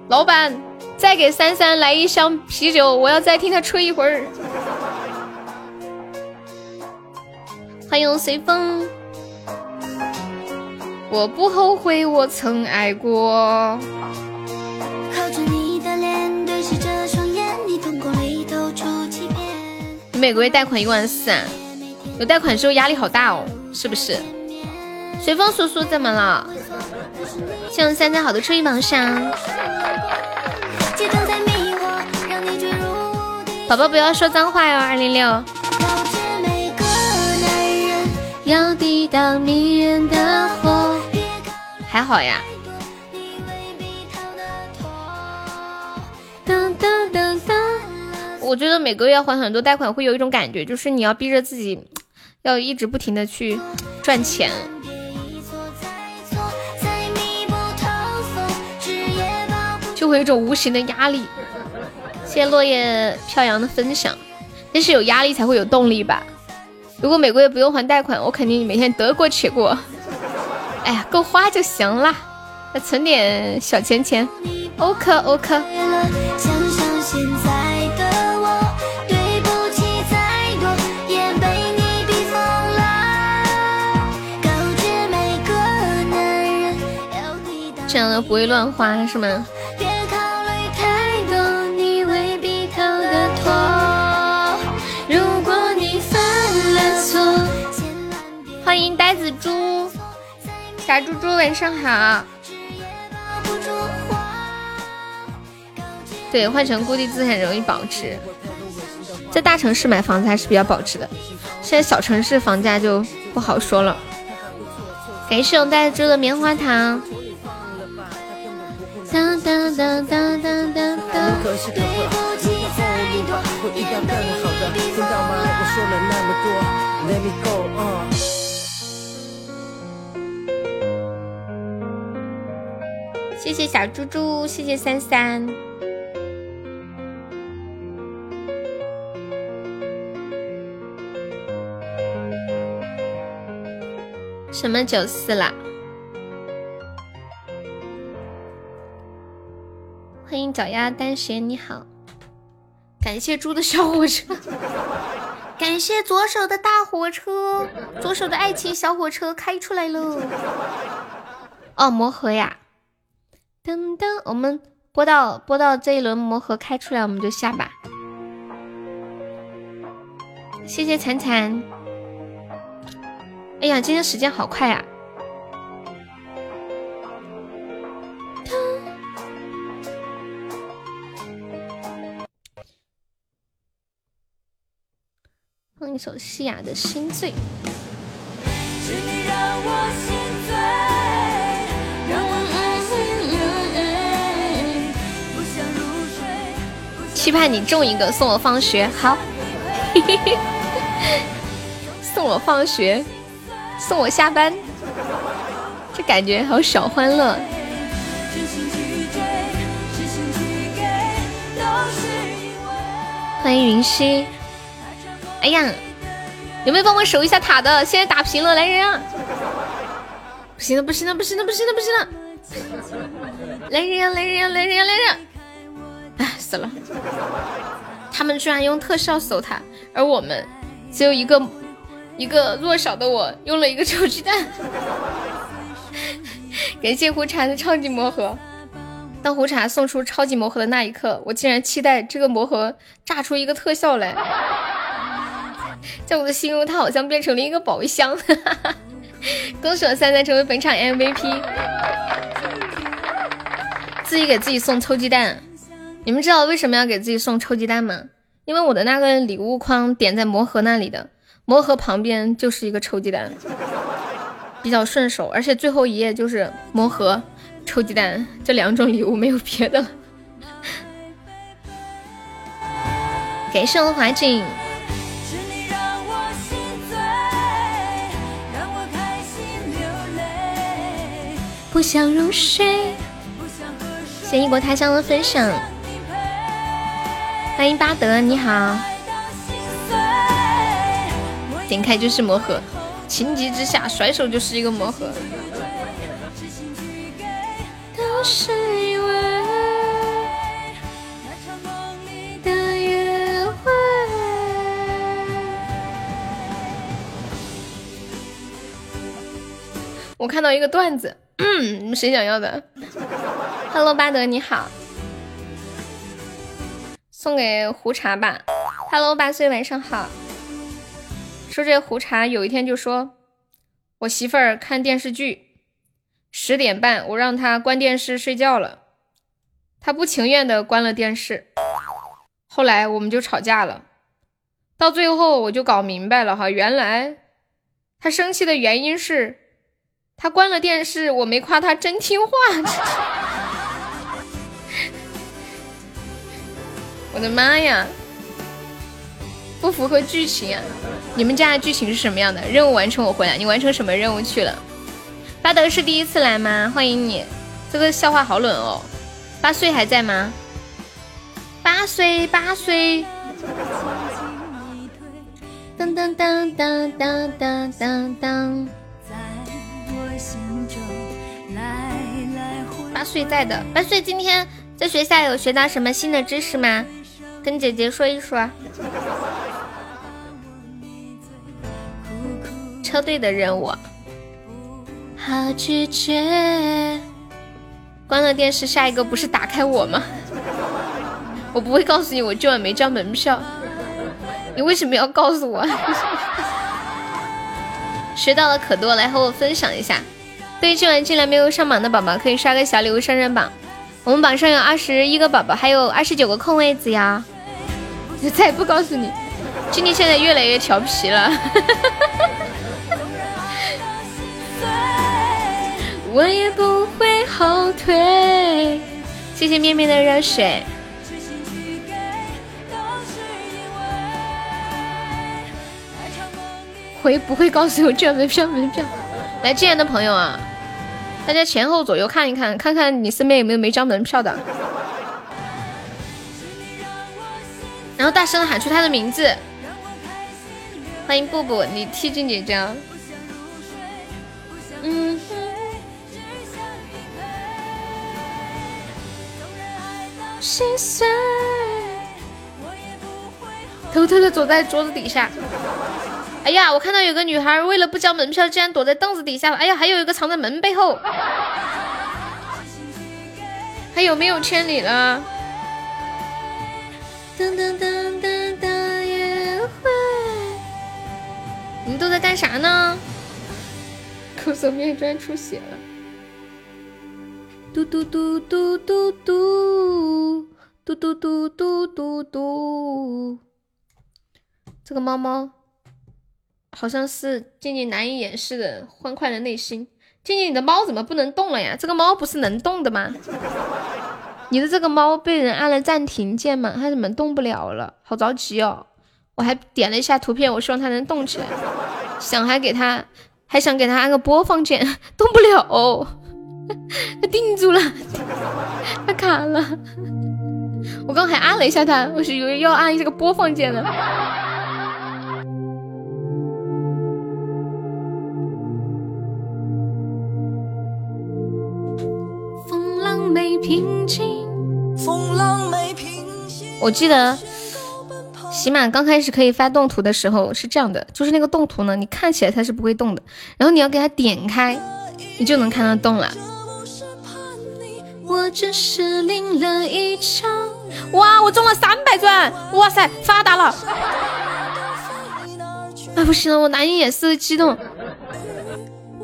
[0.10, 0.54] 老板。
[0.98, 4.22] 再给三三来一箱啤酒，我要再听他吹一会儿。
[7.90, 8.88] 欢迎随风，
[11.10, 13.80] 我不后悔我曾爱过。
[20.22, 21.42] 每个月贷款一万四啊，
[22.20, 23.44] 有贷款时候压力好大哦，
[23.74, 24.20] 是不是？
[25.20, 26.48] 随风叔叔怎么了？
[27.72, 29.20] 谢谢三三好的初一榜上。
[33.68, 35.44] 宝宝不要说脏话哟，二零六。
[41.90, 42.40] 还好呀。
[48.52, 51.80] 我觉得每个月要还很多贷款，会有一种感觉，就是你要逼着自己，
[52.44, 53.58] 要一直不停的去
[54.04, 54.52] 赚钱。
[59.96, 61.24] 就会有一种无形的压力。
[62.26, 64.14] 谢谢落叶飘扬的分享，
[64.74, 66.22] 但是有压力才会有动力吧。
[67.02, 69.78] 如果每个月不用还贷款，我肯定每天得过且过。
[70.84, 72.14] 哎呀，够花就行了，
[72.74, 74.28] 再存点小钱钱。
[74.78, 75.62] OK OK。
[88.22, 89.46] 不会乱花是吗？
[98.64, 99.92] 欢迎呆子猪，
[100.86, 102.24] 傻猪猪晚上好。
[106.32, 108.18] 对，换成固定资产容易保值，
[109.30, 111.10] 在大城市买房子还是比较保值的。
[111.62, 113.98] 现在小城市房价就不好说了。
[115.30, 117.02] 感谢我呆子猪的棉花糖。
[119.12, 121.44] 当当当当当当当。
[121.44, 121.74] 对不起，一
[123.28, 123.32] 多
[123.76, 124.32] 也等你
[124.74, 125.04] 比我多。
[125.60, 126.46] 我说了那么多
[127.08, 127.82] ，Let me go on、
[133.38, 135.46] 谢谢小猪猪，谢谢三三。
[144.54, 145.54] 什么九四啦？
[150.32, 151.86] 欢迎脚丫单鞋，你好。
[153.02, 154.34] 感谢猪的小火车，
[155.60, 157.68] 感谢左手的大火车，
[158.00, 160.26] 左手的爱情小火车开出来了。
[161.76, 162.56] 哦，魔盒呀。
[163.62, 164.62] 噔噔，我们
[164.94, 167.70] 播到播到这一轮魔盒开出来，我们就下吧。
[170.66, 171.62] 谢谢惨惨。
[173.60, 174.82] 哎呀，今天时间好快呀！
[185.94, 187.34] 一首《西雅》的心醉，
[197.14, 198.90] 期盼你中一个送我放学。
[198.98, 199.18] 好，
[202.16, 203.04] 送我放学，
[203.78, 204.54] 送我下班。
[205.94, 207.38] 这感觉好小欢乐，
[213.44, 214.26] 欢迎云溪。
[215.42, 215.68] 哎呀，
[216.66, 217.84] 有没有帮我守一下塔的？
[217.84, 219.02] 现在打平了，来人啊！
[220.56, 222.08] 不行了，不行了，不行了，不行了，不行了！
[223.70, 225.28] 来人呀，来人呀，来人呀，来人！
[226.18, 226.70] 哎，死了！
[228.12, 229.60] 他们居然用特效守塔，
[229.94, 230.46] 而我们
[230.92, 231.42] 只有一个
[232.18, 234.46] 一个弱小的我用了一个臭鸡蛋。
[236.84, 238.38] 感谢胡茶的超级魔盒。
[239.24, 244.16] 当胡茶送出超级魔盒的那一刻，我竟然期待这个魔盒炸出一个特效来。
[246.06, 248.18] 在我的心中，它好像变成了一个宝箱。
[249.62, 251.42] 恭喜我三三成为本场 MVP。
[254.04, 255.38] 自己给自己送臭鸡蛋，
[256.04, 258.04] 你们知道为什么要给自己送臭鸡蛋吗？
[258.44, 261.10] 因为我的那个礼物框点在魔盒那里的，
[261.46, 263.32] 魔盒旁边就是一个臭鸡蛋，
[264.62, 267.22] 比较顺手，而且最后一页就是魔盒。
[267.64, 269.88] 臭鸡蛋，这两种礼物没有别的了。
[273.54, 274.44] 感谢我华锦。
[281.72, 282.94] 不想入睡。
[284.30, 285.50] 谢异国他乡的分享。
[287.56, 288.78] 欢迎巴德，你好。
[291.70, 292.60] 点开就是魔盒，
[293.08, 295.10] 情急之下甩手就是一个魔盒。
[298.24, 298.52] 是
[298.86, 299.14] 因为
[301.24, 301.72] 那场梦
[302.06, 303.72] 里的约会。
[310.18, 311.18] 我看到一个段子，
[311.62, 312.64] 你们谁想要的
[313.72, 314.70] ？Hello，巴德你好，
[317.10, 318.42] 送给胡茶吧。
[318.92, 320.10] Hello，八岁晚上好。
[321.50, 323.18] 说这胡茶有一天就说，
[324.00, 325.48] 我媳妇儿看电视剧。
[326.32, 328.84] 十点半，我让她关电视睡觉了，
[329.82, 331.48] 她不情愿的关了电视。
[332.48, 333.84] 后来我们就吵架了，
[334.78, 337.18] 到最后我就搞明白了哈，原来
[338.00, 339.41] 她生气的原因是
[340.22, 342.32] 他关了电视，我没夸他真听话。
[347.12, 347.88] 我的妈呀，
[349.60, 350.62] 不符合剧情啊！
[351.16, 352.40] 你们家的剧情是什么样的？
[352.48, 353.36] 任务完成，我回来。
[353.36, 354.56] 你完成什么任务去了？
[355.42, 356.72] 巴德是第一次来吗？
[356.76, 357.26] 欢迎你，
[357.74, 358.80] 这个笑话好冷哦。
[359.42, 360.32] 八岁还在吗？
[361.64, 363.04] 八岁，八岁。
[365.76, 368.70] 当当当当当当当当。
[372.94, 376.86] 八岁在的，八岁今天在学校有学到什么新的知识吗？
[377.44, 378.50] 跟姐姐说一说。
[382.84, 383.72] 车队的任务。
[385.18, 387.00] 好拒绝。
[388.08, 390.04] 关了电视，下一个不是打开我吗？
[391.54, 393.42] 我不会告诉你，我今晚没交门票。
[394.56, 395.66] 你为什么要告诉我？
[398.22, 400.00] 学到了可多，来和我分享一下。
[400.60, 403.52] 对今晚进来没有上榜的宝宝，可以刷个小礼物上上榜。
[404.04, 407.24] 我们榜上有二十一个宝宝，还有二十九个空位子呀。
[408.36, 409.10] 再也不告诉你，
[409.72, 411.32] 今天现在越来越调皮了。
[416.14, 418.80] 我也不会后退。
[419.36, 420.62] 谢谢面面的热水。
[427.02, 428.46] 会不会告诉我这门票？
[428.48, 428.84] 门票？
[429.44, 430.40] 来进来的朋友啊，
[431.26, 434.38] 大家前后左右看一看，看看你身边有没有没交门票的。
[437.98, 439.36] 然后大声的喊出他的名字。
[441.08, 442.68] 欢迎布布，你替静姐姐。
[444.84, 445.20] 嗯。
[450.40, 451.08] 心碎。
[453.94, 455.30] 偷偷的躲在桌子底下。
[456.44, 459.54] 哎呀，我看到有个女孩为了不交门票，竟然躲在凳子底下。
[459.54, 461.00] 哎呀，还有一个藏在门背后。
[463.94, 465.24] 还有没有千里了？
[467.38, 469.92] 噔噔噔噔噔，约会。
[471.86, 472.98] 你们都在干啥呢？
[474.44, 475.78] 口手面砖出血了。
[477.74, 479.64] 嘟嘟嘟嘟嘟嘟
[480.84, 483.40] 嘟嘟嘟嘟嘟嘟，
[484.84, 485.50] 这个猫猫
[486.78, 489.88] 好像是静静难以掩饰的欢快的内心。
[490.24, 491.76] 静静，你的猫怎么不能动了呀？
[491.80, 493.14] 这个猫不是能动的吗？
[494.50, 496.74] 你的这个猫被人按了暂停键吗？
[496.76, 497.94] 它怎么动不了了？
[498.04, 498.86] 好着急哦！
[499.36, 501.46] 我还点了一下图片，我希望它能动起来。
[502.20, 503.04] 想还给它，
[503.48, 504.86] 还想给它按个播放键，
[505.18, 506.08] 动不了。
[507.22, 507.82] 它定住了，
[509.08, 509.64] 它卡了。
[511.08, 513.84] 我刚还按了一下它，我是以为要按这个播放键呢。
[523.30, 524.48] 没平静，
[524.98, 526.78] 风浪没平静。
[526.82, 527.38] 我记得
[528.52, 533.22] 喜马刚开始可以发动图的时候是这样的，就是那个动图呢，你看起来它是不会动的，
[533.58, 534.80] 然后你要给它点开，
[535.38, 536.32] 你就能看到动了。
[538.28, 540.50] 我只是淋了一场，
[541.12, 541.42] 哇！
[541.42, 543.76] 我中了三百钻，哇塞，发达了！
[546.16, 547.78] 哎， 不行了，我难以掩饰的激动。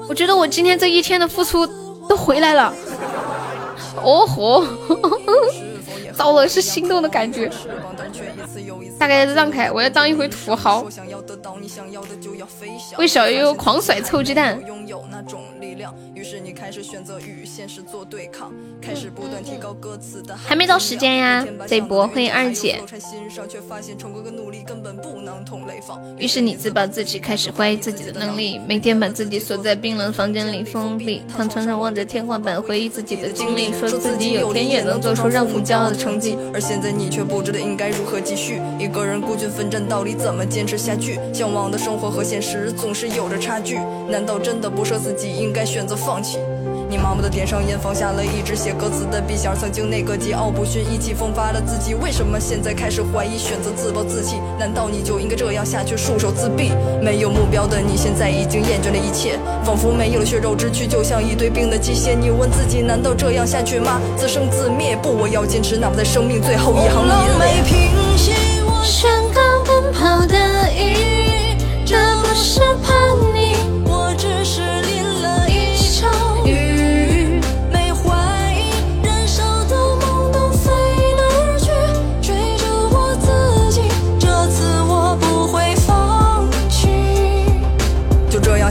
[0.10, 1.66] 我觉得我今天这一天的付出
[2.10, 2.74] 都回来了。
[4.04, 4.64] 哦吼，
[6.18, 7.50] 糟了，是心动的感觉。
[8.98, 10.84] 大概让开，我要当一回土豪。
[12.98, 14.60] 为小悠悠狂甩臭鸡蛋。
[20.44, 22.82] 还没到时间呀，这波欢迎二姐。
[26.18, 36.38] 于是你自暴自弃，开始怀疑自己的能力，每天把自己锁在冰冷房间里封闭，躺床上望着天花板，回忆自己的经历，说自己有天也能做出让父骄傲的成绩。
[36.54, 41.20] 而现在你却不知道应该如何继续，一个人孤军奋战，到底怎么坚持下去？
[41.34, 43.78] 向往的生活和现实总是有着差距，
[44.10, 46.38] 难道真的不舍自己，应该选择放弃？
[46.90, 51.94] 你盲目的点上烟，放下了一直写歌词的笔，像曾经那个桀骜不驯、意气风发的自己。
[51.94, 54.38] 为什么现在开始怀疑，选择自暴自弃？
[54.58, 56.72] 难道你就应该这样下去，束手自毙？
[57.02, 62.16] 没有目标的你，现在已经厌倦了一切，仿佛没有了血肉之躯，就像一堆冰的机械。
[62.18, 64.00] 你问自己，难道这样下去吗？
[64.16, 64.96] 自生自灭？
[65.04, 67.12] 不，我要坚持，哪怕在生命最后一行里。
[67.38, 68.32] 没平息，
[68.66, 72.96] 我宣告奔跑的意义，这不是叛
[73.34, 73.37] 逆，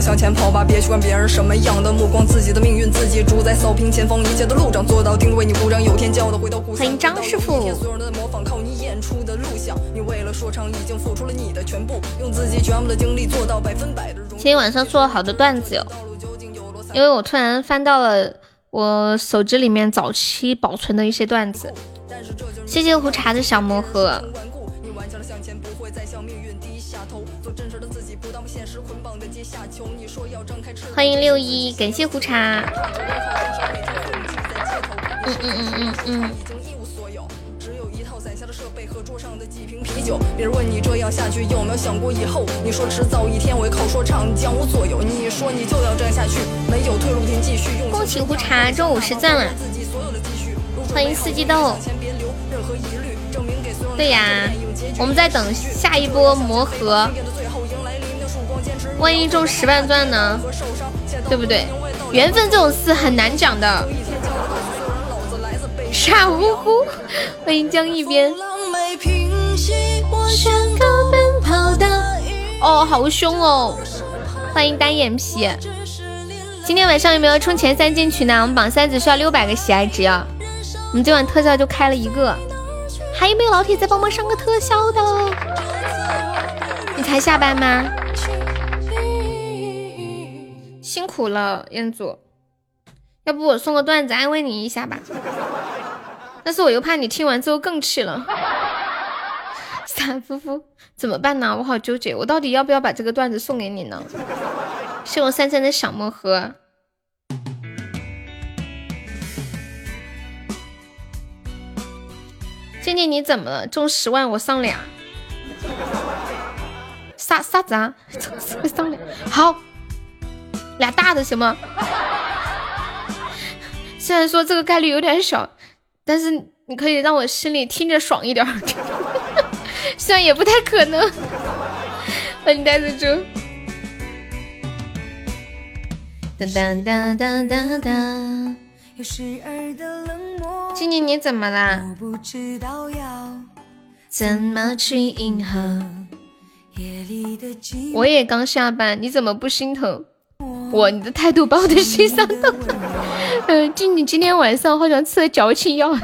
[0.07, 5.83] 向前跑吧，别去管别人什么样的目光，自己的命运自己主宰，扫平前方一切的路障，做到定位你鼓掌。
[5.83, 6.77] 有天骄傲的回到故乡。
[6.77, 7.59] 欢迎张师傅。
[7.75, 9.77] 所有人的模仿，靠你演出的录像。
[9.93, 14.21] 你为了说唱已经付出了你的全部，用自己全部的精力做到百分百的。
[14.29, 15.85] 今天晚上做了好多段子哟，
[16.93, 18.33] 因为我突然翻到了
[18.69, 21.73] 我手机里面早期保存的一些段子。
[22.65, 24.23] 谢谢胡茶的小魔盒。
[30.95, 32.63] 欢迎六一，感谢胡茶。
[35.25, 36.29] 嗯嗯嗯嗯嗯。
[39.83, 42.45] 啤酒，别人问你这样下去有没有想过以后？
[42.63, 45.01] 你说迟早一天我会靠说唱将我左右。
[45.01, 47.69] 你说你就要这样下去，没有退路，请继续。
[47.91, 49.51] 恭喜胡茶中午十赞了。
[50.93, 51.75] 欢迎四季豆。
[53.95, 54.49] 对呀，
[54.97, 57.09] 我们在等下一波魔盒。
[58.99, 60.39] 万一中十万钻呢？
[61.29, 61.67] 对不对？
[62.11, 63.87] 缘分这种事很难讲的。
[65.91, 66.85] 傻乎乎，
[67.45, 68.33] 欢迎江一边。
[72.59, 73.77] 哦，好凶哦！
[74.53, 75.47] 欢迎单眼皮。
[76.65, 78.41] 今天晚上有没有冲前三进群呢？
[78.41, 80.25] 我们榜三只需要六百个喜爱值啊！
[80.91, 82.35] 我们今晚特效就开了一个，
[83.13, 85.01] 还有没有老铁再帮忙上个特效的？
[86.95, 87.85] 你才下班吗？
[90.87, 92.17] 辛苦了，彦祖，
[93.25, 94.97] 要不我送个段子安慰你一下吧？
[96.45, 98.25] 但是我又怕你听完之后更气了。
[99.85, 100.63] 傻夫妇
[100.95, 101.57] 怎么办呢？
[101.57, 104.01] 我好纠结，我到底要不要把这个段子送给你呢？
[105.03, 106.53] 谢我三三的小魔盒。
[112.81, 113.67] 静静你怎么了？
[113.67, 114.79] 中十万我上俩。
[117.17, 117.93] 啥啥子啊？
[118.73, 118.97] 上俩
[119.29, 119.53] 好。
[120.79, 121.55] 俩大的行吗？
[123.99, 125.49] 虽然说这个概率有点小，
[126.05, 126.31] 但是
[126.67, 128.45] 你可以让我心里听着爽一点。
[129.97, 131.11] 虽然也不太可能。
[132.43, 133.05] 欢迎呆子猪。
[136.37, 138.55] 当当当当当当。
[140.73, 141.83] 静静你怎么啦？
[144.09, 145.83] 怎么去迎合？
[147.93, 150.05] 我也刚下班，你怎么不心疼？
[150.71, 152.75] 哇，你的态度把我的心伤透了。
[153.47, 155.97] 嗯， 静静今天晚上好像吃了矫情药。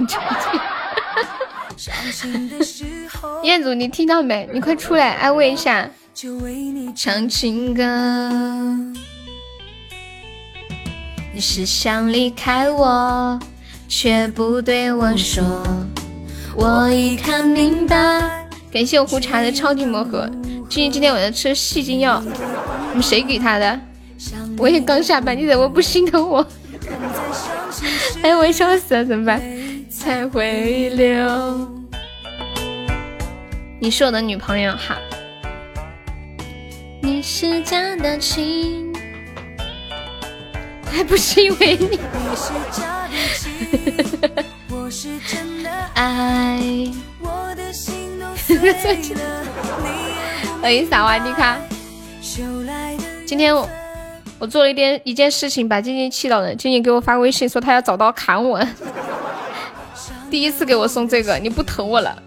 [3.44, 4.50] 彦祖，你听到没？
[4.54, 5.90] 你快出来安慰一下。
[6.96, 7.84] 唱情歌。
[11.34, 13.40] 你是想离开我，
[13.90, 15.44] 却不对我说。
[16.56, 18.48] 我已看明白。
[18.72, 20.30] 感谢我胡茶的超级魔盒。
[20.70, 23.80] 君君今天晚上吃戏精药，你们谁给他的？
[24.58, 26.46] 我也刚下班，你怎么不心疼我？
[28.24, 29.42] 哎，我笑死了，怎么办？
[29.90, 31.72] 才会流。
[33.80, 34.98] 你是我的女朋友哈。
[37.02, 38.94] 你是假的情，
[40.86, 42.00] 还不是因为你。
[44.70, 46.62] 我是真的爱。
[50.62, 51.58] 欢迎萨瓦迪卡。
[53.26, 53.68] 今天我
[54.44, 56.54] 我做了一件一件事情，把静静气到了。
[56.54, 58.62] 静静给我发微信说她要找刀砍我。
[60.30, 62.22] 第一次给我送这个，你不疼我了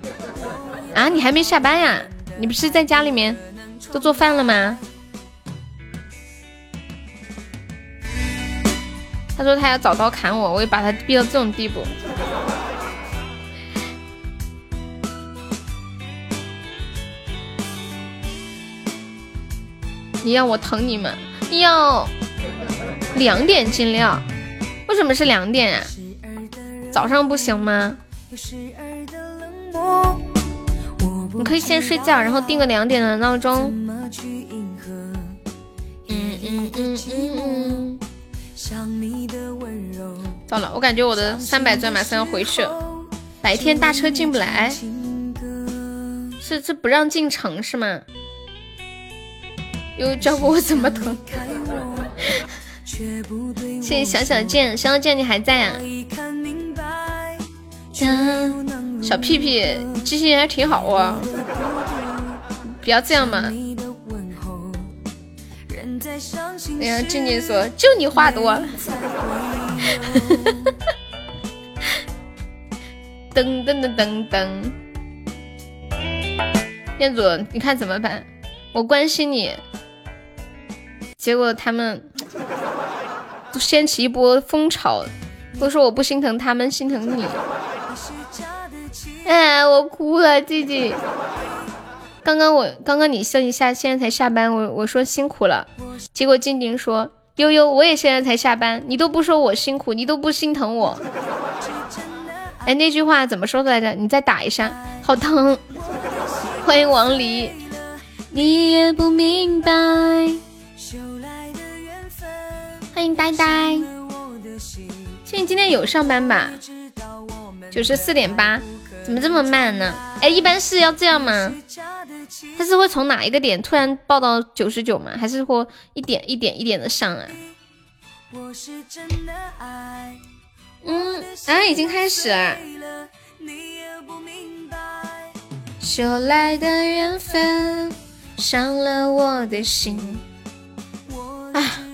[0.95, 1.11] 啊？
[1.11, 2.01] 你还没下班呀？
[2.39, 3.37] 你不是在家里面
[3.93, 4.79] 都做饭了吗？
[9.37, 11.83] 他说他要找刀砍我，我也把他逼到这种地步。
[20.25, 21.13] 你要我疼你们？
[21.51, 22.09] 要
[23.17, 24.21] 两点进料？
[24.89, 25.87] 为什么是两点啊？
[26.91, 27.97] 早上不行吗？
[31.35, 33.71] 你可以先睡觉，然后定个两点的闹钟。
[33.71, 34.13] 嗯
[36.09, 36.99] 嗯嗯嗯
[37.37, 37.99] 嗯。
[40.47, 42.83] 糟了，我感觉我的三百钻马上要回去了。
[43.43, 44.73] 白天大车进不来，
[46.41, 48.01] 是是不让进城是吗？
[49.99, 51.17] 又教过我怎么疼。
[52.85, 55.73] 谢谢小小剑，小小剑你还在呀？
[59.03, 61.19] 小屁屁，记性还挺好啊！
[62.83, 63.53] 不要这样嘛。
[66.81, 68.53] 哎呀，静静说，就你话多。
[73.35, 74.49] 噔噔噔噔噔。
[76.99, 78.25] 店主，你看怎么办？
[78.73, 79.53] 我关心你。
[81.27, 82.01] 结果他们
[83.53, 85.05] 都掀起一波风潮，
[85.59, 87.27] 都说我不心疼他们，心疼你。
[89.27, 90.95] 哎，我哭了，弟弟。
[92.23, 95.67] 刚刚我刚刚你说你下现在才下班，我我说辛苦了。
[96.13, 100.97] 结果静静说悠悠，我也现在才下班，你都不说我辛苦，你都不心疼我。
[102.67, 103.91] 哎，那句话怎么说的来着？
[103.95, 104.73] 你再打一下，
[105.03, 105.59] 好疼。
[106.65, 107.51] 欢迎王离，
[108.31, 109.73] 你也不明白。
[112.97, 113.79] 欢迎呆呆，
[115.23, 116.51] 静静今天有上班吧？
[117.71, 118.59] 九十四点八，
[119.05, 119.95] 怎么这么慢呢？
[120.23, 121.53] 哎，一般是要这样吗？
[122.57, 125.13] 它是会从哪一个点突然报到九十九吗？
[125.15, 127.27] 还是说一点一点一点的上啊？
[130.87, 132.57] 嗯，啊，已经开始了。
[135.81, 137.93] 修来的缘分
[138.39, 140.19] 伤了我的心。
[141.53, 141.86] 啊。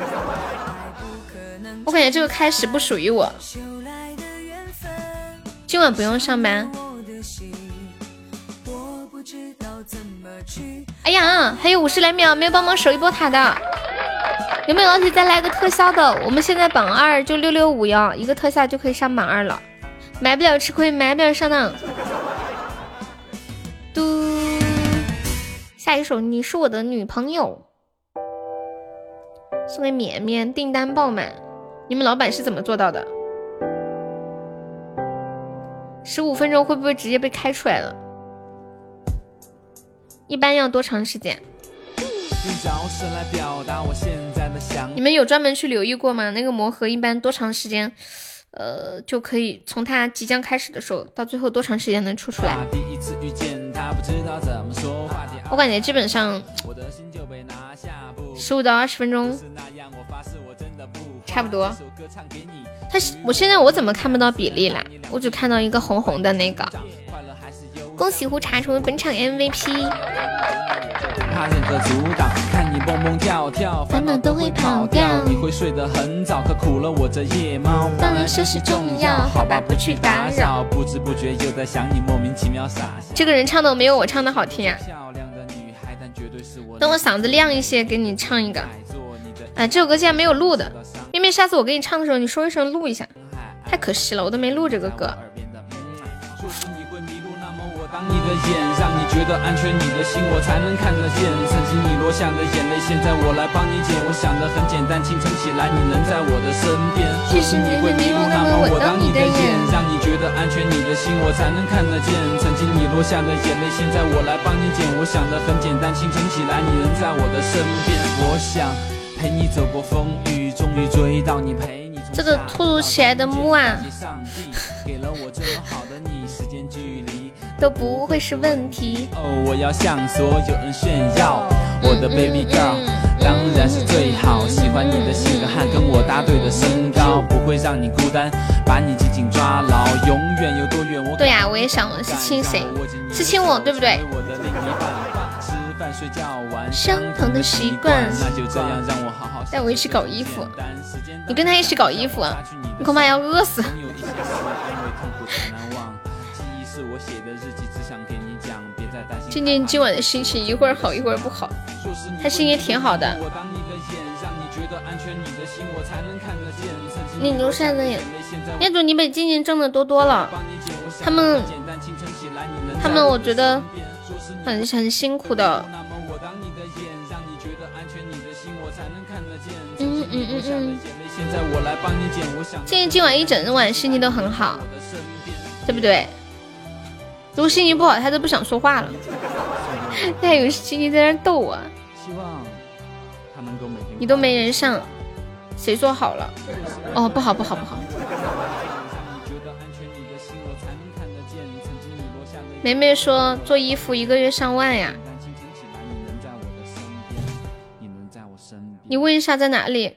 [1.86, 3.32] 我感觉这个开始不属于我。
[5.66, 6.70] 今晚不用上班。
[11.04, 13.56] 哎呀，还有五十来秒，没有帮忙守一波塔的，
[14.66, 16.12] 有没有老铁再来个特效的？
[16.24, 19.60] 我们现在榜二就六六五幺，一个特效就可以上榜二了，
[20.20, 21.72] 买不了吃亏，买不了上当。
[23.94, 24.58] 嘟，
[25.76, 27.69] 下一首你是我的女朋友。
[29.68, 31.32] 送给绵绵，订单爆满，
[31.88, 33.06] 你们老板是怎么做到的？
[36.04, 37.94] 十五分钟会不会直接被开出来了？
[40.26, 41.40] 一般要多长时间？
[44.94, 46.30] 你们有专门去留意过吗？
[46.30, 47.92] 那个魔盒一般多长时间？
[48.52, 52.56] 呃，就可以从它即将开始的时候到最后多长时间能出出来？
[55.50, 56.42] 我感觉基本上。
[58.40, 59.38] 十五到二十分钟，
[61.26, 61.70] 差不多。
[62.90, 64.82] 他，我现在我怎么看不到比例啦？
[65.10, 66.66] 我只看到一个红红的那个。
[67.96, 69.88] 恭喜胡茶成为本场 MVP。
[73.88, 75.22] 烦恼都会跑掉。
[75.26, 80.64] 你会睡得很早，可苦了我这夜猫当然休息重要，好吧，不去打扰。
[80.70, 84.76] 不知不觉又在想你，莫名其妙啥这个人唱的没有我唱的好听啊。
[86.80, 88.64] 等我嗓子亮一些，给你唱一个。
[89.54, 90.72] 哎，这首歌竟然没有录的，
[91.12, 93.06] 因为，下次我给你唱的时候，你说一声录一下。
[93.66, 95.12] 太可惜了，我都没录这个歌。
[99.10, 101.26] 觉得安全，你的心我才能看得见。
[101.50, 103.98] 曾经你落下的眼泪，现在我来帮你捡。
[104.06, 107.10] 我想的很简单，清晨起来你能在我的身边。
[107.26, 109.42] 即使你会迷路，那么我当你的眼，
[109.74, 112.14] 让你觉得安全，你的心我才能看得见。
[112.38, 114.86] 曾经你落下的眼泪，现在我来帮你捡。
[114.96, 117.98] 我想的很简单，清晨起来你能在我的身边。
[118.24, 118.70] 我想
[119.18, 121.98] 陪你走过风雨，终于追到你陪你。
[122.14, 123.76] 这个突如其来的木啊！
[127.60, 129.08] 都不会是问题。
[129.14, 131.46] 哦，我要向所有人炫耀，
[131.82, 132.80] 我的 baby girl
[133.22, 134.48] 当然是最好。
[134.48, 138.30] 喜欢你的性格和跟我搭对的身高，不会让你孤单，
[138.64, 141.14] 把你紧紧抓牢，永远有多远我。
[141.18, 142.64] 对呀，我也想是亲谁？
[143.12, 144.00] 是亲我，对不对？
[146.72, 148.08] 相同的习惯。
[148.20, 150.46] 那就这样让我好好带我一起搞衣服。
[151.28, 152.36] 你跟他一起搞衣服，啊
[152.78, 153.62] 你恐怕要饿死。
[159.30, 161.48] 静静今晚的心情一会儿好一会儿不好，
[162.20, 163.16] 他心情挺好的。
[167.20, 168.00] 你留下的眼，
[168.58, 170.28] 业主你比静静挣的多多了。
[171.02, 171.40] 他们，
[172.82, 173.62] 他们我觉得
[174.44, 175.64] 很很辛苦的。
[179.78, 180.78] 嗯嗯嗯嗯。
[182.64, 184.58] 静静今晚一整晚心情都很好，
[185.66, 186.06] 对不对？
[187.34, 188.90] 如果心情不好，他都不想说话了。
[190.20, 191.58] 他还有心情在那逗我。
[193.98, 194.80] 你都没人上，
[195.56, 196.30] 谁说好了？
[196.94, 197.78] 哦，不好不好不好。
[202.62, 204.92] 梅梅说做衣服一个月上万呀。
[208.84, 209.96] 你问一下在哪里，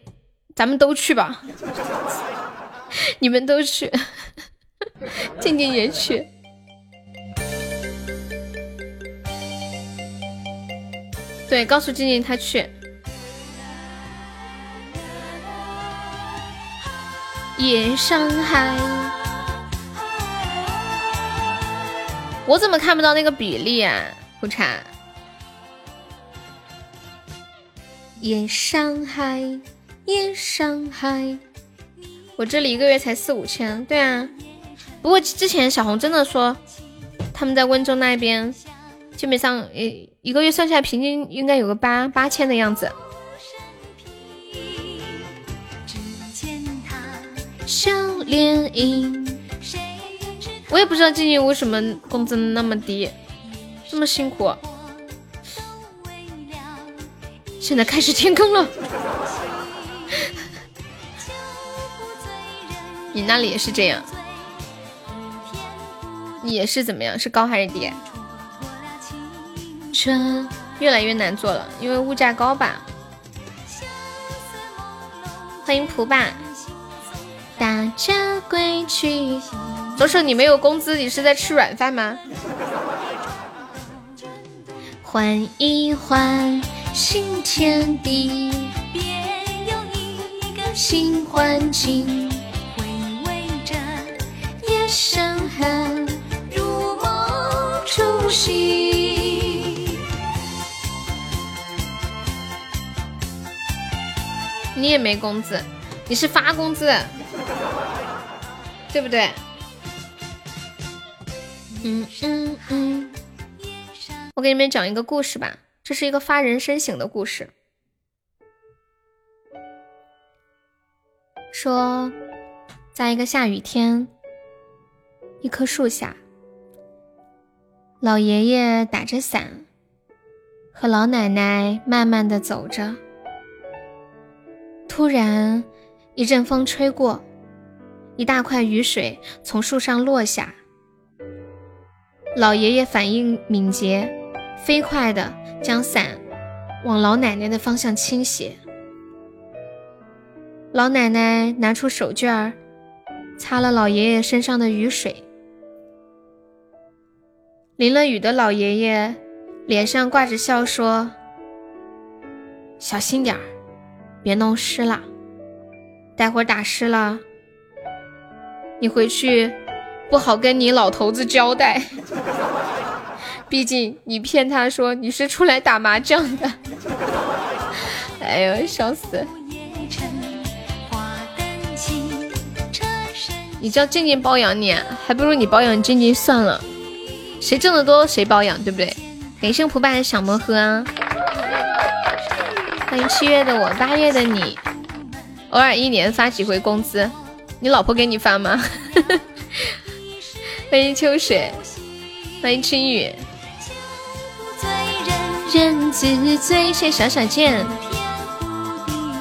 [0.56, 1.42] 咱们都去吧。
[3.20, 3.92] 你们都去，
[5.42, 6.28] 静静也去。
[11.54, 12.68] 对，告诉静静他去。
[17.60, 18.76] 夜上海，
[22.48, 24.04] 我怎么看不到那个比例啊？
[24.40, 24.80] 胡茶。
[28.22, 29.40] 夜上海，
[30.06, 31.38] 夜上海，
[32.36, 33.86] 我这里一个月才四五千。
[33.86, 34.28] 对啊，
[35.04, 36.58] 不过之前小红真的说
[37.32, 38.52] 他们在温州那边。
[39.16, 42.90] 基本上，一一个月算下来，平均应该有个八八千的样子。
[50.70, 53.10] 我也不知道静静为什么工资那么低，
[53.90, 54.50] 这么辛苦。
[57.60, 58.66] 现在开始停更了。
[63.12, 64.02] 你那里也是这样？
[66.42, 67.20] 你也是怎么样？
[67.20, 67.92] 是高还是低？
[69.94, 70.46] 车
[70.80, 72.82] 越来越难做了，因为物价高吧。
[75.64, 76.26] 欢迎蒲爸，
[77.58, 79.40] 大家归去。
[79.96, 82.18] 左手，你没有工资，你是在吃软饭吗？
[85.04, 86.60] 换一换
[86.94, 88.52] 新天地，
[88.92, 89.02] 别
[89.72, 90.18] 有一
[90.58, 92.30] 个新环境，
[92.76, 92.84] 回
[93.28, 93.76] 味着
[94.68, 96.08] 夜深寒，
[96.54, 99.53] 如梦初醒。
[104.76, 105.62] 你也没工资，
[106.08, 106.92] 你是发工资，
[108.92, 109.30] 对不对？
[111.84, 113.12] 嗯嗯嗯。
[114.36, 117.50] 我给你们讲一个故事吧，这是一个发人深省的故事。
[121.52, 122.12] 说，
[122.92, 124.08] 在一个下雨天，
[125.42, 126.16] 一棵树下，
[128.00, 129.66] 老爷爷打着伞，
[130.74, 132.96] 和老奶奶慢慢的走着。
[134.88, 135.64] 突然，
[136.16, 137.24] 一阵风吹过，
[138.16, 140.54] 一大块雨水从树上落下。
[142.36, 144.12] 老爷爷反应敏捷，
[144.64, 146.20] 飞快地将伞
[146.86, 148.56] 往老奶奶的方向倾斜。
[150.72, 152.54] 老奶奶拿出手绢儿，
[153.38, 155.24] 擦了老爷爷身上的雨水。
[157.76, 159.16] 淋了雨的老爷爷
[159.68, 161.12] 脸上挂着笑说
[162.78, 163.42] ：“小心点儿。”
[164.24, 165.02] 别弄湿了，
[166.16, 167.20] 待会儿打湿了，
[168.80, 169.54] 你回去
[170.10, 171.82] 不好跟你老头子交代。
[173.50, 176.52] 毕竟你骗他说你是出来打麻将的。
[178.22, 179.26] 哎呦，笑死！
[183.60, 184.76] 你叫静静包养你，
[185.06, 186.60] 还不如你包养静静算了。
[187.40, 188.96] 谁挣得多谁包养，对不对？
[189.42, 190.84] 感谢蒲爸的小魔盒，
[192.94, 194.56] 欢迎七月的我，八月的你，
[195.50, 197.10] 偶尔一年发几回工资，
[197.60, 198.64] 你老婆给你发吗？
[200.70, 201.52] 欢迎秋水，
[202.40, 203.12] 欢迎青雨。
[205.52, 207.66] 人自醉，谢小小剑，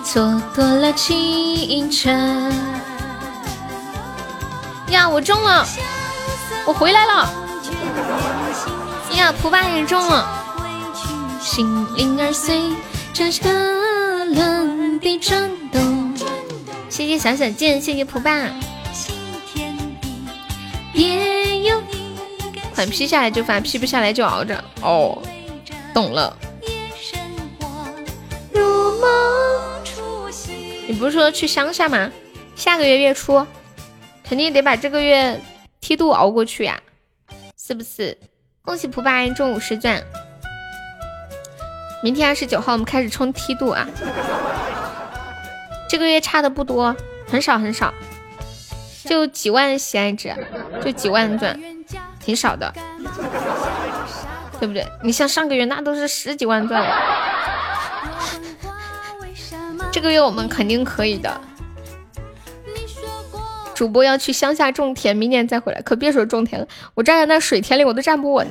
[0.04, 2.14] 错过了青春。
[4.88, 5.66] 呀，我中了，
[6.66, 7.32] 我回来了。
[9.16, 10.44] 呀，蒲爸也中了。
[11.40, 12.70] 心灵儿碎，
[13.14, 16.14] 这是个轮的转动。
[16.88, 18.50] 谢谢小小剑，谢谢蒲爸。
[20.94, 21.82] 也有
[22.74, 24.64] 款批下来就发，批不下来就熬着。
[24.80, 25.22] 哦，
[25.92, 26.36] 懂了。
[30.86, 32.10] 你不是说去乡下吗？
[32.54, 33.46] 下个月月初，
[34.24, 35.38] 肯定得把这个月
[35.80, 36.80] 梯度熬过去呀，
[37.58, 38.16] 是不是？
[38.62, 40.02] 恭喜蒲爸中五十钻，
[42.02, 43.86] 明天二十九号我们开始冲梯度啊！
[45.88, 46.94] 这个月差的不多，
[47.28, 47.94] 很少很少，
[49.04, 50.34] 就几万喜爱值，
[50.84, 51.56] 就几万钻，
[52.18, 52.72] 挺少的，
[54.58, 54.84] 对不对？
[55.02, 56.96] 你像上个月那都是十几万钻了。
[59.92, 61.40] 这个月我们肯定可以的。
[63.74, 65.80] 主播要去乡下种田，明年再回来。
[65.82, 68.48] 可别说种田了，我站在那水田里我都站不稳。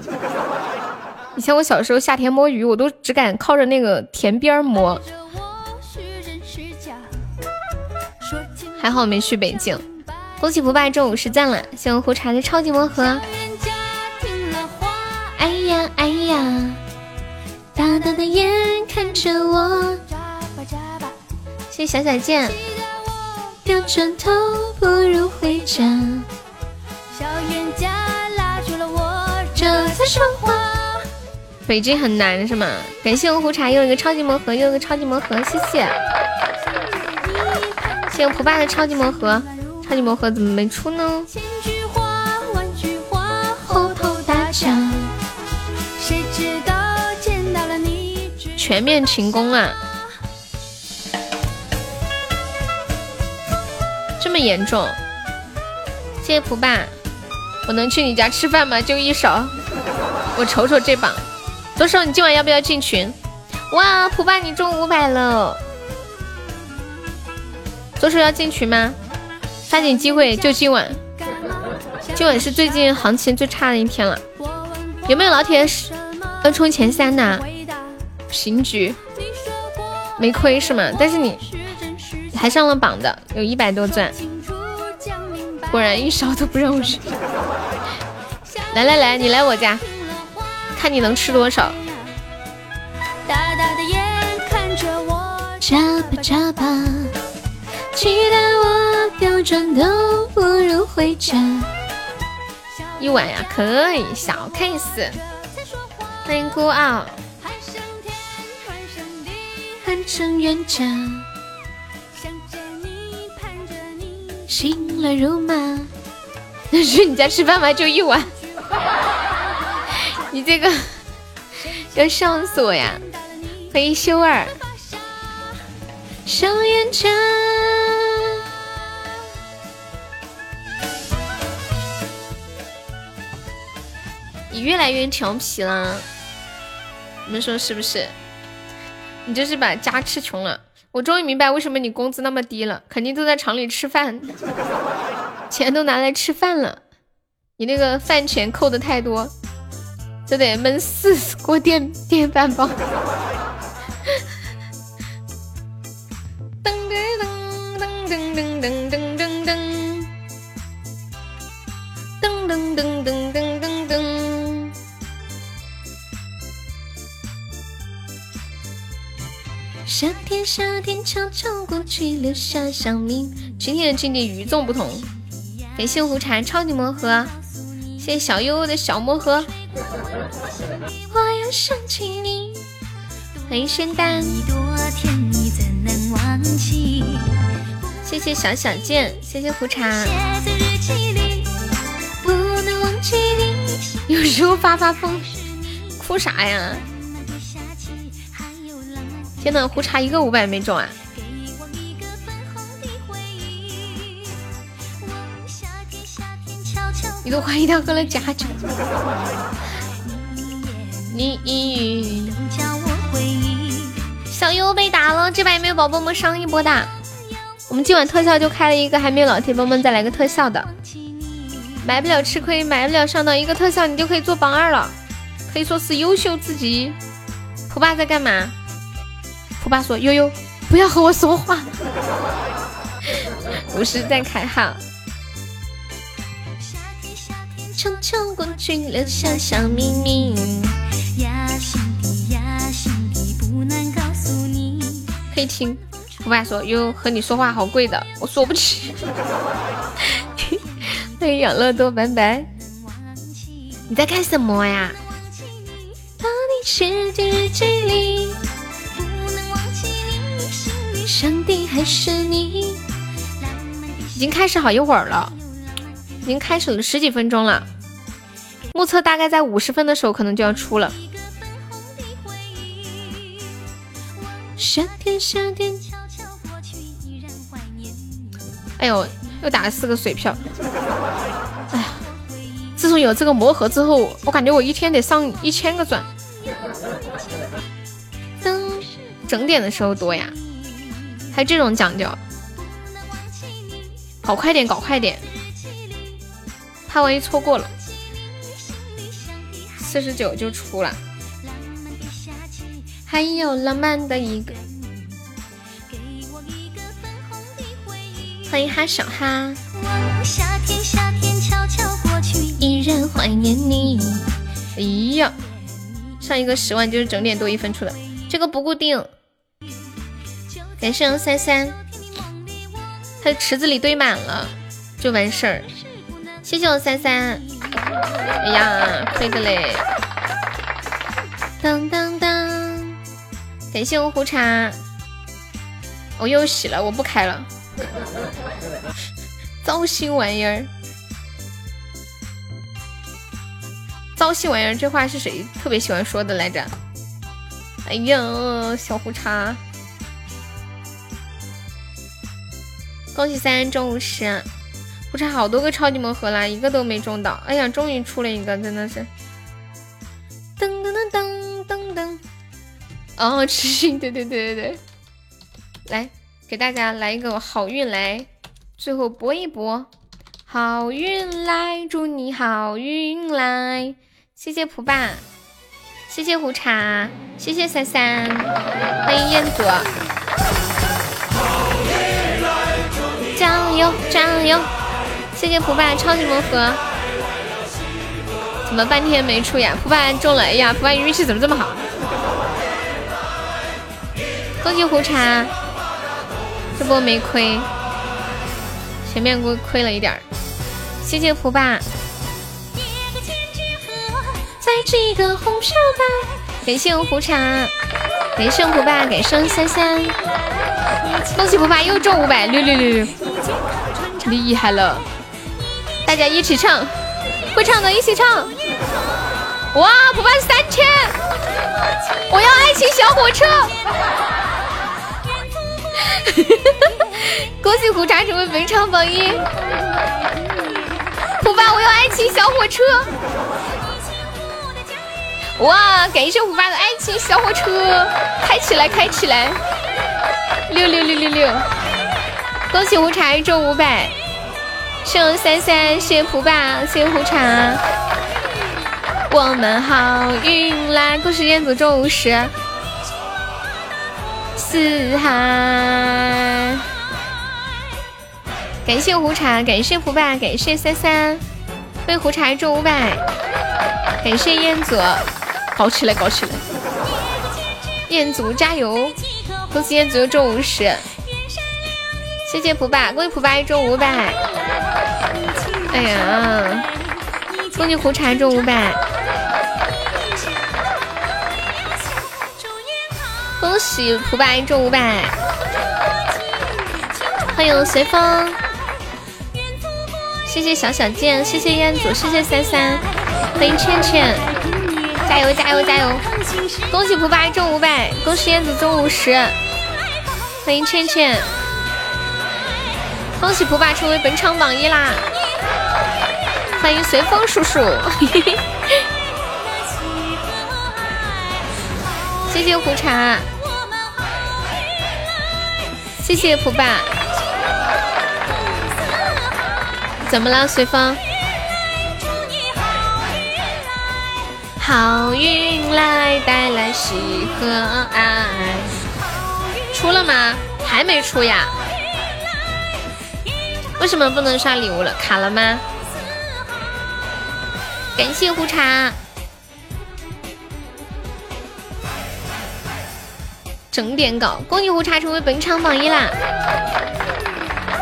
[1.38, 4.99] 以前我小时候夏天摸鱼，我都只敢靠着那个田边摸。
[8.80, 9.78] 还好没去北京。
[10.40, 13.03] 恭喜不败中五十赞了，谢谢胡茶的超级魔盒。
[15.38, 16.76] 哎呀哎呀，
[17.76, 18.52] 大大的眼
[18.88, 19.95] 看着我。
[21.70, 22.52] 谢谢小小剑。
[23.64, 24.32] 掉转头
[24.80, 25.84] 不如回家。
[27.18, 30.60] 小冤家拉住了我，这才说话。
[31.67, 32.67] 北京很难是吗？
[33.03, 35.88] 感谢我胡茶又一个超级魔盒，又一个超级魔盒，谢谢。
[38.11, 39.41] 谢谢蒲爸的超级魔盒，
[39.88, 41.25] 超级魔盒怎么没出呢？
[48.57, 49.69] 全面停工啊！
[54.21, 54.88] 这么严重？
[56.21, 56.79] 谢谢蒲爸，
[57.67, 58.79] 我能去你家吃饭吗？
[58.81, 59.27] 就一手，
[60.38, 61.11] 我瞅瞅这榜，
[61.82, 63.12] 左手你今晚要不要进群？
[63.72, 65.58] 哇，蒲爸你中五百了，
[67.99, 68.94] 左手要进群吗？
[69.68, 70.88] 抓紧机会，就今晚，
[72.14, 74.16] 今晚是最近行情最差的一天了，
[75.08, 75.66] 有没有老铁
[76.44, 77.44] 要冲前三的？
[78.30, 78.94] 平局，
[80.20, 80.91] 没亏是吗？
[80.99, 81.36] 但是你。
[82.38, 84.12] 还上了榜的有一百多钻，
[85.72, 86.99] 果然一勺都不让我吃。
[88.76, 89.80] 来来来，你来我家，
[90.82, 91.72] 看你能吃多少。
[95.60, 95.78] 眨
[96.10, 96.64] 巴眨巴，
[97.94, 101.38] 期待我掉转头不如回家。
[102.99, 105.12] 一碗呀，可以小 case。
[106.26, 107.06] 欢迎孤傲。
[109.86, 110.84] 换成冤家。
[114.48, 115.53] 心乱如麻，
[116.72, 117.72] 那 去你家吃饭吗？
[117.72, 118.20] 就一碗，
[120.32, 120.72] 你这个
[121.95, 122.98] 要笑死我呀！
[123.74, 124.48] 欢迎修儿，
[126.26, 127.10] 小冤家，
[134.52, 135.99] 你越来越调皮了，
[137.28, 138.08] 你们说是不是？
[139.26, 140.60] 你就是把家吃穷了。
[140.91, 144.22] 我终于明白为什么你工资那么低了，肯定都在厂里吃饭，
[145.49, 146.84] 钱都拿来吃饭了。
[147.58, 149.30] 你那个饭钱扣的太多，
[150.32, 152.66] 就得焖四锅电电饭煲。
[156.64, 156.95] 噔噔
[157.78, 159.52] 噔噔噔噔噔噔噔，
[162.22, 164.72] 噔噔噔噔噔噔。
[169.86, 173.30] 夏天，夏天悄悄过去，留下小明。
[173.60, 174.90] 今天的境地与众不同。
[175.78, 177.28] 感谢胡茶超级魔盒，
[178.03, 179.45] 谢谢小悠悠的小魔盒。
[181.14, 182.52] 我要想起你，
[183.48, 184.23] 欢迎仙丹。
[188.03, 190.03] 谢谢小小剑，谢谢胡茶。
[194.07, 195.22] 有时候发发疯，
[195.99, 196.76] 哭啥呀？
[199.44, 200.90] 天呐，胡茶一个五百没中啊！
[207.23, 208.45] 你都怀疑他喝了假酒。
[211.14, 212.31] 你
[214.26, 216.88] 小优被打了，这把有没有宝宝们上一波的？
[217.68, 220.68] 我们今晚特效就开了一个，还没有老铁帮们再来个特效的。
[221.85, 224.89] 买不了吃亏，买不了上当，一个特效你就可以做榜二了，
[225.53, 226.91] 可以说是优秀至极。
[227.69, 228.49] 蒲爸在干嘛？
[229.64, 230.30] 蒲爸说悠悠
[230.69, 231.60] 不要和我说话，
[233.73, 234.73] 不是在开号。
[237.82, 240.36] 悄悄过去，留下小秘密。
[245.34, 245.76] 可以听。
[246.24, 248.94] 我爸说哟，和你说话好贵的，我说不起。
[251.20, 252.45] 欢迎养乐多，拜拜。
[253.90, 254.91] 你在干什么呀？
[264.14, 265.34] 已经开始好一会儿了。
[266.22, 267.66] 已经开始了十几分钟了，
[268.73, 270.91] 目测大概在五十分的时候可能就要出了。
[278.77, 279.06] 哎呦，
[279.43, 280.35] 又打了四个水票。
[281.72, 281.85] 哎呀，
[282.76, 286.03] 自从有这个魔盒之后，我感觉我一天得上一千个钻。
[289.27, 290.27] 整点的时候多呀，
[291.33, 292.06] 还有这种讲究，
[294.22, 295.17] 搞快点，搞快点。
[296.90, 297.66] 怕万一错过了，
[299.92, 300.95] 四十九就出了，
[303.06, 304.53] 还有浪漫的一个。
[308.50, 309.53] 欢迎哈小哈。
[312.58, 314.00] 依然怀念你。
[314.78, 314.82] 哎
[315.18, 315.34] 呀，
[316.22, 317.94] 上一个十万就是整点多一分出的，
[318.30, 319.03] 这个不固定。
[320.80, 321.68] 感谢三三，
[323.22, 324.48] 他的池子里堆满了
[325.02, 325.61] 就完事儿。
[326.42, 327.42] 谢谢我三三，
[327.74, 329.75] 哎呀，亏的嘞！
[331.61, 332.30] 当当当，
[333.74, 334.72] 感谢我胡茶，
[336.17, 337.45] 我又洗了，我不开了，
[339.64, 340.66] 糟心玩意儿，
[344.16, 346.66] 糟心玩意儿，这话是谁特别喜欢说的来着？
[347.88, 348.17] 哎呀，
[348.75, 349.56] 小胡茶，
[353.16, 354.41] 恭喜三中午十。
[355.11, 357.38] 不差好多个超级魔盒啦，一个都没中到。
[357.45, 359.06] 哎呀，终于出了一个，真的是！
[360.57, 362.17] 噔噔噔噔噔噔。
[363.17, 364.80] 哦，痴心，对对对对对。
[365.90, 366.09] 来，
[366.48, 368.25] 给大家来一个好运来，
[368.77, 369.85] 最后搏一搏。
[370.45, 373.93] 好运来，祝你好运来。
[374.33, 375.09] 谢谢蒲爸，
[376.07, 378.30] 谢谢胡茶，谢谢三三，
[379.06, 379.64] 欢迎彦祖。
[383.38, 384.59] 加油，加油！
[385.42, 386.72] 谢谢蒲爸超级魔盒，
[388.68, 389.76] 怎么半天没出呀？
[389.82, 391.70] 蒲爸中了，哎呀，蒲爸运气怎么这么好？
[394.61, 395.44] 恭喜胡茶，
[396.78, 397.58] 这波没亏，
[399.11, 400.22] 前面亏亏了一点儿。
[401.03, 401.80] 谢谢蒲爸，
[406.64, 407.36] 感谢我胡茶，
[408.38, 410.06] 感谢蒲爸，感谢三三，
[411.36, 413.08] 恭喜蒲爸又中五百，六六六六，
[414.28, 415.02] 厉害了！
[416.11, 416.85] 大家一起唱，
[417.56, 418.27] 会唱的一起唱。
[419.75, 420.85] 哇，普办三千！
[422.30, 423.45] 我要爱情小火车。
[427.64, 429.31] 恭喜胡茶成为本场榜一。
[431.45, 432.83] 胡爸，我要爱情小火车。
[435.59, 438.06] 哇，感谢胡爸的爱情小火车，
[438.45, 439.49] 开起来，开起来。
[440.72, 441.49] 六六六六六，
[442.69, 444.09] 恭喜胡茶中五百。
[445.03, 447.38] 谢谢三三，谢谢蒲爸，谢谢胡茶，
[449.31, 451.17] 我们好运来！
[451.17, 452.30] 恭喜彦祖中五十，
[454.55, 456.77] 四海。
[458.85, 461.38] 感谢胡茶，感谢蒲爸，感谢三三，
[462.07, 463.11] 为胡茶中五百，
[464.23, 464.95] 感谢彦祖，
[465.77, 466.51] 搞起来，搞起来！
[468.09, 469.11] 彦祖加油！
[469.73, 470.93] 恭喜彦祖中五十，
[472.51, 474.07] 谢谢蒲爸，恭喜蒲爸中五百。
[475.93, 476.83] 哎呀！
[477.77, 478.91] 恭喜胡茶中五百，
[483.61, 485.23] 恭喜蒲爸中五百，
[487.55, 488.53] 欢迎随风，
[490.45, 492.99] 谢谢小小剑，谢谢彦祖，谢谢三三，
[493.55, 494.35] 欢迎倩倩，
[495.30, 496.11] 加油加油加油！
[496.91, 499.33] 恭喜蒲爸中五百，恭喜燕子中五十，
[500.65, 501.39] 欢迎倩倩。
[503.42, 505.10] 恭喜蒲爸成为本场榜一啦！
[506.80, 507.80] 欢迎随风叔叔，
[512.53, 513.38] 谢谢胡茶，
[516.24, 517.00] 谢谢普爸。
[520.30, 521.18] 怎么了，随风？
[524.80, 527.68] 好运来，带来喜和
[528.14, 528.45] 爱。
[529.95, 530.53] 出了吗？
[530.86, 531.66] 还没出呀？
[534.01, 535.13] 为什么不能刷礼物了？
[535.21, 535.80] 卡了吗？
[538.17, 539.11] 感谢胡茶，
[543.91, 544.59] 整点搞！
[544.67, 546.31] 恭喜胡茶成为本场榜一啦！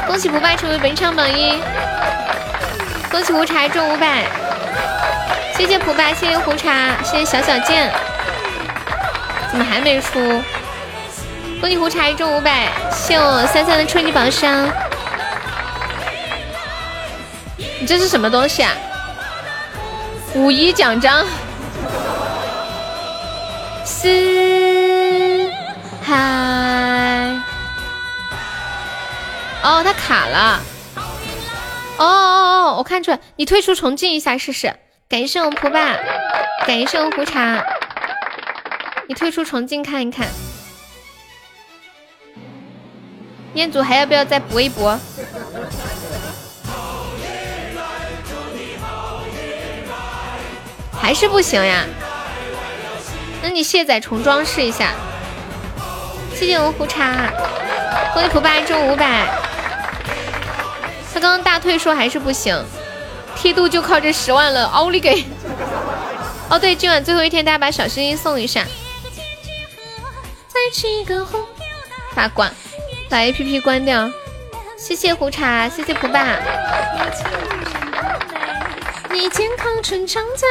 [0.07, 1.61] 恭喜不败成为本场榜一！
[3.11, 4.23] 恭喜胡茶中五百！
[5.57, 7.91] 谢谢普爸，谢谢胡茶，谢谢小小剑。
[9.51, 10.41] 怎么还没出？
[11.59, 12.69] 恭喜胡茶中五百！
[12.89, 14.65] 谢我三三的初级宝箱。
[17.79, 18.75] 你这是什么东西啊？
[20.35, 21.25] 五一奖章。
[23.85, 25.51] 四
[26.01, 27.39] 海。
[29.63, 30.59] 哦，他卡了。
[31.97, 32.75] 哦哦哦！
[32.77, 34.73] 我看出来，你退出重进一下试试。
[35.07, 35.97] 感谢我们普爸，
[36.67, 37.63] 感谢我们胡茶。
[39.07, 40.27] 你退出重进看一看。
[43.55, 44.99] 彦祖还要不要再搏一搏？
[51.01, 51.85] 还是不行呀？
[53.41, 54.91] 那你卸载重装试一下。
[56.35, 57.31] 谢谢我胡茶，
[58.13, 59.27] 恭喜普爸中五百。
[61.13, 62.63] 他刚刚大退说还是不行，
[63.35, 65.25] 梯度就靠这十万了，奥利给！
[66.49, 68.65] 哦对，今晚最后一天，大家把小心心送一下。
[72.15, 72.53] 把关，
[73.09, 74.09] 把 A P P 关掉。
[74.77, 76.37] 谢谢胡茶，谢谢普爸。
[79.11, 80.47] 你健康成长在。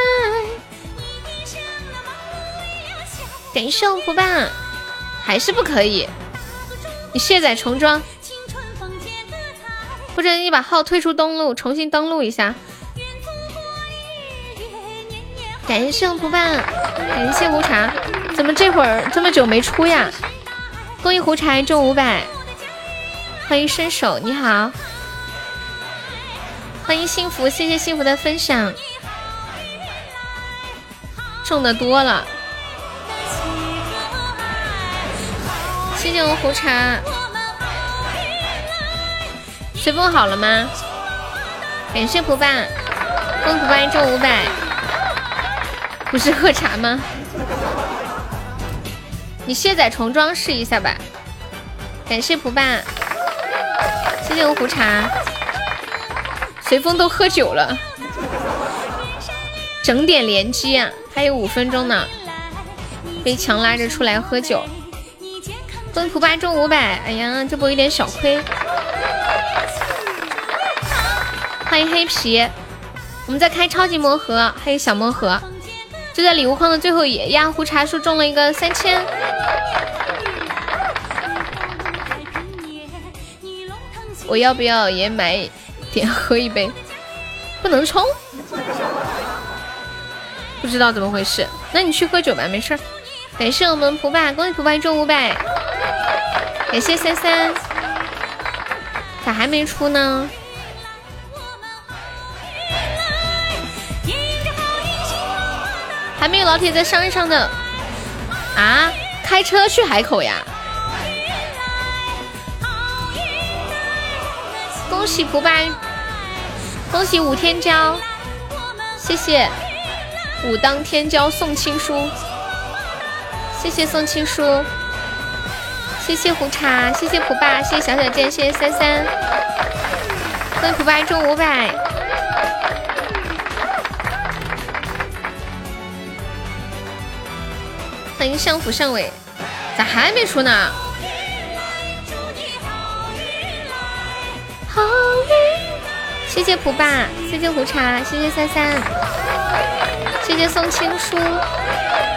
[3.54, 4.48] 感谢我普爸，
[5.22, 6.08] 还是不可以。
[7.12, 8.02] 你卸载重装，
[10.14, 12.54] 或者你把号退出登录，重新登录一下。
[15.66, 16.38] 感谢我普爸，
[16.96, 17.92] 感谢胡茶，
[18.34, 20.10] 怎么这会儿这么久没出呀？
[21.02, 22.22] 恭喜胡茶中五百，
[23.48, 24.70] 欢迎伸手，你好。
[26.89, 28.73] 欢迎幸福，谢谢幸福的分享，
[31.44, 32.26] 中的多了，
[35.99, 36.97] 谢谢我胡茶，
[39.75, 40.67] 随风好了吗？
[41.92, 42.47] 感谢蒲爸，
[43.44, 44.47] 恭喜普爸中五百，
[46.10, 46.99] 不是喝茶吗？
[49.44, 50.94] 你卸载重装试一下吧，
[52.08, 52.62] 感谢蒲爸，
[54.26, 55.02] 谢谢我胡茶。
[56.68, 57.78] 随风都喝酒了，
[59.82, 60.90] 整点连击啊！
[61.14, 62.05] 还有五分钟呢，
[63.24, 64.62] 被强拉着出来喝酒。
[65.94, 68.38] 恭喜普爸中五百，哎呀，这波有点小亏。
[71.64, 72.47] 欢迎黑皮，
[73.24, 75.40] 我们在开超级魔盒，还有小魔盒，
[76.12, 77.30] 就在礼物框的最后一页。
[77.30, 79.02] 呀，胡茶树中了一个三千，
[84.26, 85.48] 我要不要也买？
[85.92, 86.70] 点 喝一杯，
[87.62, 88.05] 不能冲，
[90.60, 91.47] 不知道怎么回事。
[91.73, 92.78] 那你去喝酒吧，没事。
[93.39, 95.36] 感谢我们蒲爸，恭喜普爸中五百。
[96.70, 97.55] 感谢三三，
[99.25, 100.28] 咋还没出呢？
[106.18, 107.49] 还没有老铁在商上的
[108.57, 108.92] 啊？
[109.25, 110.34] 开车去海口呀？
[114.98, 115.52] 恭喜蒲爸，
[116.90, 117.94] 恭喜五天骄，
[118.98, 119.48] 谢谢
[120.44, 122.10] 武当天骄送亲书，
[123.62, 124.42] 谢谢送亲书，
[126.04, 129.06] 谢谢胡茶，谢谢蒲爸，谢谢小小剑，谢谢三三，
[130.60, 131.70] 恭喜蒲爸中五百，
[138.18, 139.12] 欢迎相府上尾，
[139.76, 140.68] 咋还没出呢？
[146.28, 148.80] 谢谢蒲爸，谢谢胡茶，谢谢三三，
[150.24, 151.16] 谢谢送青书，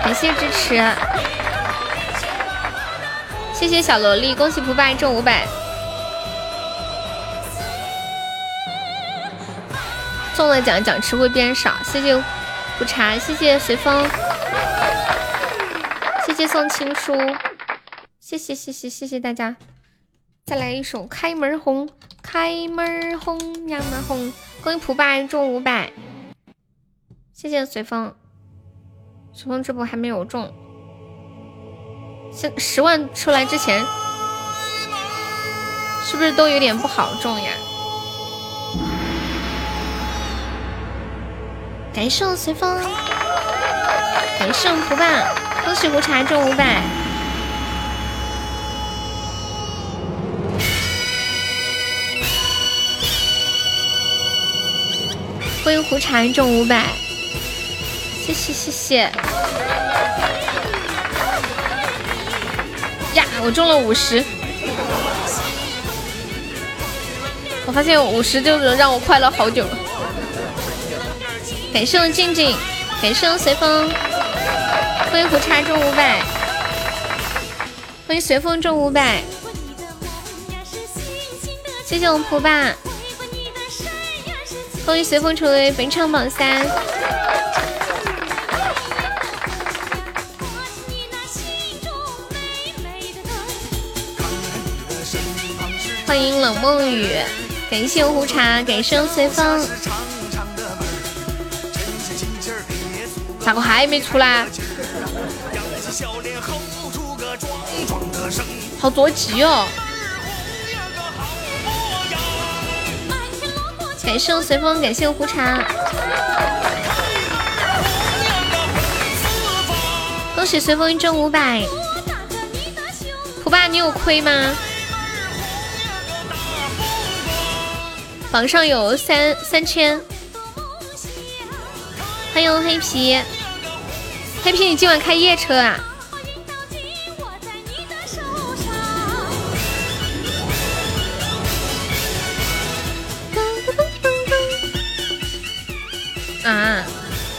[0.03, 0.79] 感谢支持，
[3.53, 5.47] 谢谢小萝莉，恭喜蒲爸中五百，
[10.35, 12.15] 中了奖奖池会变少，谢谢
[12.77, 14.07] 胡茶，谢谢随风，
[16.25, 17.17] 谢谢送青书，
[18.19, 19.55] 谢谢谢谢谢谢大家，
[20.45, 21.89] 再来一首开门红。
[22.21, 24.31] 开门红呀门红，
[24.63, 25.91] 恭喜蒲爸中五百，
[27.33, 28.13] 谢谢随风，
[29.33, 30.53] 随风这波还没有中，
[32.31, 33.79] 现十万出来之前，
[36.05, 37.51] 是不是都有点不好中呀？
[41.93, 42.81] 感谢我随风，
[44.39, 45.33] 感谢我蒲爸，
[45.65, 47.00] 恭喜胡茶中五百。
[55.63, 56.87] 欢迎胡茶中五百，
[58.25, 59.01] 谢谢谢谢。
[63.13, 64.23] 呀，我中了五十，
[67.67, 69.67] 我发现五十就能让我快乐好久。
[71.71, 72.57] 感谢我静静，
[72.99, 73.87] 感谢我随风，
[75.11, 76.23] 欢迎胡茶中五百，
[78.07, 79.21] 欢迎随风中五百，
[81.85, 82.73] 谢谢我们蒲爸。
[84.85, 86.65] 恭喜随风成为本场榜三！
[96.05, 97.07] 欢迎冷梦雨，
[97.69, 99.65] 感谢胡茶，感谢随风。
[103.39, 104.45] 咋个还没出来？
[108.79, 109.67] 好着急哦！
[114.03, 115.63] 感谢我随风，感谢我胡茶，
[120.35, 121.61] 恭喜随风一中五百。
[123.43, 124.31] 胡爸，你有亏吗？
[128.31, 129.99] 榜上有三三千。
[132.33, 133.19] 欢迎黑皮，
[134.43, 135.55] 黑皮，你今晚开夜车？
[135.55, 135.79] 啊，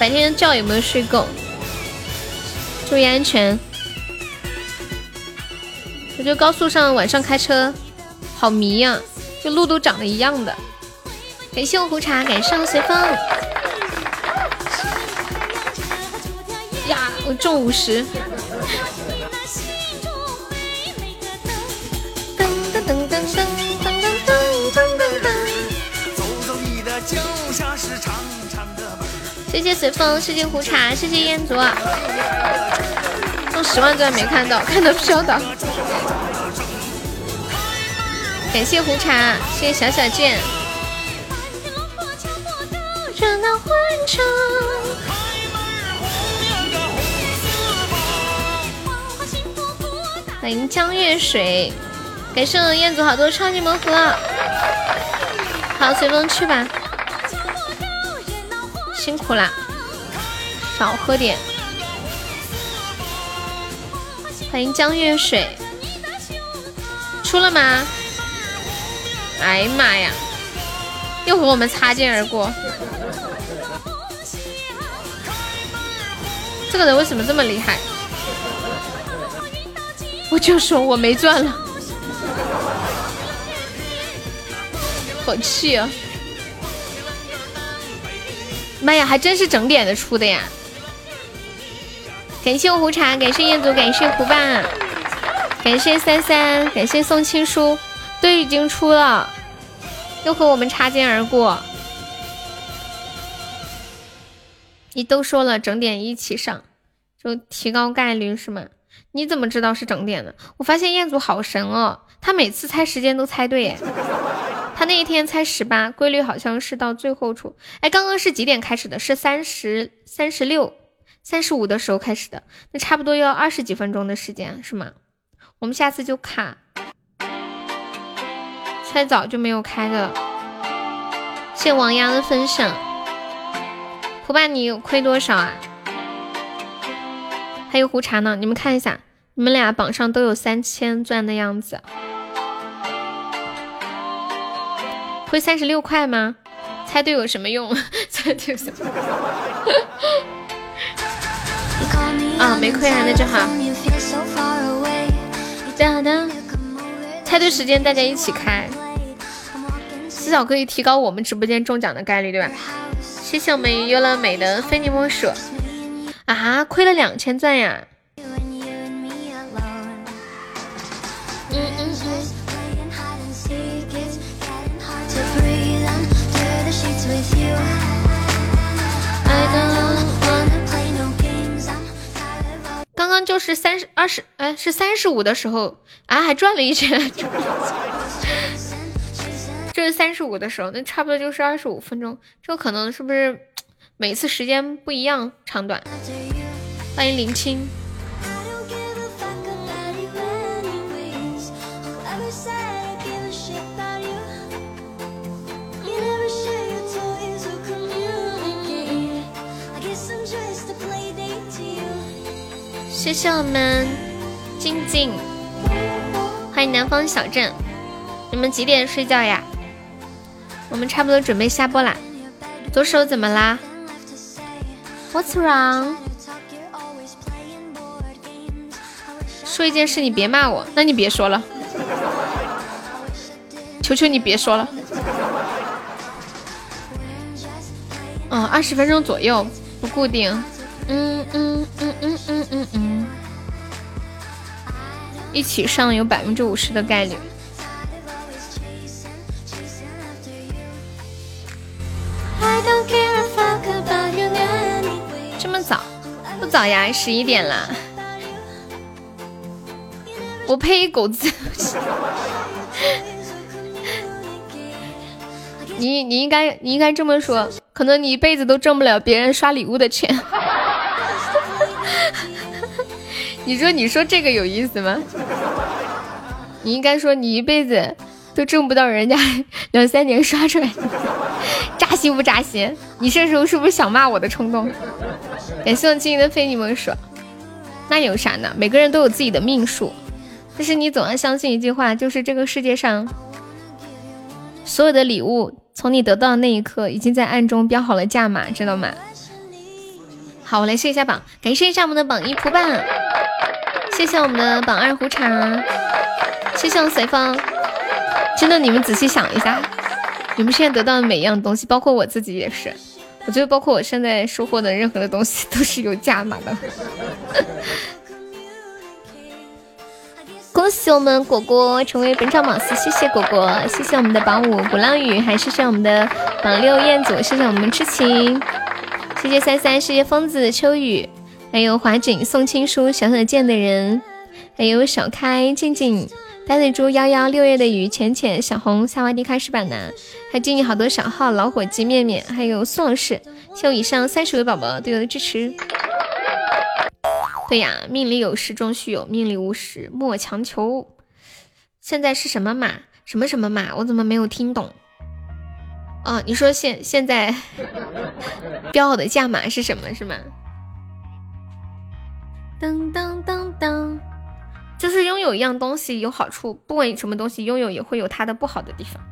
[0.02, 1.28] 白天觉有没有睡够？
[2.90, 3.56] 注意安全。
[6.18, 7.72] 我觉得高速上晚上开车
[8.36, 8.98] 好迷呀，
[9.44, 10.52] 这路都长得一样的。
[11.54, 13.00] 感谢我胡茶，感谢我随风。
[16.88, 18.04] 呀，我中五十。
[29.52, 31.54] 谢谢随风，谢谢胡茶，谢谢彦祖，
[33.52, 35.38] 送十万钻没看到，看到飘的。
[38.50, 40.38] 感谢胡茶，谢谢小小剑。
[50.40, 51.70] 欢迎江月水，
[52.34, 54.14] 感谢彦祖好多超级魔盒。
[55.78, 56.66] 好，随风去吧。
[59.02, 59.50] 辛苦啦，
[60.78, 61.36] 少喝点。
[64.48, 65.58] 欢迎江月水，
[67.24, 67.84] 出了吗？
[69.40, 70.12] 哎呀妈呀，
[71.26, 72.48] 又和我们擦肩而过。
[76.70, 77.78] 这个人为什么这么厉害？
[80.30, 81.52] 我就说我没赚了，
[85.26, 85.90] 好气啊！
[88.82, 90.40] 妈呀，还真是整点的出的呀！
[92.44, 94.62] 感谢我胡茶，感谢彦祖，感谢胡爸，
[95.62, 97.78] 感谢三三，感谢宋青书，
[98.20, 99.32] 都已经出了，
[100.24, 101.58] 又和我们擦肩而过。
[104.94, 106.64] 你都说了整点一起上，
[107.22, 108.64] 就提高概率是吗？
[109.12, 110.34] 你怎么知道是整点的？
[110.56, 113.76] 我发现彦祖好神哦，他每次猜时间都猜对。
[114.82, 117.54] 他那一天猜十八，规律好像是到最后处。
[117.78, 118.98] 哎，刚刚是几点开始的？
[118.98, 120.74] 是三十三十六、
[121.22, 124.90] 三十五的时候开始的，那差不多要二十几分钟的时间是吗？
[125.60, 126.56] 我们下次就卡，
[128.84, 130.10] 猜早就没有开的。
[131.54, 132.74] 谢王丫的分享，
[134.26, 135.52] 胡爸你亏多少啊？
[137.70, 138.98] 还有胡茶呢，你们看一下，
[139.34, 141.80] 你们俩榜上都有三千钻的样子。
[145.32, 146.36] 亏三十六块吗？
[146.86, 147.74] 猜对有什么用？
[148.10, 148.72] 猜对有什么
[152.38, 152.38] 用？
[152.38, 153.48] 啊，没亏啊，那就好。
[157.24, 158.68] 猜对时间，大家一起开，
[160.10, 162.50] 至少可以提高我们直播间中奖的概率，对吧？
[163.00, 165.28] 谢谢我们优乐美的非你莫属。
[166.26, 167.82] 啊，亏了两千钻呀！
[183.12, 185.76] 刚就是三十二十，哎，是三十五的时候
[186.06, 187.12] 啊，还转了一圈。
[189.74, 192.16] 这是三十五的时候，那差不多就是二十五分钟。
[192.42, 193.38] 这可能是不是
[193.98, 195.82] 每次时间不一样，长短？
[196.96, 197.68] 欢迎林青。
[213.02, 213.84] 谢谢我们
[214.60, 215.10] 静静，
[216.54, 217.52] 欢迎南方小镇。
[218.30, 219.42] 你们几点睡觉呀？
[220.70, 221.96] 我们差不多准备下播啦。
[222.72, 223.58] 左手怎么啦
[225.12, 225.96] ？What's wrong？
[229.44, 231.42] 说一件事，你别骂我，那你别说了，
[233.82, 234.68] 求求你别说了。
[238.30, 239.44] 嗯，二十分钟左右，
[239.80, 240.40] 不固定。
[240.88, 242.91] 嗯嗯嗯嗯嗯嗯嗯。
[245.32, 247.14] 一起上有百分之五十的概率。
[255.38, 255.80] 这么早？
[256.40, 257.68] 不早呀，十一点了。
[260.46, 261.32] 我呸，狗子！
[265.78, 270.14] 你你应该你应该这么说，可能你一辈子都挣不了别人刷礼物的钱。
[273.44, 274.96] 你说你说这个有意思吗？
[276.62, 277.96] 你应该说你一辈子
[278.34, 279.16] 都挣不到人家
[279.72, 280.70] 两三年刷出来，
[281.76, 282.76] 扎心不扎心？
[283.00, 284.70] 你这时候是不是想骂我的冲动？
[285.64, 286.92] 感谢我静怡的非你莫属。
[287.88, 288.54] 那有啥呢？
[288.56, 289.92] 每个人都有自己的命数，
[290.56, 293.06] 但是你总要相信一句话，就是这个世界上
[294.64, 298.88] 所有的礼物，从你得到的那一刻，已经在暗中标好了价码，知道吗？
[300.44, 302.60] 好，我来试一下榜，感谢一下我们的榜一蒲爸，
[304.02, 305.30] 谢谢我们的榜二胡茶，
[306.56, 307.38] 谢谢我随风。
[308.36, 309.62] 真的，你们仔细想一下，
[310.34, 312.74] 你们现在得到的每一样东西，包括我自己也是，
[313.26, 316.56] 我觉得包括我现在收获的任何的东西都是有价码的。
[320.52, 326.10] 恭喜我们果果成为本场榜四，谢谢果果，谢谢我们的榜五鼓浪屿，还谢谢我们的
[326.42, 328.42] 榜六彦祖，谢谢我们痴情。
[329.22, 331.08] 谢谢三三，谢谢疯子秋雨，
[331.52, 334.00] 还有华锦宋青书，小小剑的人，
[334.56, 336.08] 还有小开静静，
[336.46, 339.92] 呆的猪幺幺，六月的雨浅浅，小红萨瓦迪卡是板男，
[340.32, 343.20] 还敬你好多小号老伙计面面，还有宋老师，
[343.54, 345.54] 谢我以上三十位宝宝对我的支持。
[347.50, 350.88] 对呀，命里有时终须有，命里无时莫强求。
[351.82, 352.76] 现在是什么码？
[353.04, 353.74] 什么什么码？
[353.76, 354.72] 我怎么没有听懂？
[356.06, 357.34] 哦，你说现现在
[358.72, 359.92] 标好的价码是什么？
[359.92, 360.16] 是吗？
[362.62, 363.98] 噔噔噔噔，
[364.78, 369.02] 就是拥有一样东西有好处，不管什么东西拥有也会有它的不好的地方。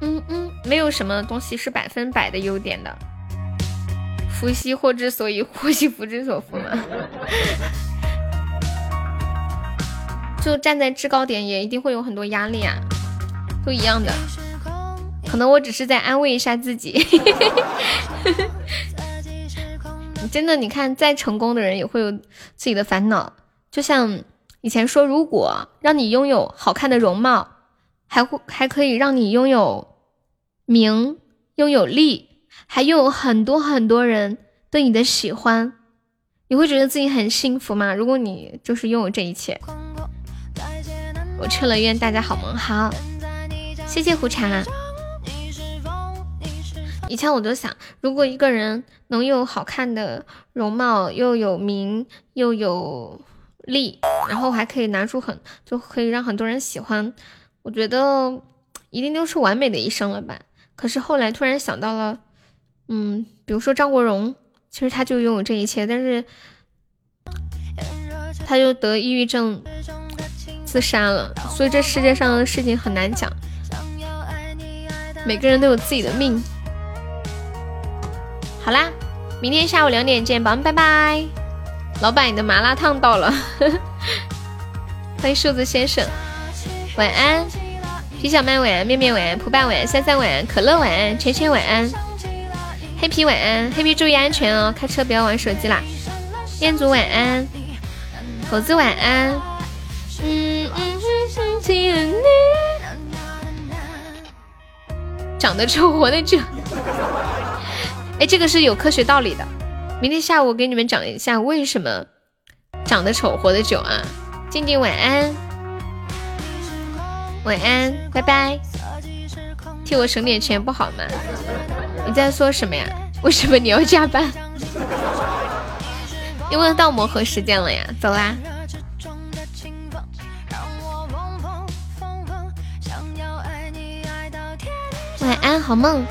[0.00, 2.92] 嗯嗯，没有什么东西是百分百的优点的。
[4.28, 6.64] 福兮祸之所以，祸兮福之所伏嘛。
[10.44, 12.74] 就站在制高点，也一定会有很多压力啊，
[13.64, 14.12] 都一样的。
[15.30, 17.06] 可能我只是在安慰一下自己，
[20.30, 22.20] 真的，你看，再成功的人也会有自
[22.56, 23.34] 己的烦恼。
[23.70, 24.20] 就像
[24.60, 27.48] 以前说，如果让你拥有好看的容貌，
[28.06, 29.96] 还会还可以让你拥有
[30.64, 31.18] 名，
[31.56, 32.28] 拥有利，
[32.66, 34.38] 还拥有很多很多人
[34.70, 35.72] 对你的喜欢，
[36.48, 37.94] 你会觉得自己很幸福吗？
[37.94, 39.60] 如果你就是拥有这一切，
[41.38, 42.90] 我去了，愿大家好梦好，
[43.86, 44.62] 谢谢胡茶。
[47.12, 50.24] 以前我就想，如果一个人能有好看的
[50.54, 53.20] 容貌，又有名，又有
[53.64, 54.00] 利，
[54.30, 57.12] 然后还可以拿出很，就可以让很多人喜欢，
[57.60, 58.40] 我觉得
[58.88, 60.40] 一定就是完美的一生了吧。
[60.74, 62.20] 可是后来突然想到了，
[62.88, 64.34] 嗯，比如说张国荣，
[64.70, 66.24] 其实他就拥有这一切，但是
[68.46, 69.62] 他就得抑郁症
[70.64, 71.34] 自杀了。
[71.54, 73.30] 所以这世界上的事情很难讲，
[75.26, 76.42] 每个人都有自己的命。
[78.64, 78.88] 好啦，
[79.40, 81.24] 明天下午两点见，宝宝们拜拜。
[82.00, 83.32] 老板，你的麻辣烫到了，
[85.20, 86.06] 欢迎数字先生，
[86.96, 87.44] 晚安。
[88.20, 91.90] 皮小麦晚安，面面晚安，蒲爸晚安，三三晚安，可乐晚安，圈圈晚安，
[93.00, 95.82] 黑皮晚安，黑皮注意安全哦，开车不要玩手机啦。
[96.60, 97.44] 彦祖晚安，
[98.48, 99.30] 猴子晚安。
[100.24, 101.00] 嗯嗯
[101.68, 102.14] 嗯，
[105.36, 106.38] 长得丑，活得久。
[108.22, 109.44] 哎，这个是有科学道理的。
[110.00, 112.06] 明天下午给你们讲一下为什么
[112.84, 114.00] 长得丑活得久啊！
[114.48, 115.34] 静静晚安，
[117.42, 118.60] 晚安，拜拜。
[119.84, 121.02] 替我省点钱不好吗？
[122.06, 122.86] 你在说什么呀？
[123.24, 124.30] 为什么你要加班？
[126.48, 127.84] 你问到磨合时间了呀？
[128.00, 128.36] 走啦。
[135.18, 136.06] 晚安，好梦。